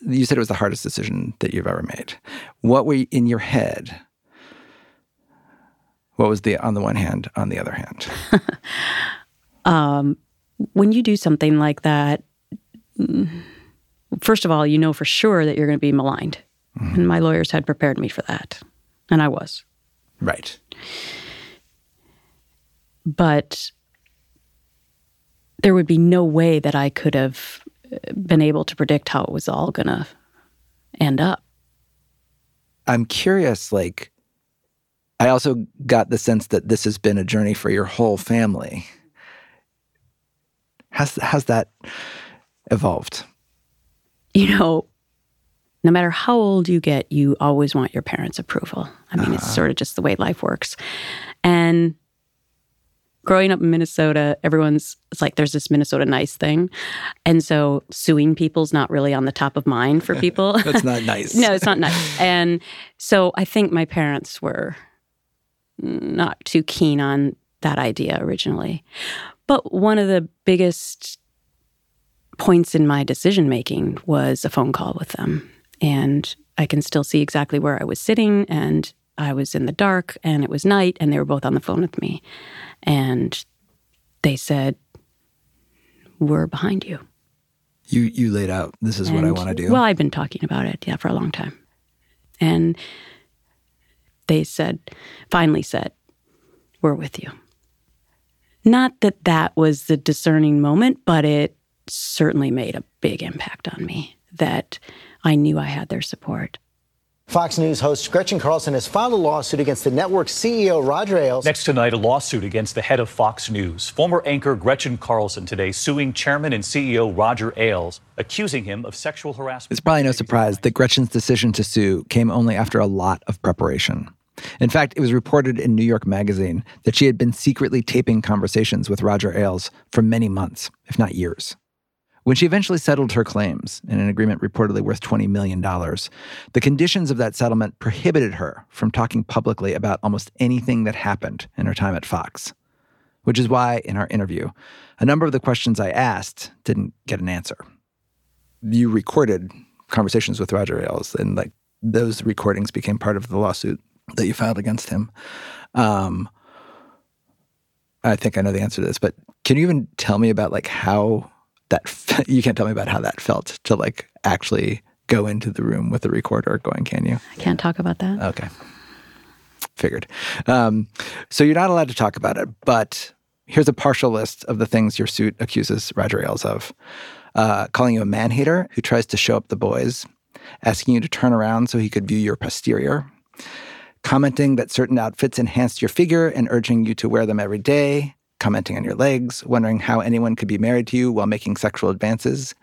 You 0.00 0.24
said 0.24 0.38
it 0.38 0.40
was 0.40 0.48
the 0.48 0.54
hardest 0.54 0.82
decision 0.82 1.34
that 1.40 1.52
you've 1.52 1.66
ever 1.66 1.82
made. 1.82 2.14
What 2.60 2.86
were 2.86 3.04
in 3.10 3.26
your 3.26 3.38
head? 3.38 3.98
What 6.16 6.28
was 6.28 6.42
the 6.42 6.56
on 6.58 6.74
the 6.74 6.80
one 6.80 6.96
hand, 6.96 7.30
on 7.36 7.48
the 7.48 7.58
other 7.58 7.72
hand? 7.72 8.06
When 10.72 10.92
you 10.92 11.02
do 11.02 11.16
something 11.16 11.58
like 11.58 11.82
that, 11.82 12.22
mm, 12.98 13.28
first 14.20 14.44
of 14.44 14.50
all, 14.50 14.66
you 14.66 14.78
know 14.78 14.92
for 14.92 15.04
sure 15.04 15.44
that 15.44 15.56
you're 15.56 15.66
going 15.66 15.78
to 15.78 15.80
be 15.80 15.92
maligned. 15.92 16.38
And 16.78 17.08
my 17.08 17.20
lawyers 17.20 17.50
had 17.50 17.64
prepared 17.64 17.98
me 17.98 18.08
for 18.08 18.22
that. 18.22 18.60
And 19.10 19.22
I 19.22 19.28
was. 19.28 19.64
Right. 20.20 20.58
but 23.06 23.70
there 25.62 25.74
would 25.74 25.86
be 25.86 25.98
no 25.98 26.24
way 26.24 26.58
that 26.58 26.74
I 26.74 26.90
could 26.90 27.14
have 27.14 27.62
uh, 27.92 28.12
been 28.12 28.42
able 28.42 28.64
to 28.64 28.76
predict 28.76 29.08
how 29.08 29.22
it 29.22 29.32
was 29.32 29.48
all 29.48 29.70
going 29.70 29.86
to 29.86 30.06
end 31.00 31.20
up. 31.20 31.42
I'm 32.86 33.04
curious, 33.04 33.72
like, 33.72 34.10
I 35.18 35.28
also 35.28 35.66
got 35.86 36.10
the 36.10 36.18
sense 36.18 36.48
that 36.48 36.68
this 36.68 36.84
has 36.84 36.98
been 36.98 37.16
a 37.16 37.24
journey 37.24 37.54
for 37.54 37.70
your 37.70 37.84
whole 37.84 38.16
family. 38.16 38.86
Has 40.90 41.16
has 41.16 41.44
that 41.46 41.70
evolved? 42.70 43.24
You 44.36 44.58
know, 44.58 44.86
no 45.82 45.90
matter 45.90 46.10
how 46.10 46.36
old 46.36 46.68
you 46.68 46.80
get, 46.80 47.10
you 47.10 47.36
always 47.40 47.74
want 47.74 47.94
your 47.94 48.02
parents' 48.02 48.38
approval. 48.38 48.88
I 49.10 49.16
mean, 49.16 49.32
it's 49.32 49.44
uh-huh. 49.44 49.52
sort 49.52 49.70
of 49.70 49.76
just 49.76 49.96
the 49.96 50.02
way 50.02 50.16
life 50.16 50.42
works. 50.42 50.76
And 51.44 51.94
growing 53.24 53.50
up 53.50 53.60
in 53.60 53.70
Minnesota, 53.70 54.38
everyone's 54.42 54.96
it's 55.12 55.20
like 55.20 55.36
there's 55.36 55.52
this 55.52 55.70
Minnesota 55.70 56.04
nice 56.04 56.36
thing. 56.36 56.70
And 57.24 57.44
so 57.44 57.82
suing 57.90 58.34
people's 58.34 58.72
not 58.72 58.90
really 58.90 59.14
on 59.14 59.26
the 59.26 59.32
top 59.32 59.56
of 59.56 59.66
mind 59.66 60.04
for 60.04 60.14
people. 60.20 60.54
That's 60.64 60.84
not 60.84 61.02
nice. 61.04 61.34
no, 61.34 61.52
it's 61.52 61.66
not 61.66 61.78
nice. 61.78 62.20
And 62.20 62.62
so 62.98 63.32
I 63.36 63.44
think 63.44 63.72
my 63.72 63.84
parents 63.84 64.42
were 64.42 64.76
not 65.78 66.42
too 66.44 66.62
keen 66.62 67.00
on 67.00 67.36
that 67.60 67.78
idea 67.78 68.18
originally. 68.20 68.84
But 69.46 69.72
one 69.72 69.98
of 69.98 70.08
the 70.08 70.28
biggest 70.44 71.18
points 72.38 72.74
in 72.74 72.86
my 72.86 73.04
decision 73.04 73.48
making 73.48 73.98
was 74.06 74.44
a 74.44 74.50
phone 74.50 74.72
call 74.72 74.96
with 74.98 75.10
them. 75.10 75.50
And 75.80 76.34
I 76.58 76.66
can 76.66 76.82
still 76.82 77.04
see 77.04 77.20
exactly 77.20 77.58
where 77.58 77.80
I 77.80 77.84
was 77.84 78.00
sitting 78.00 78.46
and 78.48 78.92
I 79.18 79.32
was 79.32 79.54
in 79.54 79.66
the 79.66 79.72
dark 79.72 80.16
and 80.22 80.44
it 80.44 80.50
was 80.50 80.64
night 80.64 80.96
and 81.00 81.12
they 81.12 81.18
were 81.18 81.24
both 81.24 81.44
on 81.44 81.54
the 81.54 81.60
phone 81.60 81.80
with 81.80 82.00
me. 82.00 82.22
And 82.82 83.44
they 84.22 84.36
said, 84.36 84.76
We're 86.18 86.46
behind 86.46 86.84
you. 86.84 87.00
You 87.88 88.02
you 88.02 88.32
laid 88.32 88.50
out 88.50 88.74
this 88.82 88.98
is 88.98 89.12
what 89.12 89.24
I 89.24 89.30
want 89.30 89.48
to 89.48 89.54
do. 89.54 89.70
Well, 89.70 89.82
I've 89.82 89.96
been 89.96 90.10
talking 90.10 90.44
about 90.44 90.66
it, 90.66 90.84
yeah, 90.86 90.96
for 90.96 91.08
a 91.08 91.12
long 91.12 91.30
time. 91.30 91.56
And 92.40 92.76
they 94.26 94.44
said, 94.44 94.80
finally 95.30 95.62
said, 95.62 95.92
We're 96.82 96.94
with 96.94 97.22
you. 97.22 97.30
Not 98.64 99.00
that 99.00 99.24
that 99.24 99.56
was 99.56 99.84
the 99.84 99.96
discerning 99.96 100.60
moment, 100.60 100.98
but 101.04 101.24
it 101.24 101.56
certainly 101.88 102.50
made 102.50 102.74
a 102.74 102.84
big 103.00 103.22
impact 103.22 103.68
on 103.68 103.84
me 103.84 104.16
that 104.32 104.78
I 105.24 105.34
knew 105.34 105.58
I 105.58 105.64
had 105.64 105.88
their 105.88 106.02
support. 106.02 106.58
Fox 107.28 107.58
News 107.58 107.80
host 107.80 108.12
Gretchen 108.12 108.38
Carlson 108.38 108.74
has 108.74 108.86
filed 108.86 109.12
a 109.12 109.16
lawsuit 109.16 109.58
against 109.58 109.82
the 109.82 109.90
network's 109.90 110.32
CEO 110.32 110.86
Roger 110.86 111.18
Ailes. 111.18 111.44
Next 111.44 111.64
tonight, 111.64 111.92
a 111.92 111.96
lawsuit 111.96 112.44
against 112.44 112.76
the 112.76 112.82
head 112.82 113.00
of 113.00 113.08
Fox 113.08 113.50
News. 113.50 113.88
Former 113.88 114.22
anchor 114.24 114.54
Gretchen 114.54 114.96
Carlson 114.96 115.44
today 115.44 115.72
suing 115.72 116.12
chairman 116.12 116.52
and 116.52 116.62
CEO 116.62 117.12
Roger 117.16 117.52
Ailes, 117.56 118.00
accusing 118.16 118.62
him 118.62 118.84
of 118.84 118.94
sexual 118.94 119.32
harassment. 119.32 119.72
It's 119.72 119.80
probably 119.80 120.04
no 120.04 120.12
surprise 120.12 120.60
that 120.60 120.70
Gretchen's 120.70 121.08
decision 121.08 121.50
to 121.54 121.64
sue 121.64 122.04
came 122.04 122.30
only 122.30 122.54
after 122.54 122.78
a 122.78 122.86
lot 122.86 123.24
of 123.26 123.42
preparation. 123.42 124.08
In 124.60 124.70
fact, 124.70 124.94
it 124.96 125.00
was 125.00 125.12
reported 125.12 125.58
in 125.58 125.74
New 125.74 125.84
York 125.84 126.06
Magazine 126.06 126.64
that 126.84 126.94
she 126.94 127.06
had 127.06 127.18
been 127.18 127.32
secretly 127.32 127.82
taping 127.82 128.22
conversations 128.22 128.88
with 128.88 129.02
Roger 129.02 129.36
Ailes 129.36 129.72
for 129.90 130.00
many 130.00 130.28
months, 130.28 130.70
if 130.84 130.96
not 130.96 131.16
years. 131.16 131.56
When 132.26 132.34
she 132.34 132.44
eventually 132.44 132.78
settled 132.78 133.12
her 133.12 133.22
claims 133.22 133.80
in 133.88 134.00
an 134.00 134.08
agreement 134.08 134.42
reportedly 134.42 134.80
worth 134.80 135.00
$20 135.00 135.28
million, 135.28 135.60
the 135.60 136.60
conditions 136.60 137.12
of 137.12 137.18
that 137.18 137.36
settlement 137.36 137.78
prohibited 137.78 138.34
her 138.34 138.66
from 138.68 138.90
talking 138.90 139.22
publicly 139.22 139.74
about 139.74 140.00
almost 140.02 140.32
anything 140.40 140.82
that 140.84 140.96
happened 140.96 141.46
in 141.56 141.66
her 141.66 141.74
time 141.74 141.94
at 141.94 142.04
Fox. 142.04 142.52
Which 143.22 143.38
is 143.38 143.48
why, 143.48 143.80
in 143.84 143.96
our 143.96 144.08
interview, 144.10 144.50
a 144.98 145.04
number 145.04 145.24
of 145.24 145.30
the 145.30 145.38
questions 145.38 145.78
I 145.78 145.90
asked 145.90 146.50
didn't 146.64 146.94
get 147.06 147.20
an 147.20 147.28
answer 147.28 147.58
you 148.62 148.88
recorded 148.88 149.52
conversations 149.88 150.40
with 150.40 150.52
Roger 150.52 150.82
Ailes, 150.82 151.14
and 151.14 151.36
like 151.36 151.52
those 151.82 152.22
recordings 152.24 152.70
became 152.70 152.98
part 152.98 153.16
of 153.16 153.28
the 153.28 153.38
lawsuit 153.38 153.80
that 154.16 154.26
you 154.26 154.34
filed 154.34 154.58
against 154.58 154.90
him. 154.90 155.10
Um, 155.74 156.28
I 158.02 158.16
think 158.16 158.38
I 158.38 158.40
know 158.40 158.52
the 158.52 158.60
answer 158.60 158.80
to 158.80 158.86
this, 158.86 158.98
but 158.98 159.14
can 159.44 159.56
you 159.56 159.62
even 159.62 159.88
tell 159.96 160.18
me 160.18 160.30
about 160.30 160.52
like 160.52 160.66
how 160.66 161.30
that? 161.70 161.82
You 162.26 162.42
can't 162.42 162.56
tell 162.56 162.66
me 162.66 162.72
about 162.72 162.88
how 162.88 163.00
that 163.00 163.20
felt 163.20 163.58
to 163.64 163.76
like 163.76 164.08
actually 164.24 164.80
go 165.06 165.26
into 165.26 165.50
the 165.50 165.62
room 165.62 165.90
with 165.90 166.02
the 166.02 166.10
recorder 166.10 166.58
going, 166.58 166.84
can 166.84 167.04
you? 167.04 167.18
I 167.32 167.36
can't 167.36 167.60
talk 167.60 167.78
about 167.78 167.98
that. 167.98 168.22
Okay. 168.22 168.48
Figured. 169.76 170.06
Um, 170.46 170.88
so 171.30 171.44
you're 171.44 171.54
not 171.54 171.70
allowed 171.70 171.88
to 171.88 171.94
talk 171.94 172.16
about 172.16 172.38
it, 172.38 172.48
but 172.64 173.12
here's 173.46 173.68
a 173.68 173.72
partial 173.72 174.10
list 174.10 174.44
of 174.44 174.58
the 174.58 174.66
things 174.66 174.98
your 174.98 175.06
suit 175.06 175.36
accuses 175.38 175.92
Roger 175.94 176.24
Ailes 176.24 176.44
of 176.44 176.72
uh, 177.34 177.68
calling 177.68 177.94
you 177.94 178.02
a 178.02 178.06
man 178.06 178.30
hater 178.30 178.68
who 178.72 178.80
tries 178.80 179.06
to 179.06 179.16
show 179.16 179.36
up 179.36 179.48
the 179.48 179.56
boys, 179.56 180.06
asking 180.64 180.94
you 180.94 181.00
to 181.00 181.08
turn 181.08 181.32
around 181.32 181.68
so 181.68 181.78
he 181.78 181.90
could 181.90 182.08
view 182.08 182.18
your 182.18 182.36
posterior, 182.36 183.06
commenting 184.02 184.56
that 184.56 184.70
certain 184.70 184.98
outfits 184.98 185.38
enhanced 185.38 185.82
your 185.82 185.88
figure 185.90 186.28
and 186.28 186.48
urging 186.50 186.86
you 186.86 186.94
to 186.94 187.08
wear 187.08 187.26
them 187.26 187.38
every 187.38 187.58
day, 187.58 188.15
commenting 188.38 188.76
on 188.76 188.84
your 188.84 188.94
legs, 188.94 189.44
wondering 189.44 189.78
how 189.78 190.00
anyone 190.00 190.36
could 190.36 190.48
be 190.48 190.58
married 190.58 190.86
to 190.88 190.96
you 190.96 191.12
while 191.12 191.26
making 191.26 191.56
sexual 191.56 191.90
advances. 191.90 192.54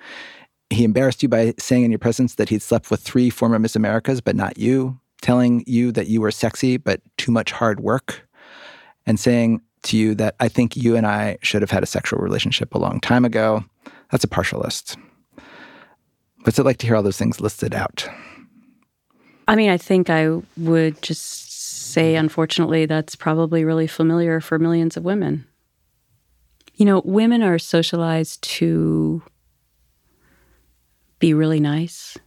He 0.70 0.84
embarrassed 0.84 1.24
you 1.24 1.30
by 1.30 1.54
saying 1.58 1.84
in 1.84 1.92
your 1.92 2.00
presence 2.00 2.36
that 2.36 2.50
he'd 2.50 2.62
slept 2.62 2.90
with 2.90 3.02
three 3.02 3.30
former 3.30 3.60
Miss 3.60 3.76
Americas, 3.76 4.22
but 4.22 4.36
not 4.36 4.58
you, 4.58 5.00
telling 5.22 5.64
you 5.68 5.92
that 5.92 6.08
you 6.08 6.22
were 6.22 6.32
sexy, 6.32 6.78
but 6.78 7.02
too 7.18 7.32
much 7.32 7.52
hard 7.52 7.80
work, 7.80 8.28
and 9.06 9.20
saying 9.20 9.62
to 9.84 9.98
you 9.98 10.16
that 10.16 10.36
I 10.40 10.48
think 10.48 10.76
you 10.78 10.96
and 10.96 11.06
I 11.06 11.38
should 11.42 11.62
have 11.62 11.72
had 11.72 11.84
a 11.84 11.88
sexual 11.88 12.20
relationship 12.20 12.74
a 12.74 12.80
long 12.80 13.00
time 13.00 13.26
ago. 13.26 13.64
That's 14.12 14.24
a 14.24 14.30
partial 14.30 14.62
list. 14.62 14.98
What's 16.44 16.60
it 16.60 16.66
like 16.66 16.78
to 16.78 16.88
hear 16.88 16.96
all 16.96 17.04
those 17.04 17.18
things 17.18 17.42
listed 17.42 17.74
out? 17.74 18.08
I 19.48 19.56
mean, 19.56 19.70
I 19.70 19.78
think 19.78 20.10
I 20.10 20.42
would 20.58 21.02
just 21.02 21.52
say, 21.92 22.16
unfortunately, 22.16 22.86
that's 22.86 23.16
probably 23.16 23.66
really 23.66 23.88
familiar 23.88 24.40
for 24.40 24.58
millions 24.58 24.98
of 24.98 25.04
women. 25.04 25.46
You 26.76 26.86
know, 26.86 27.02
women 27.06 27.44
are 27.44 27.60
socialized 27.60 28.42
to 28.44 29.22
be 31.20 31.34
really 31.34 31.60
nice 31.60 32.18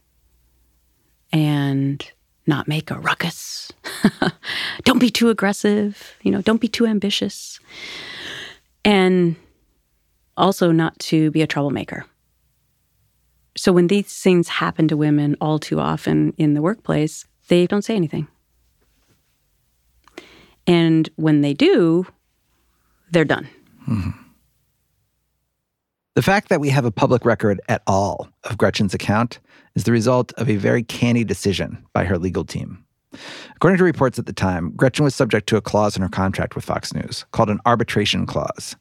and 1.31 2.09
not 2.47 2.67
make 2.67 2.89
a 2.89 2.99
ruckus. 2.99 3.71
don't 4.83 4.99
be 4.99 5.09
too 5.09 5.29
aggressive, 5.29 6.15
you 6.23 6.31
know, 6.31 6.41
don't 6.41 6.61
be 6.61 6.67
too 6.67 6.85
ambitious. 6.85 7.59
And 8.85 9.35
also 10.37 10.71
not 10.71 10.97
to 10.99 11.29
be 11.31 11.41
a 11.41 11.47
troublemaker. 11.47 12.05
So 13.57 13.71
when 13.71 13.87
these 13.87 14.21
things 14.21 14.47
happen 14.47 14.87
to 14.87 14.95
women 14.95 15.35
all 15.41 15.59
too 15.59 15.79
often 15.79 16.33
in 16.37 16.53
the 16.53 16.61
workplace, 16.61 17.25
they 17.47 17.65
don't 17.67 17.81
say 17.81 17.95
anything. 17.95 18.27
And 20.67 21.09
when 21.15 21.41
they 21.41 21.53
do, 21.53 22.05
they're 23.11 23.25
done. 23.25 23.47
Mm-hmm. 23.87 24.26
The 26.17 26.23
fact 26.23 26.49
that 26.49 26.59
we 26.59 26.69
have 26.69 26.83
a 26.83 26.89
public 26.89 27.25
record 27.25 27.61
at 27.69 27.83
all 27.85 28.27
of 28.45 28.57
Gretchen's 28.57 28.95
account 28.95 29.39
is 29.75 29.83
the 29.83 29.91
result 29.91 30.33
of 30.33 30.49
a 30.49 30.55
very 30.55 30.81
canny 30.81 31.23
decision 31.23 31.85
by 31.93 32.05
her 32.05 32.17
legal 32.17 32.43
team. 32.43 32.83
According 33.55 33.77
to 33.77 33.83
reports 33.83 34.17
at 34.17 34.25
the 34.25 34.33
time, 34.33 34.71
Gretchen 34.75 35.05
was 35.05 35.13
subject 35.13 35.47
to 35.49 35.57
a 35.57 35.61
clause 35.61 35.95
in 35.95 36.01
her 36.01 36.09
contract 36.09 36.55
with 36.55 36.65
Fox 36.65 36.91
News 36.91 37.23
called 37.33 37.51
an 37.51 37.59
arbitration 37.67 38.25
clause. 38.25 38.75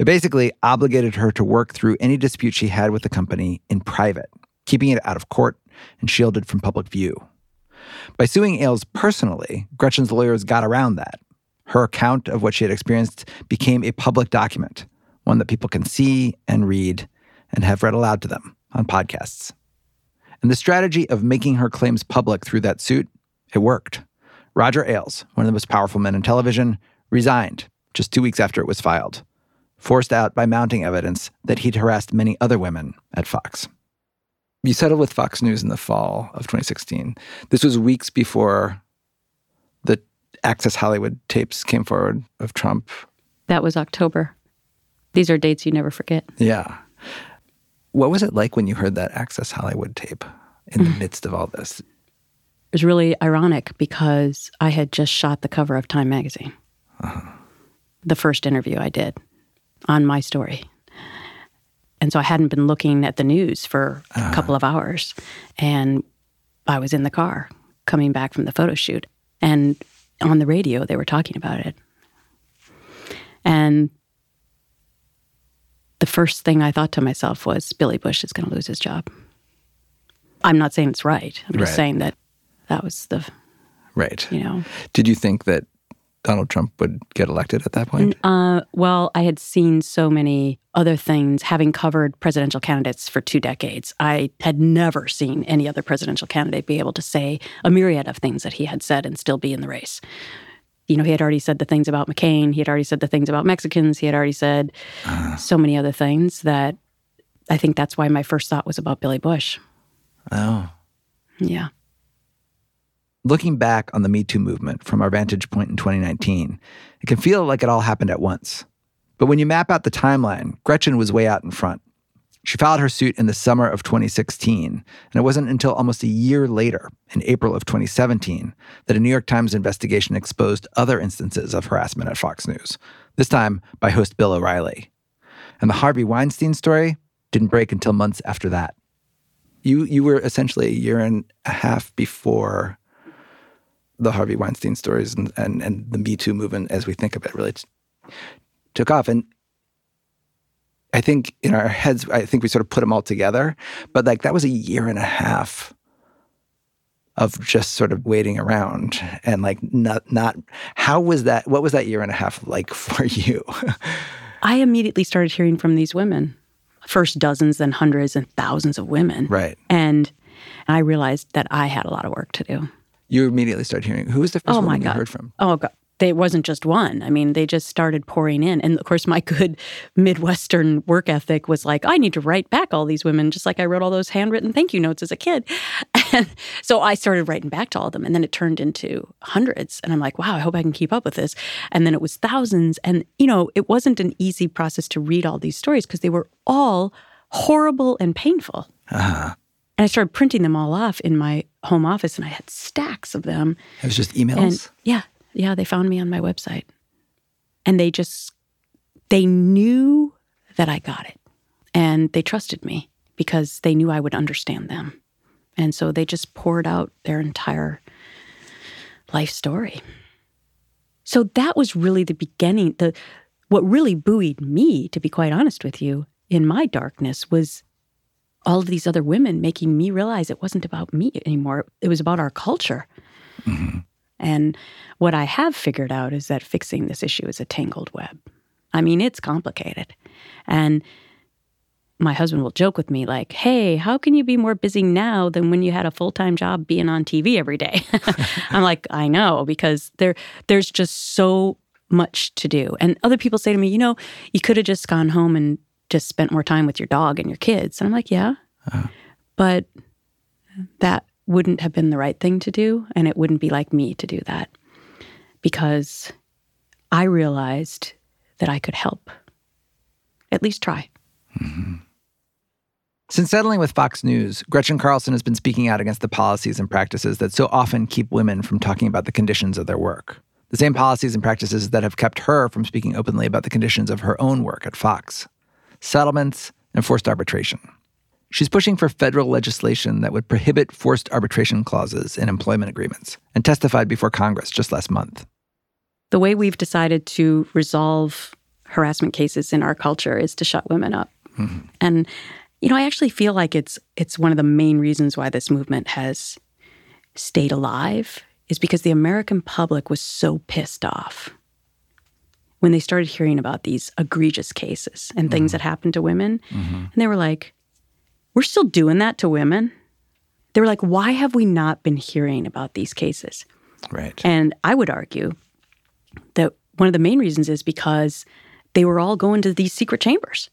It 0.00 0.06
basically 0.06 0.50
obligated 0.64 1.14
her 1.14 1.30
to 1.30 1.44
work 1.44 1.72
through 1.72 1.98
any 2.00 2.16
dispute 2.16 2.52
she 2.52 2.66
had 2.66 2.90
with 2.90 3.02
the 3.02 3.08
company 3.08 3.62
in 3.70 3.78
private, 3.82 4.30
keeping 4.66 4.88
it 4.88 5.06
out 5.06 5.14
of 5.14 5.28
court 5.28 5.56
and 6.00 6.10
shielded 6.10 6.48
from 6.48 6.58
public 6.58 6.88
view. 6.88 7.14
By 8.16 8.24
suing 8.24 8.60
Ailes 8.60 8.82
personally, 8.82 9.68
Gretchen's 9.76 10.10
lawyers 10.10 10.42
got 10.42 10.64
around 10.64 10.96
that. 10.96 11.20
Her 11.66 11.84
account 11.84 12.28
of 12.28 12.42
what 12.42 12.54
she 12.54 12.64
had 12.64 12.72
experienced 12.72 13.30
became 13.48 13.84
a 13.84 13.92
public 13.92 14.30
document, 14.30 14.86
one 15.24 15.38
that 15.38 15.48
people 15.48 15.68
can 15.68 15.84
see 15.84 16.34
and 16.48 16.68
read 16.68 17.08
and 17.52 17.64
have 17.64 17.82
read 17.82 17.94
aloud 17.94 18.22
to 18.22 18.28
them 18.28 18.56
on 18.72 18.86
podcasts. 18.86 19.52
And 20.42 20.50
the 20.50 20.56
strategy 20.56 21.08
of 21.08 21.22
making 21.22 21.56
her 21.56 21.70
claims 21.70 22.02
public 22.02 22.44
through 22.44 22.60
that 22.62 22.80
suit, 22.80 23.08
it 23.54 23.58
worked. 23.58 24.02
Roger 24.54 24.84
Ailes, 24.84 25.24
one 25.34 25.44
of 25.44 25.48
the 25.48 25.52
most 25.52 25.68
powerful 25.68 26.00
men 26.00 26.14
in 26.14 26.22
television, 26.22 26.78
resigned 27.10 27.68
just 27.94 28.12
two 28.12 28.22
weeks 28.22 28.40
after 28.40 28.60
it 28.60 28.66
was 28.66 28.80
filed, 28.80 29.22
forced 29.78 30.12
out 30.12 30.34
by 30.34 30.46
mounting 30.46 30.84
evidence 30.84 31.30
that 31.44 31.60
he'd 31.60 31.76
harassed 31.76 32.12
many 32.12 32.36
other 32.40 32.58
women 32.58 32.94
at 33.14 33.26
Fox. 33.26 33.68
You 34.62 34.72
settled 34.72 35.00
with 35.00 35.12
Fox 35.12 35.42
News 35.42 35.62
in 35.62 35.68
the 35.68 35.76
fall 35.76 36.30
of 36.34 36.42
2016. 36.42 37.16
This 37.50 37.64
was 37.64 37.78
weeks 37.78 38.10
before 38.10 38.80
the 39.84 40.00
Access 40.44 40.76
Hollywood 40.76 41.18
tapes 41.28 41.64
came 41.64 41.84
forward 41.84 42.22
of 42.40 42.54
Trump. 42.54 42.88
That 43.48 43.62
was 43.62 43.76
October. 43.76 44.36
These 45.12 45.30
are 45.30 45.38
dates 45.38 45.66
you 45.66 45.72
never 45.72 45.90
forget. 45.90 46.24
Yeah. 46.38 46.78
What 47.92 48.10
was 48.10 48.22
it 48.22 48.34
like 48.34 48.56
when 48.56 48.66
you 48.66 48.74
heard 48.74 48.94
that 48.94 49.12
Access 49.12 49.50
Hollywood 49.50 49.94
tape 49.96 50.24
in 50.68 50.84
the 50.84 50.90
midst 50.98 51.26
of 51.26 51.34
all 51.34 51.48
this? 51.48 51.80
It 51.80 51.86
was 52.72 52.84
really 52.84 53.14
ironic 53.22 53.76
because 53.76 54.50
I 54.60 54.70
had 54.70 54.92
just 54.92 55.12
shot 55.12 55.42
the 55.42 55.48
cover 55.48 55.76
of 55.76 55.88
Time 55.88 56.08
magazine. 56.08 56.52
Uh-huh. 57.00 57.32
The 58.04 58.16
first 58.16 58.46
interview 58.46 58.78
I 58.78 58.88
did 58.88 59.16
on 59.88 60.06
my 60.06 60.20
story. 60.20 60.64
And 62.00 62.12
so 62.12 62.18
I 62.18 62.22
hadn't 62.22 62.48
been 62.48 62.66
looking 62.66 63.04
at 63.04 63.16
the 63.16 63.24
news 63.24 63.66
for 63.66 64.02
a 64.16 64.18
uh-huh. 64.18 64.34
couple 64.34 64.54
of 64.54 64.64
hours. 64.64 65.14
And 65.58 66.02
I 66.66 66.78
was 66.78 66.92
in 66.92 67.02
the 67.02 67.10
car 67.10 67.50
coming 67.86 68.10
back 68.10 68.32
from 68.32 68.44
the 68.44 68.52
photo 68.52 68.74
shoot. 68.74 69.06
And 69.40 69.76
on 70.20 70.38
the 70.38 70.46
radio, 70.46 70.84
they 70.84 70.96
were 70.96 71.04
talking 71.04 71.36
about 71.36 71.60
it. 71.60 71.76
And 73.44 73.90
the 76.02 76.06
first 76.06 76.40
thing 76.44 76.62
I 76.62 76.72
thought 76.72 76.90
to 76.92 77.00
myself 77.00 77.46
was 77.46 77.72
Billy 77.72 77.96
Bush 77.96 78.24
is 78.24 78.32
going 78.32 78.48
to 78.48 78.52
lose 78.52 78.66
his 78.66 78.80
job. 78.80 79.08
I'm 80.42 80.58
not 80.58 80.72
saying 80.74 80.88
it's 80.88 81.04
right. 81.04 81.40
I'm 81.46 81.56
just 81.60 81.70
Right. 81.70 81.76
saying 81.76 81.98
that 81.98 82.16
that 82.66 82.82
was 82.82 83.06
the, 83.06 83.24
Right. 83.94 84.26
you 84.32 84.42
know. 84.42 84.64
Did 84.94 85.06
you 85.06 85.14
think 85.14 85.44
that 85.44 85.64
Donald 86.24 86.50
Trump 86.50 86.72
would 86.80 86.98
get 87.14 87.28
elected 87.28 87.62
at 87.64 87.70
that 87.74 87.86
point? 87.86 88.16
Uh, 88.24 88.62
well, 88.72 89.12
I 89.14 89.22
had 89.22 89.38
seen 89.38 89.80
so 89.80 90.10
many 90.10 90.58
other 90.74 90.96
things 90.96 91.42
having 91.42 91.70
covered 91.70 92.18
presidential 92.18 92.58
candidates 92.60 93.08
for 93.08 93.20
two 93.20 93.38
decades. 93.38 93.94
I 94.00 94.30
had 94.40 94.58
never 94.60 95.06
seen 95.06 95.44
any 95.44 95.68
other 95.68 95.82
presidential 95.82 96.26
candidate 96.26 96.66
be 96.66 96.80
able 96.80 96.94
to 96.94 97.02
say 97.02 97.38
a 97.64 97.70
myriad 97.70 98.08
of 98.08 98.16
things 98.16 98.42
that 98.42 98.54
he 98.54 98.64
had 98.64 98.82
said 98.82 99.06
and 99.06 99.16
still 99.16 99.38
be 99.38 99.52
in 99.52 99.60
the 99.60 99.68
race. 99.68 100.00
You 100.88 100.96
know, 100.96 101.04
he 101.04 101.10
had 101.10 101.22
already 101.22 101.38
said 101.38 101.58
the 101.58 101.64
things 101.64 101.88
about 101.88 102.08
McCain. 102.08 102.52
He 102.52 102.60
had 102.60 102.68
already 102.68 102.84
said 102.84 103.00
the 103.00 103.06
things 103.06 103.28
about 103.28 103.46
Mexicans. 103.46 103.98
He 103.98 104.06
had 104.06 104.14
already 104.14 104.32
said 104.32 104.72
uh-huh. 105.04 105.36
so 105.36 105.56
many 105.56 105.76
other 105.76 105.92
things 105.92 106.42
that 106.42 106.76
I 107.48 107.56
think 107.56 107.76
that's 107.76 107.96
why 107.96 108.08
my 108.08 108.22
first 108.22 108.48
thought 108.48 108.66
was 108.66 108.78
about 108.78 109.00
Billy 109.00 109.18
Bush. 109.18 109.58
Oh. 110.30 110.70
Yeah. 111.38 111.68
Looking 113.24 113.56
back 113.56 113.90
on 113.94 114.02
the 114.02 114.08
Me 114.08 114.24
Too 114.24 114.38
movement 114.38 114.84
from 114.84 115.00
our 115.00 115.10
vantage 115.10 115.48
point 115.50 115.70
in 115.70 115.76
2019, 115.76 116.58
it 117.00 117.06
can 117.06 117.16
feel 117.16 117.44
like 117.44 117.62
it 117.62 117.68
all 117.68 117.80
happened 117.80 118.10
at 118.10 118.20
once. 118.20 118.64
But 119.18 119.26
when 119.26 119.38
you 119.38 119.46
map 119.46 119.70
out 119.70 119.84
the 119.84 119.90
timeline, 119.90 120.56
Gretchen 120.64 120.96
was 120.96 121.12
way 121.12 121.28
out 121.28 121.44
in 121.44 121.52
front. 121.52 121.80
She 122.44 122.58
filed 122.58 122.80
her 122.80 122.88
suit 122.88 123.16
in 123.18 123.26
the 123.26 123.34
summer 123.34 123.68
of 123.68 123.84
2016, 123.84 124.72
and 124.74 124.84
it 125.14 125.22
wasn't 125.22 125.48
until 125.48 125.74
almost 125.74 126.02
a 126.02 126.08
year 126.08 126.48
later, 126.48 126.90
in 127.12 127.22
April 127.24 127.54
of 127.54 127.64
2017, 127.64 128.52
that 128.86 128.96
a 128.96 129.00
New 129.00 129.10
York 129.10 129.26
Times 129.26 129.54
investigation 129.54 130.16
exposed 130.16 130.66
other 130.76 130.98
instances 130.98 131.54
of 131.54 131.66
harassment 131.66 132.10
at 132.10 132.18
Fox 132.18 132.48
News, 132.48 132.78
this 133.16 133.28
time 133.28 133.60
by 133.78 133.90
host 133.90 134.16
Bill 134.16 134.32
O'Reilly. 134.32 134.90
And 135.60 135.70
the 135.70 135.74
Harvey 135.74 136.02
Weinstein 136.02 136.52
story 136.52 136.96
didn't 137.30 137.48
break 137.48 137.70
until 137.70 137.92
months 137.92 138.20
after 138.24 138.48
that. 138.48 138.74
You, 139.62 139.84
you 139.84 140.02
were 140.02 140.18
essentially 140.18 140.66
a 140.66 140.70
year 140.70 140.98
and 140.98 141.24
a 141.44 141.52
half 141.52 141.94
before 141.94 142.76
the 144.00 144.10
Harvey 144.10 144.34
Weinstein 144.34 144.74
stories 144.74 145.14
and, 145.14 145.32
and, 145.36 145.62
and 145.62 145.86
the 145.92 145.98
Me 145.98 146.16
Too 146.16 146.34
movement, 146.34 146.72
as 146.72 146.88
we 146.88 146.94
think 146.94 147.14
of 147.14 147.24
it, 147.24 147.34
really 147.36 147.52
t- 147.52 147.64
took 148.74 148.90
off. 148.90 149.06
And 149.06 149.24
I 150.92 151.00
think 151.00 151.34
in 151.42 151.54
our 151.54 151.68
heads, 151.68 152.08
I 152.10 152.26
think 152.26 152.42
we 152.42 152.48
sort 152.48 152.60
of 152.60 152.68
put 152.68 152.80
them 152.80 152.92
all 152.92 153.02
together. 153.02 153.56
But 153.92 154.04
like 154.04 154.22
that 154.22 154.34
was 154.34 154.44
a 154.44 154.48
year 154.48 154.88
and 154.88 154.98
a 154.98 155.02
half 155.02 155.74
of 157.16 157.38
just 157.40 157.72
sort 157.72 157.92
of 157.92 158.06
waiting 158.06 158.38
around 158.38 159.02
and 159.24 159.42
like 159.42 159.58
not 159.72 160.10
not 160.10 160.36
how 160.74 160.98
was 161.00 161.24
that 161.24 161.46
what 161.46 161.62
was 161.62 161.72
that 161.72 161.86
year 161.86 162.00
and 162.00 162.10
a 162.10 162.14
half 162.14 162.46
like 162.46 162.72
for 162.74 163.04
you 163.04 163.44
I 164.42 164.56
immediately 164.56 165.04
started 165.04 165.30
hearing 165.30 165.56
from 165.56 165.76
these 165.76 165.94
women. 165.94 166.36
First 166.86 167.20
dozens, 167.20 167.58
then 167.58 167.70
hundreds 167.70 168.16
and 168.16 168.28
thousands 168.32 168.76
of 168.76 168.88
women. 168.88 169.26
right 169.26 169.56
And 169.70 170.10
I 170.66 170.78
realized 170.78 171.28
that 171.34 171.46
I 171.50 171.66
had 171.66 171.84
a 171.84 171.90
lot 171.90 172.04
of 172.04 172.12
work 172.12 172.32
to 172.32 172.44
do. 172.44 172.68
you 173.08 173.28
immediately 173.28 173.64
started 173.64 173.86
hearing 173.86 174.08
who 174.08 174.20
was 174.20 174.32
the 174.32 174.40
first 174.40 174.56
oh 174.58 174.62
my 174.62 174.74
woman 174.74 174.80
God. 174.80 174.90
you 174.90 174.98
heard 174.98 175.08
from 175.08 175.32
Oh 175.38 175.56
God. 175.56 175.72
They 176.02 176.12
wasn't 176.12 176.44
just 176.44 176.66
one. 176.66 177.00
I 177.00 177.10
mean, 177.10 177.34
they 177.34 177.46
just 177.46 177.68
started 177.68 178.08
pouring 178.08 178.42
in. 178.42 178.60
And 178.60 178.76
of 178.76 178.84
course, 178.84 179.06
my 179.06 179.20
good 179.20 179.56
Midwestern 179.94 180.82
work 180.88 181.08
ethic 181.08 181.46
was 181.46 181.64
like, 181.64 181.84
I 181.84 181.96
need 181.96 182.12
to 182.14 182.20
write 182.20 182.50
back 182.50 182.74
all 182.74 182.84
these 182.84 183.04
women, 183.04 183.30
just 183.30 183.46
like 183.46 183.60
I 183.60 183.66
wrote 183.66 183.82
all 183.82 183.90
those 183.92 184.08
handwritten 184.08 184.52
thank 184.52 184.74
you 184.74 184.80
notes 184.80 185.04
as 185.04 185.12
a 185.12 185.16
kid. 185.16 185.44
And 186.12 186.28
so 186.62 186.80
I 186.80 186.94
started 186.94 187.28
writing 187.28 187.50
back 187.50 187.70
to 187.70 187.78
all 187.78 187.86
of 187.86 187.92
them. 187.92 188.04
And 188.04 188.16
then 188.16 188.24
it 188.24 188.32
turned 188.32 188.58
into 188.58 189.14
hundreds. 189.22 189.78
And 189.84 189.92
I'm 189.92 190.00
like, 190.00 190.18
wow, 190.18 190.34
I 190.34 190.40
hope 190.40 190.56
I 190.56 190.62
can 190.62 190.72
keep 190.72 190.92
up 190.92 191.04
with 191.04 191.14
this. 191.14 191.36
And 191.70 191.86
then 191.86 191.94
it 191.94 192.02
was 192.02 192.16
thousands. 192.16 192.78
And, 192.78 193.04
you 193.20 193.28
know, 193.28 193.48
it 193.54 193.68
wasn't 193.68 194.00
an 194.00 194.12
easy 194.18 194.48
process 194.48 194.88
to 194.88 194.98
read 194.98 195.24
all 195.24 195.38
these 195.38 195.56
stories 195.56 195.86
because 195.86 196.00
they 196.00 196.10
were 196.10 196.28
all 196.48 196.92
horrible 197.28 197.96
and 198.00 198.16
painful. 198.16 198.66
uh-huh. 198.90 199.36
And 199.78 199.84
I 199.84 199.86
started 199.86 200.12
printing 200.12 200.42
them 200.42 200.54
all 200.54 200.74
off 200.74 201.00
in 201.00 201.16
my 201.16 201.44
home 201.64 201.86
office, 201.86 202.16
and 202.18 202.24
I 202.24 202.28
had 202.28 202.48
stacks 202.50 203.14
of 203.14 203.22
them. 203.22 203.56
it 203.82 203.86
was 203.86 203.96
just 203.96 204.12
emails 204.14 204.36
And 204.36 204.70
yeah, 204.84 205.02
yeah, 205.34 205.54
they 205.54 205.64
found 205.64 205.88
me 205.88 206.00
on 206.00 206.10
my 206.10 206.20
website. 206.20 206.64
And 207.64 207.78
they 207.78 207.90
just 207.90 208.32
they 209.08 209.26
knew 209.26 210.14
that 210.56 210.68
I 210.68 210.78
got 210.78 211.06
it. 211.06 211.20
And 211.74 212.12
they 212.12 212.22
trusted 212.22 212.64
me 212.64 212.90
because 213.16 213.60
they 213.60 213.74
knew 213.74 213.90
I 213.90 214.00
would 214.00 214.14
understand 214.14 214.68
them. 214.68 215.00
And 215.56 215.74
so 215.74 215.92
they 215.92 216.04
just 216.04 216.34
poured 216.34 216.66
out 216.66 216.92
their 217.04 217.20
entire 217.20 217.80
life 219.12 219.30
story. 219.30 219.80
So 221.04 221.24
that 221.34 221.56
was 221.56 221.76
really 221.76 222.04
the 222.04 222.14
beginning. 222.14 222.74
The 222.78 222.94
what 223.48 223.68
really 223.68 223.94
buoyed 223.94 224.40
me, 224.40 224.88
to 224.88 225.00
be 225.00 225.10
quite 225.10 225.32
honest 225.32 225.62
with 225.62 225.82
you, 225.82 226.06
in 226.30 226.46
my 226.46 226.64
darkness 226.64 227.30
was 227.30 227.62
all 228.46 228.60
of 228.60 228.66
these 228.66 228.86
other 228.86 229.02
women 229.02 229.40
making 229.40 229.76
me 229.76 229.90
realize 229.90 230.30
it 230.30 230.40
wasn't 230.40 230.64
about 230.64 230.92
me 230.92 231.12
anymore. 231.26 231.66
It 231.80 231.88
was 231.88 232.00
about 232.00 232.18
our 232.18 232.30
culture. 232.30 232.86
Mm-hmm. 233.42 233.80
And 234.22 234.56
what 234.98 235.14
I 235.14 235.24
have 235.24 235.54
figured 235.54 235.92
out 235.92 236.12
is 236.12 236.28
that 236.28 236.42
fixing 236.42 236.86
this 236.86 237.02
issue 237.02 237.26
is 237.26 237.40
a 237.40 237.44
tangled 237.44 237.90
web. 237.92 238.18
I 238.72 238.80
mean, 238.80 239.00
it's 239.00 239.20
complicated. 239.20 239.94
And 240.46 240.82
my 241.98 242.12
husband 242.12 242.42
will 242.42 242.50
joke 242.50 242.76
with 242.76 242.90
me, 242.90 243.04
like, 243.04 243.32
hey, 243.32 243.76
how 243.76 243.98
can 243.98 244.14
you 244.14 244.24
be 244.24 244.36
more 244.36 244.54
busy 244.54 244.82
now 244.82 245.28
than 245.28 245.50
when 245.50 245.62
you 245.62 245.72
had 245.72 245.86
a 245.86 245.90
full 245.90 246.10
time 246.10 246.36
job 246.36 246.66
being 246.66 246.88
on 246.88 247.04
TV 247.04 247.36
every 247.38 247.56
day? 247.56 247.84
I'm 248.50 248.62
like, 248.62 248.86
I 248.90 249.08
know, 249.08 249.44
because 249.44 249.92
there 249.98 250.14
there's 250.46 250.70
just 250.70 251.14
so 251.14 251.58
much 251.90 252.34
to 252.36 252.48
do. 252.48 252.74
And 252.80 252.98
other 253.02 253.18
people 253.18 253.38
say 253.38 253.52
to 253.52 253.58
me, 253.58 253.68
you 253.68 253.78
know, 253.78 253.96
you 254.32 254.40
could 254.40 254.56
have 254.56 254.66
just 254.66 254.88
gone 254.88 255.10
home 255.10 255.36
and 255.36 255.58
just 255.90 256.08
spent 256.08 256.32
more 256.32 256.42
time 256.42 256.66
with 256.66 256.80
your 256.80 256.86
dog 256.86 257.20
and 257.20 257.28
your 257.28 257.36
kids. 257.36 257.80
And 257.80 257.86
I'm 257.86 257.92
like, 257.92 258.10
yeah. 258.10 258.34
Uh-huh. 258.72 258.88
But 259.36 259.66
that 260.80 261.04
wouldn't 261.26 261.60
have 261.60 261.72
been 261.72 261.90
the 261.90 261.98
right 261.98 262.18
thing 262.18 262.38
to 262.40 262.50
do. 262.50 262.86
And 262.94 263.06
it 263.06 263.16
wouldn't 263.16 263.40
be 263.40 263.50
like 263.50 263.72
me 263.72 263.94
to 263.94 264.06
do 264.06 264.20
that 264.26 264.48
because 265.40 266.12
I 266.90 267.04
realized 267.04 267.92
that 268.38 268.48
I 268.48 268.58
could 268.58 268.74
help, 268.74 269.10
at 270.30 270.42
least 270.42 270.62
try. 270.62 270.88
Mm-hmm. 271.40 271.74
Since 273.10 273.30
settling 273.30 273.60
with 273.60 273.72
Fox 273.72 274.02
News, 274.02 274.42
Gretchen 274.44 274.78
Carlson 274.78 275.12
has 275.12 275.22
been 275.22 275.34
speaking 275.34 275.68
out 275.68 275.82
against 275.82 276.00
the 276.00 276.08
policies 276.08 276.58
and 276.58 276.70
practices 276.70 277.18
that 277.18 277.32
so 277.32 277.46
often 277.52 277.86
keep 277.86 278.10
women 278.10 278.40
from 278.40 278.58
talking 278.58 278.88
about 278.88 279.04
the 279.04 279.12
conditions 279.12 279.58
of 279.58 279.66
their 279.66 279.76
work. 279.76 280.22
The 280.48 280.56
same 280.56 280.72
policies 280.72 281.14
and 281.14 281.22
practices 281.22 281.70
that 281.70 281.82
have 281.82 281.98
kept 281.98 282.20
her 282.20 282.48
from 282.48 282.64
speaking 282.64 282.96
openly 282.96 283.26
about 283.26 283.42
the 283.42 283.50
conditions 283.50 283.90
of 283.90 284.00
her 284.00 284.18
own 284.20 284.44
work 284.44 284.66
at 284.66 284.76
Fox 284.76 285.28
settlements 285.80 286.52
and 286.74 286.86
forced 286.86 287.08
arbitration. 287.08 287.58
She's 288.32 288.48
pushing 288.48 288.76
for 288.76 288.88
federal 288.88 289.28
legislation 289.28 290.00
that 290.00 290.12
would 290.12 290.26
prohibit 290.26 290.72
forced 290.72 291.10
arbitration 291.12 291.64
clauses 291.64 292.16
in 292.16 292.28
employment 292.28 292.70
agreements 292.70 293.18
and 293.34 293.44
testified 293.44 293.88
before 293.88 294.10
Congress 294.10 294.50
just 294.50 294.72
last 294.72 294.90
month. 294.90 295.26
The 296.10 296.18
way 296.18 296.34
we've 296.34 296.58
decided 296.58 297.06
to 297.06 297.46
resolve 297.54 298.34
harassment 298.64 299.12
cases 299.12 299.52
in 299.52 299.62
our 299.62 299.74
culture 299.74 300.16
is 300.16 300.34
to 300.36 300.44
shut 300.44 300.68
women 300.70 300.94
up. 300.94 301.10
Mm-hmm. 301.38 301.66
And 301.80 302.08
you 302.62 302.68
know, 302.68 302.76
I 302.76 302.82
actually 302.82 303.10
feel 303.10 303.34
like 303.34 303.54
it's 303.54 303.78
it's 303.96 304.18
one 304.18 304.30
of 304.30 304.36
the 304.36 304.42
main 304.42 304.78
reasons 304.78 305.16
why 305.16 305.28
this 305.28 305.50
movement 305.50 305.88
has 305.88 306.38
stayed 307.14 307.52
alive 307.52 308.20
is 308.48 308.58
because 308.58 308.82
the 308.82 308.90
American 308.90 309.42
public 309.42 309.90
was 309.90 310.00
so 310.00 310.38
pissed 310.46 310.84
off 310.84 311.30
when 312.60 312.72
they 312.72 312.78
started 312.78 313.08
hearing 313.08 313.38
about 313.38 313.64
these 313.64 313.90
egregious 313.98 314.52
cases 314.52 315.10
and 315.16 315.30
things 315.30 315.50
mm-hmm. 315.50 315.58
that 315.58 315.62
happened 315.62 315.94
to 315.94 316.02
women. 316.02 316.40
Mm-hmm. 316.50 316.74
And 316.74 316.92
they 316.94 317.08
were 317.08 317.16
like, 317.16 317.52
we're 318.34 318.42
still 318.42 318.64
doing 318.64 318.98
that 318.98 319.18
to 319.18 319.28
women. 319.28 319.72
They 320.52 320.60
were 320.60 320.66
like, 320.66 320.82
why 320.82 321.12
have 321.12 321.34
we 321.34 321.44
not 321.44 321.82
been 321.82 321.96
hearing 321.96 322.46
about 322.46 322.74
these 322.74 322.92
cases? 322.92 323.44
Right. 323.90 324.20
And 324.24 324.54
I 324.64 324.74
would 324.74 324.90
argue 324.90 325.32
that 326.34 326.54
one 326.76 326.86
of 326.86 326.92
the 326.92 326.98
main 326.98 327.18
reasons 327.18 327.48
is 327.48 327.62
because 327.62 328.24
they 328.74 328.84
were 328.84 329.00
all 329.00 329.16
going 329.16 329.42
to 329.42 329.54
these 329.54 329.72
secret 329.72 330.00
chambers. 330.00 330.50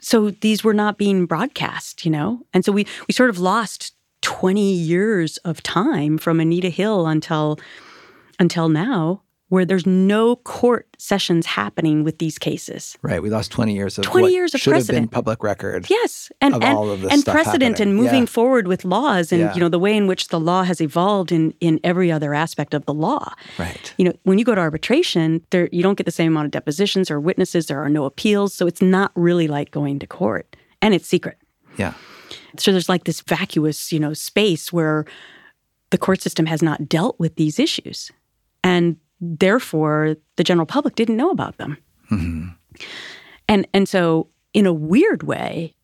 So 0.00 0.30
these 0.30 0.62
were 0.62 0.74
not 0.74 0.98
being 0.98 1.26
broadcast, 1.26 2.04
you 2.04 2.10
know? 2.10 2.42
And 2.52 2.64
so 2.64 2.72
we, 2.72 2.86
we 3.08 3.12
sort 3.12 3.30
of 3.30 3.38
lost 3.38 3.94
20 4.22 4.72
years 4.72 5.36
of 5.38 5.62
time 5.62 6.18
from 6.18 6.40
Anita 6.40 6.70
Hill 6.70 7.06
until 7.06 7.58
until 8.40 8.68
now 8.68 9.22
where 9.48 9.64
there's 9.66 9.86
no 9.86 10.36
court 10.36 10.88
sessions 10.98 11.44
happening 11.46 12.02
with 12.02 12.18
these 12.18 12.38
cases. 12.38 12.96
Right. 13.02 13.22
We 13.22 13.28
lost 13.30 13.50
20 13.52 13.74
years 13.74 13.98
of 13.98 14.04
20 14.04 14.22
what 14.22 14.32
years 14.32 14.54
of 14.54 14.60
should 14.60 14.72
have 14.72 14.80
precedent. 14.80 15.10
been 15.10 15.14
public 15.14 15.42
record. 15.44 15.86
Yes, 15.90 16.32
and 16.40 16.54
and, 16.54 16.64
all 16.64 16.90
of 16.90 17.02
this 17.02 17.12
and 17.12 17.24
precedent 17.24 17.78
happening. 17.78 17.88
and 17.88 17.96
moving 17.96 18.22
Yeah. 18.22 18.26
forward 18.26 18.66
with 18.66 18.84
laws 18.84 19.32
and 19.32 19.42
Yeah. 19.42 19.54
you 19.54 19.60
know 19.60 19.68
the 19.68 19.78
way 19.78 19.94
in 19.96 20.06
which 20.06 20.28
the 20.28 20.40
law 20.40 20.64
has 20.64 20.80
evolved 20.80 21.30
in 21.30 21.52
in 21.60 21.78
every 21.84 22.10
other 22.10 22.32
aspect 22.34 22.72
of 22.74 22.86
the 22.86 22.94
law. 22.94 23.34
Right. 23.58 23.92
You 23.98 24.06
know, 24.06 24.12
when 24.24 24.38
you 24.38 24.44
go 24.44 24.54
to 24.54 24.60
arbitration, 24.60 25.42
there 25.50 25.68
you 25.70 25.82
don't 25.82 25.96
get 25.98 26.06
the 26.06 26.10
same 26.12 26.32
amount 26.32 26.46
of 26.46 26.50
depositions 26.52 27.10
or 27.10 27.20
witnesses. 27.20 27.66
There 27.66 27.78
are 27.84 27.90
no 27.90 28.06
appeals, 28.06 28.54
so 28.54 28.66
it's 28.66 28.82
not 28.82 29.12
really 29.14 29.46
like 29.46 29.70
going 29.70 29.98
to 30.00 30.06
court, 30.06 30.56
and 30.80 30.94
it's 30.94 31.06
secret. 31.06 31.36
Yeah. 31.76 31.92
So 32.58 32.72
there's 32.72 32.88
like 32.88 33.04
this 33.04 33.20
vacuous, 33.20 33.92
you 33.92 34.00
know, 34.00 34.14
space 34.14 34.72
where 34.72 35.04
the 35.90 35.98
court 35.98 36.22
system 36.22 36.46
has 36.46 36.62
not 36.62 36.88
dealt 36.88 37.20
with 37.20 37.36
these 37.36 37.58
issues. 37.58 38.10
And 38.62 38.96
therefore 39.20 40.16
the 40.36 40.44
general 40.44 40.66
public 40.66 40.94
didn't 40.94 41.16
know 41.16 41.30
about 41.30 41.56
them. 41.58 41.76
Mm-hmm. 42.10 42.48
And 43.48 43.66
and 43.72 43.88
so 43.88 44.28
in 44.52 44.66
a 44.66 44.72
weird 44.72 45.22
way, 45.22 45.74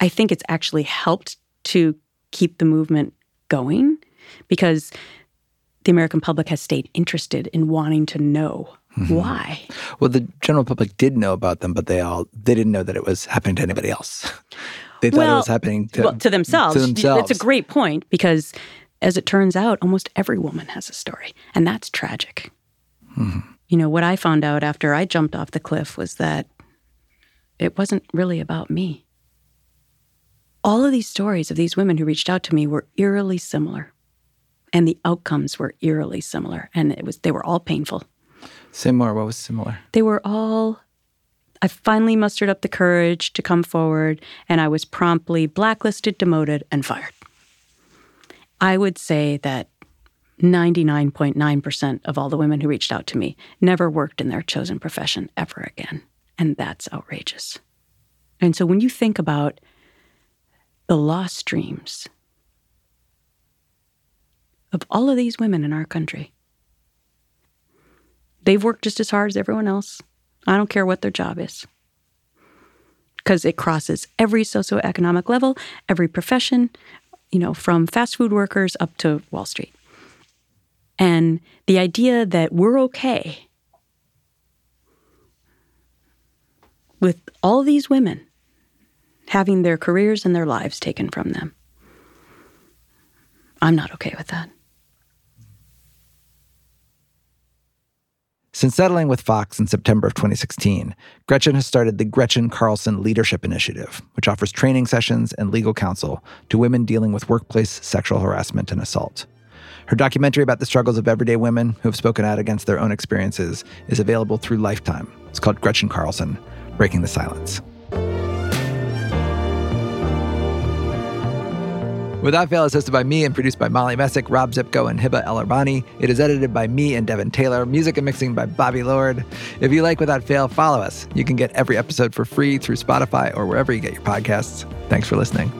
I 0.00 0.08
think 0.08 0.30
it's 0.30 0.44
actually 0.48 0.82
helped 0.82 1.36
to 1.64 1.94
keep 2.30 2.58
the 2.58 2.64
movement 2.64 3.14
going 3.48 3.98
because 4.48 4.92
the 5.84 5.90
American 5.90 6.20
public 6.20 6.48
has 6.48 6.60
stayed 6.60 6.88
interested 6.94 7.46
in 7.48 7.68
wanting 7.68 8.06
to 8.06 8.18
know 8.18 8.74
mm-hmm. 8.96 9.14
why. 9.14 9.60
Well, 10.00 10.10
the 10.10 10.26
general 10.40 10.64
public 10.64 10.96
did 10.96 11.16
know 11.16 11.32
about 11.32 11.60
them, 11.60 11.72
but 11.72 11.86
they 11.86 12.00
all 12.00 12.26
they 12.32 12.54
didn't 12.54 12.72
know 12.72 12.82
that 12.82 12.96
it 12.96 13.06
was 13.06 13.26
happening 13.26 13.56
to 13.56 13.62
anybody 13.62 13.90
else. 13.90 14.30
they 15.00 15.10
thought 15.10 15.28
it 15.28 15.34
was 15.34 15.46
happening 15.46 15.88
to, 15.88 16.02
well, 16.02 16.16
to 16.16 16.30
themselves. 16.30 16.74
To 16.74 16.80
themselves. 16.80 17.30
It's 17.30 17.38
a 17.38 17.42
great 17.42 17.68
point 17.68 18.08
because, 18.10 18.52
as 19.02 19.16
it 19.16 19.26
turns 19.26 19.56
out, 19.56 19.78
almost 19.82 20.10
every 20.16 20.38
woman 20.38 20.68
has 20.68 20.88
a 20.88 20.94
story, 20.94 21.34
and 21.54 21.66
that's 21.66 21.90
tragic. 21.90 22.50
You 23.68 23.76
know, 23.78 23.88
what 23.88 24.02
I 24.02 24.16
found 24.16 24.44
out 24.44 24.64
after 24.64 24.92
I 24.92 25.04
jumped 25.04 25.36
off 25.36 25.52
the 25.52 25.60
cliff 25.60 25.96
was 25.96 26.16
that 26.16 26.46
it 27.58 27.78
wasn't 27.78 28.04
really 28.12 28.40
about 28.40 28.70
me. 28.70 29.06
All 30.62 30.84
of 30.84 30.92
these 30.92 31.08
stories 31.08 31.50
of 31.50 31.56
these 31.56 31.76
women 31.76 31.98
who 31.98 32.04
reached 32.04 32.28
out 32.28 32.42
to 32.44 32.54
me 32.54 32.66
were 32.66 32.86
eerily 32.96 33.38
similar, 33.38 33.92
and 34.72 34.88
the 34.88 34.98
outcomes 35.04 35.58
were 35.58 35.74
eerily 35.80 36.20
similar, 36.20 36.70
and 36.74 36.92
it 36.92 37.04
was 37.04 37.18
they 37.18 37.30
were 37.30 37.44
all 37.44 37.60
painful. 37.60 38.02
Say 38.72 38.90
more. 38.90 39.14
What 39.14 39.26
was 39.26 39.36
similar? 39.36 39.78
They 39.92 40.02
were 40.02 40.20
all. 40.24 40.80
I 41.62 41.68
finally 41.68 42.16
mustered 42.16 42.48
up 42.48 42.62
the 42.62 42.68
courage 42.68 43.32
to 43.34 43.42
come 43.42 43.62
forward, 43.62 44.20
and 44.48 44.60
I 44.60 44.68
was 44.68 44.84
promptly 44.84 45.46
blacklisted, 45.46 46.18
demoted, 46.18 46.64
and 46.70 46.84
fired. 46.84 47.14
I 48.60 48.76
would 48.76 48.98
say 48.98 49.38
that 49.38 49.68
99.9% 50.40 52.00
of 52.04 52.18
all 52.18 52.28
the 52.28 52.36
women 52.36 52.60
who 52.60 52.68
reached 52.68 52.92
out 52.92 53.06
to 53.08 53.18
me 53.18 53.36
never 53.60 53.88
worked 53.88 54.20
in 54.20 54.28
their 54.28 54.42
chosen 54.42 54.78
profession 54.78 55.30
ever 55.36 55.70
again. 55.76 56.02
And 56.38 56.56
that's 56.56 56.88
outrageous. 56.92 57.58
And 58.40 58.56
so 58.56 58.66
when 58.66 58.80
you 58.80 58.90
think 58.90 59.18
about 59.18 59.60
the 60.86 60.96
lost 60.96 61.44
dreams 61.46 62.08
of 64.72 64.82
all 64.90 65.08
of 65.08 65.16
these 65.16 65.38
women 65.38 65.64
in 65.64 65.72
our 65.72 65.84
country, 65.84 66.32
they've 68.42 68.62
worked 68.62 68.84
just 68.84 69.00
as 69.00 69.10
hard 69.10 69.30
as 69.30 69.36
everyone 69.36 69.68
else. 69.68 70.02
I 70.46 70.56
don't 70.56 70.70
care 70.70 70.84
what 70.84 71.00
their 71.00 71.10
job 71.10 71.38
is. 71.38 71.66
Because 73.16 73.44
it 73.46 73.56
crosses 73.56 74.06
every 74.18 74.42
socioeconomic 74.42 75.30
level, 75.30 75.56
every 75.88 76.08
profession, 76.08 76.68
you 77.30 77.38
know, 77.38 77.54
from 77.54 77.86
fast 77.86 78.16
food 78.16 78.32
workers 78.32 78.76
up 78.80 78.96
to 78.98 79.22
Wall 79.30 79.44
Street. 79.44 79.74
And 80.98 81.40
the 81.66 81.78
idea 81.78 82.24
that 82.24 82.52
we're 82.52 82.78
okay 82.80 83.48
with 87.00 87.20
all 87.42 87.62
these 87.62 87.90
women 87.90 88.26
having 89.28 89.62
their 89.62 89.76
careers 89.76 90.24
and 90.24 90.34
their 90.34 90.46
lives 90.46 90.78
taken 90.78 91.08
from 91.08 91.32
them. 91.32 91.54
I'm 93.60 93.74
not 93.74 93.92
okay 93.94 94.14
with 94.16 94.28
that. 94.28 94.50
Since 98.54 98.76
settling 98.76 99.08
with 99.08 99.20
Fox 99.20 99.58
in 99.58 99.66
September 99.66 100.06
of 100.06 100.14
2016, 100.14 100.94
Gretchen 101.26 101.56
has 101.56 101.66
started 101.66 101.98
the 101.98 102.04
Gretchen 102.04 102.48
Carlson 102.48 103.02
Leadership 103.02 103.44
Initiative, 103.44 104.00
which 104.14 104.28
offers 104.28 104.52
training 104.52 104.86
sessions 104.86 105.32
and 105.32 105.50
legal 105.50 105.74
counsel 105.74 106.22
to 106.50 106.58
women 106.58 106.84
dealing 106.84 107.10
with 107.10 107.28
workplace 107.28 107.84
sexual 107.84 108.20
harassment 108.20 108.70
and 108.70 108.80
assault. 108.80 109.26
Her 109.86 109.96
documentary 109.96 110.44
about 110.44 110.60
the 110.60 110.66
struggles 110.66 110.98
of 110.98 111.08
everyday 111.08 111.34
women 111.34 111.70
who 111.82 111.88
have 111.88 111.96
spoken 111.96 112.24
out 112.24 112.38
against 112.38 112.68
their 112.68 112.78
own 112.78 112.92
experiences 112.92 113.64
is 113.88 113.98
available 113.98 114.38
through 114.38 114.58
Lifetime. 114.58 115.12
It's 115.30 115.40
called 115.40 115.60
Gretchen 115.60 115.88
Carlson 115.88 116.38
Breaking 116.76 117.02
the 117.02 117.08
Silence. 117.08 117.60
Without 122.24 122.48
Fail 122.48 122.64
is 122.64 122.72
hosted 122.72 122.90
by 122.90 123.04
me 123.04 123.26
and 123.26 123.34
produced 123.34 123.58
by 123.58 123.68
Molly 123.68 123.96
Messick, 123.96 124.30
Rob 124.30 124.52
Szypko, 124.52 124.88
and 124.88 124.98
Hiba 124.98 125.22
El 125.26 125.36
Arbani. 125.36 125.84
It 126.00 126.08
is 126.08 126.18
edited 126.18 126.54
by 126.54 126.66
me 126.66 126.94
and 126.94 127.06
Devin 127.06 127.30
Taylor. 127.30 127.66
Music 127.66 127.98
and 127.98 128.04
mixing 128.06 128.34
by 128.34 128.46
Bobby 128.46 128.82
Lord. 128.82 129.22
If 129.60 129.72
you 129.72 129.82
like 129.82 130.00
Without 130.00 130.24
Fail, 130.24 130.48
follow 130.48 130.80
us. 130.80 131.06
You 131.14 131.22
can 131.22 131.36
get 131.36 131.52
every 131.52 131.76
episode 131.76 132.14
for 132.14 132.24
free 132.24 132.56
through 132.56 132.76
Spotify 132.76 133.36
or 133.36 133.44
wherever 133.44 133.74
you 133.74 133.80
get 133.80 133.92
your 133.92 134.00
podcasts. 134.00 134.64
Thanks 134.88 135.06
for 135.06 135.16
listening. 135.16 135.52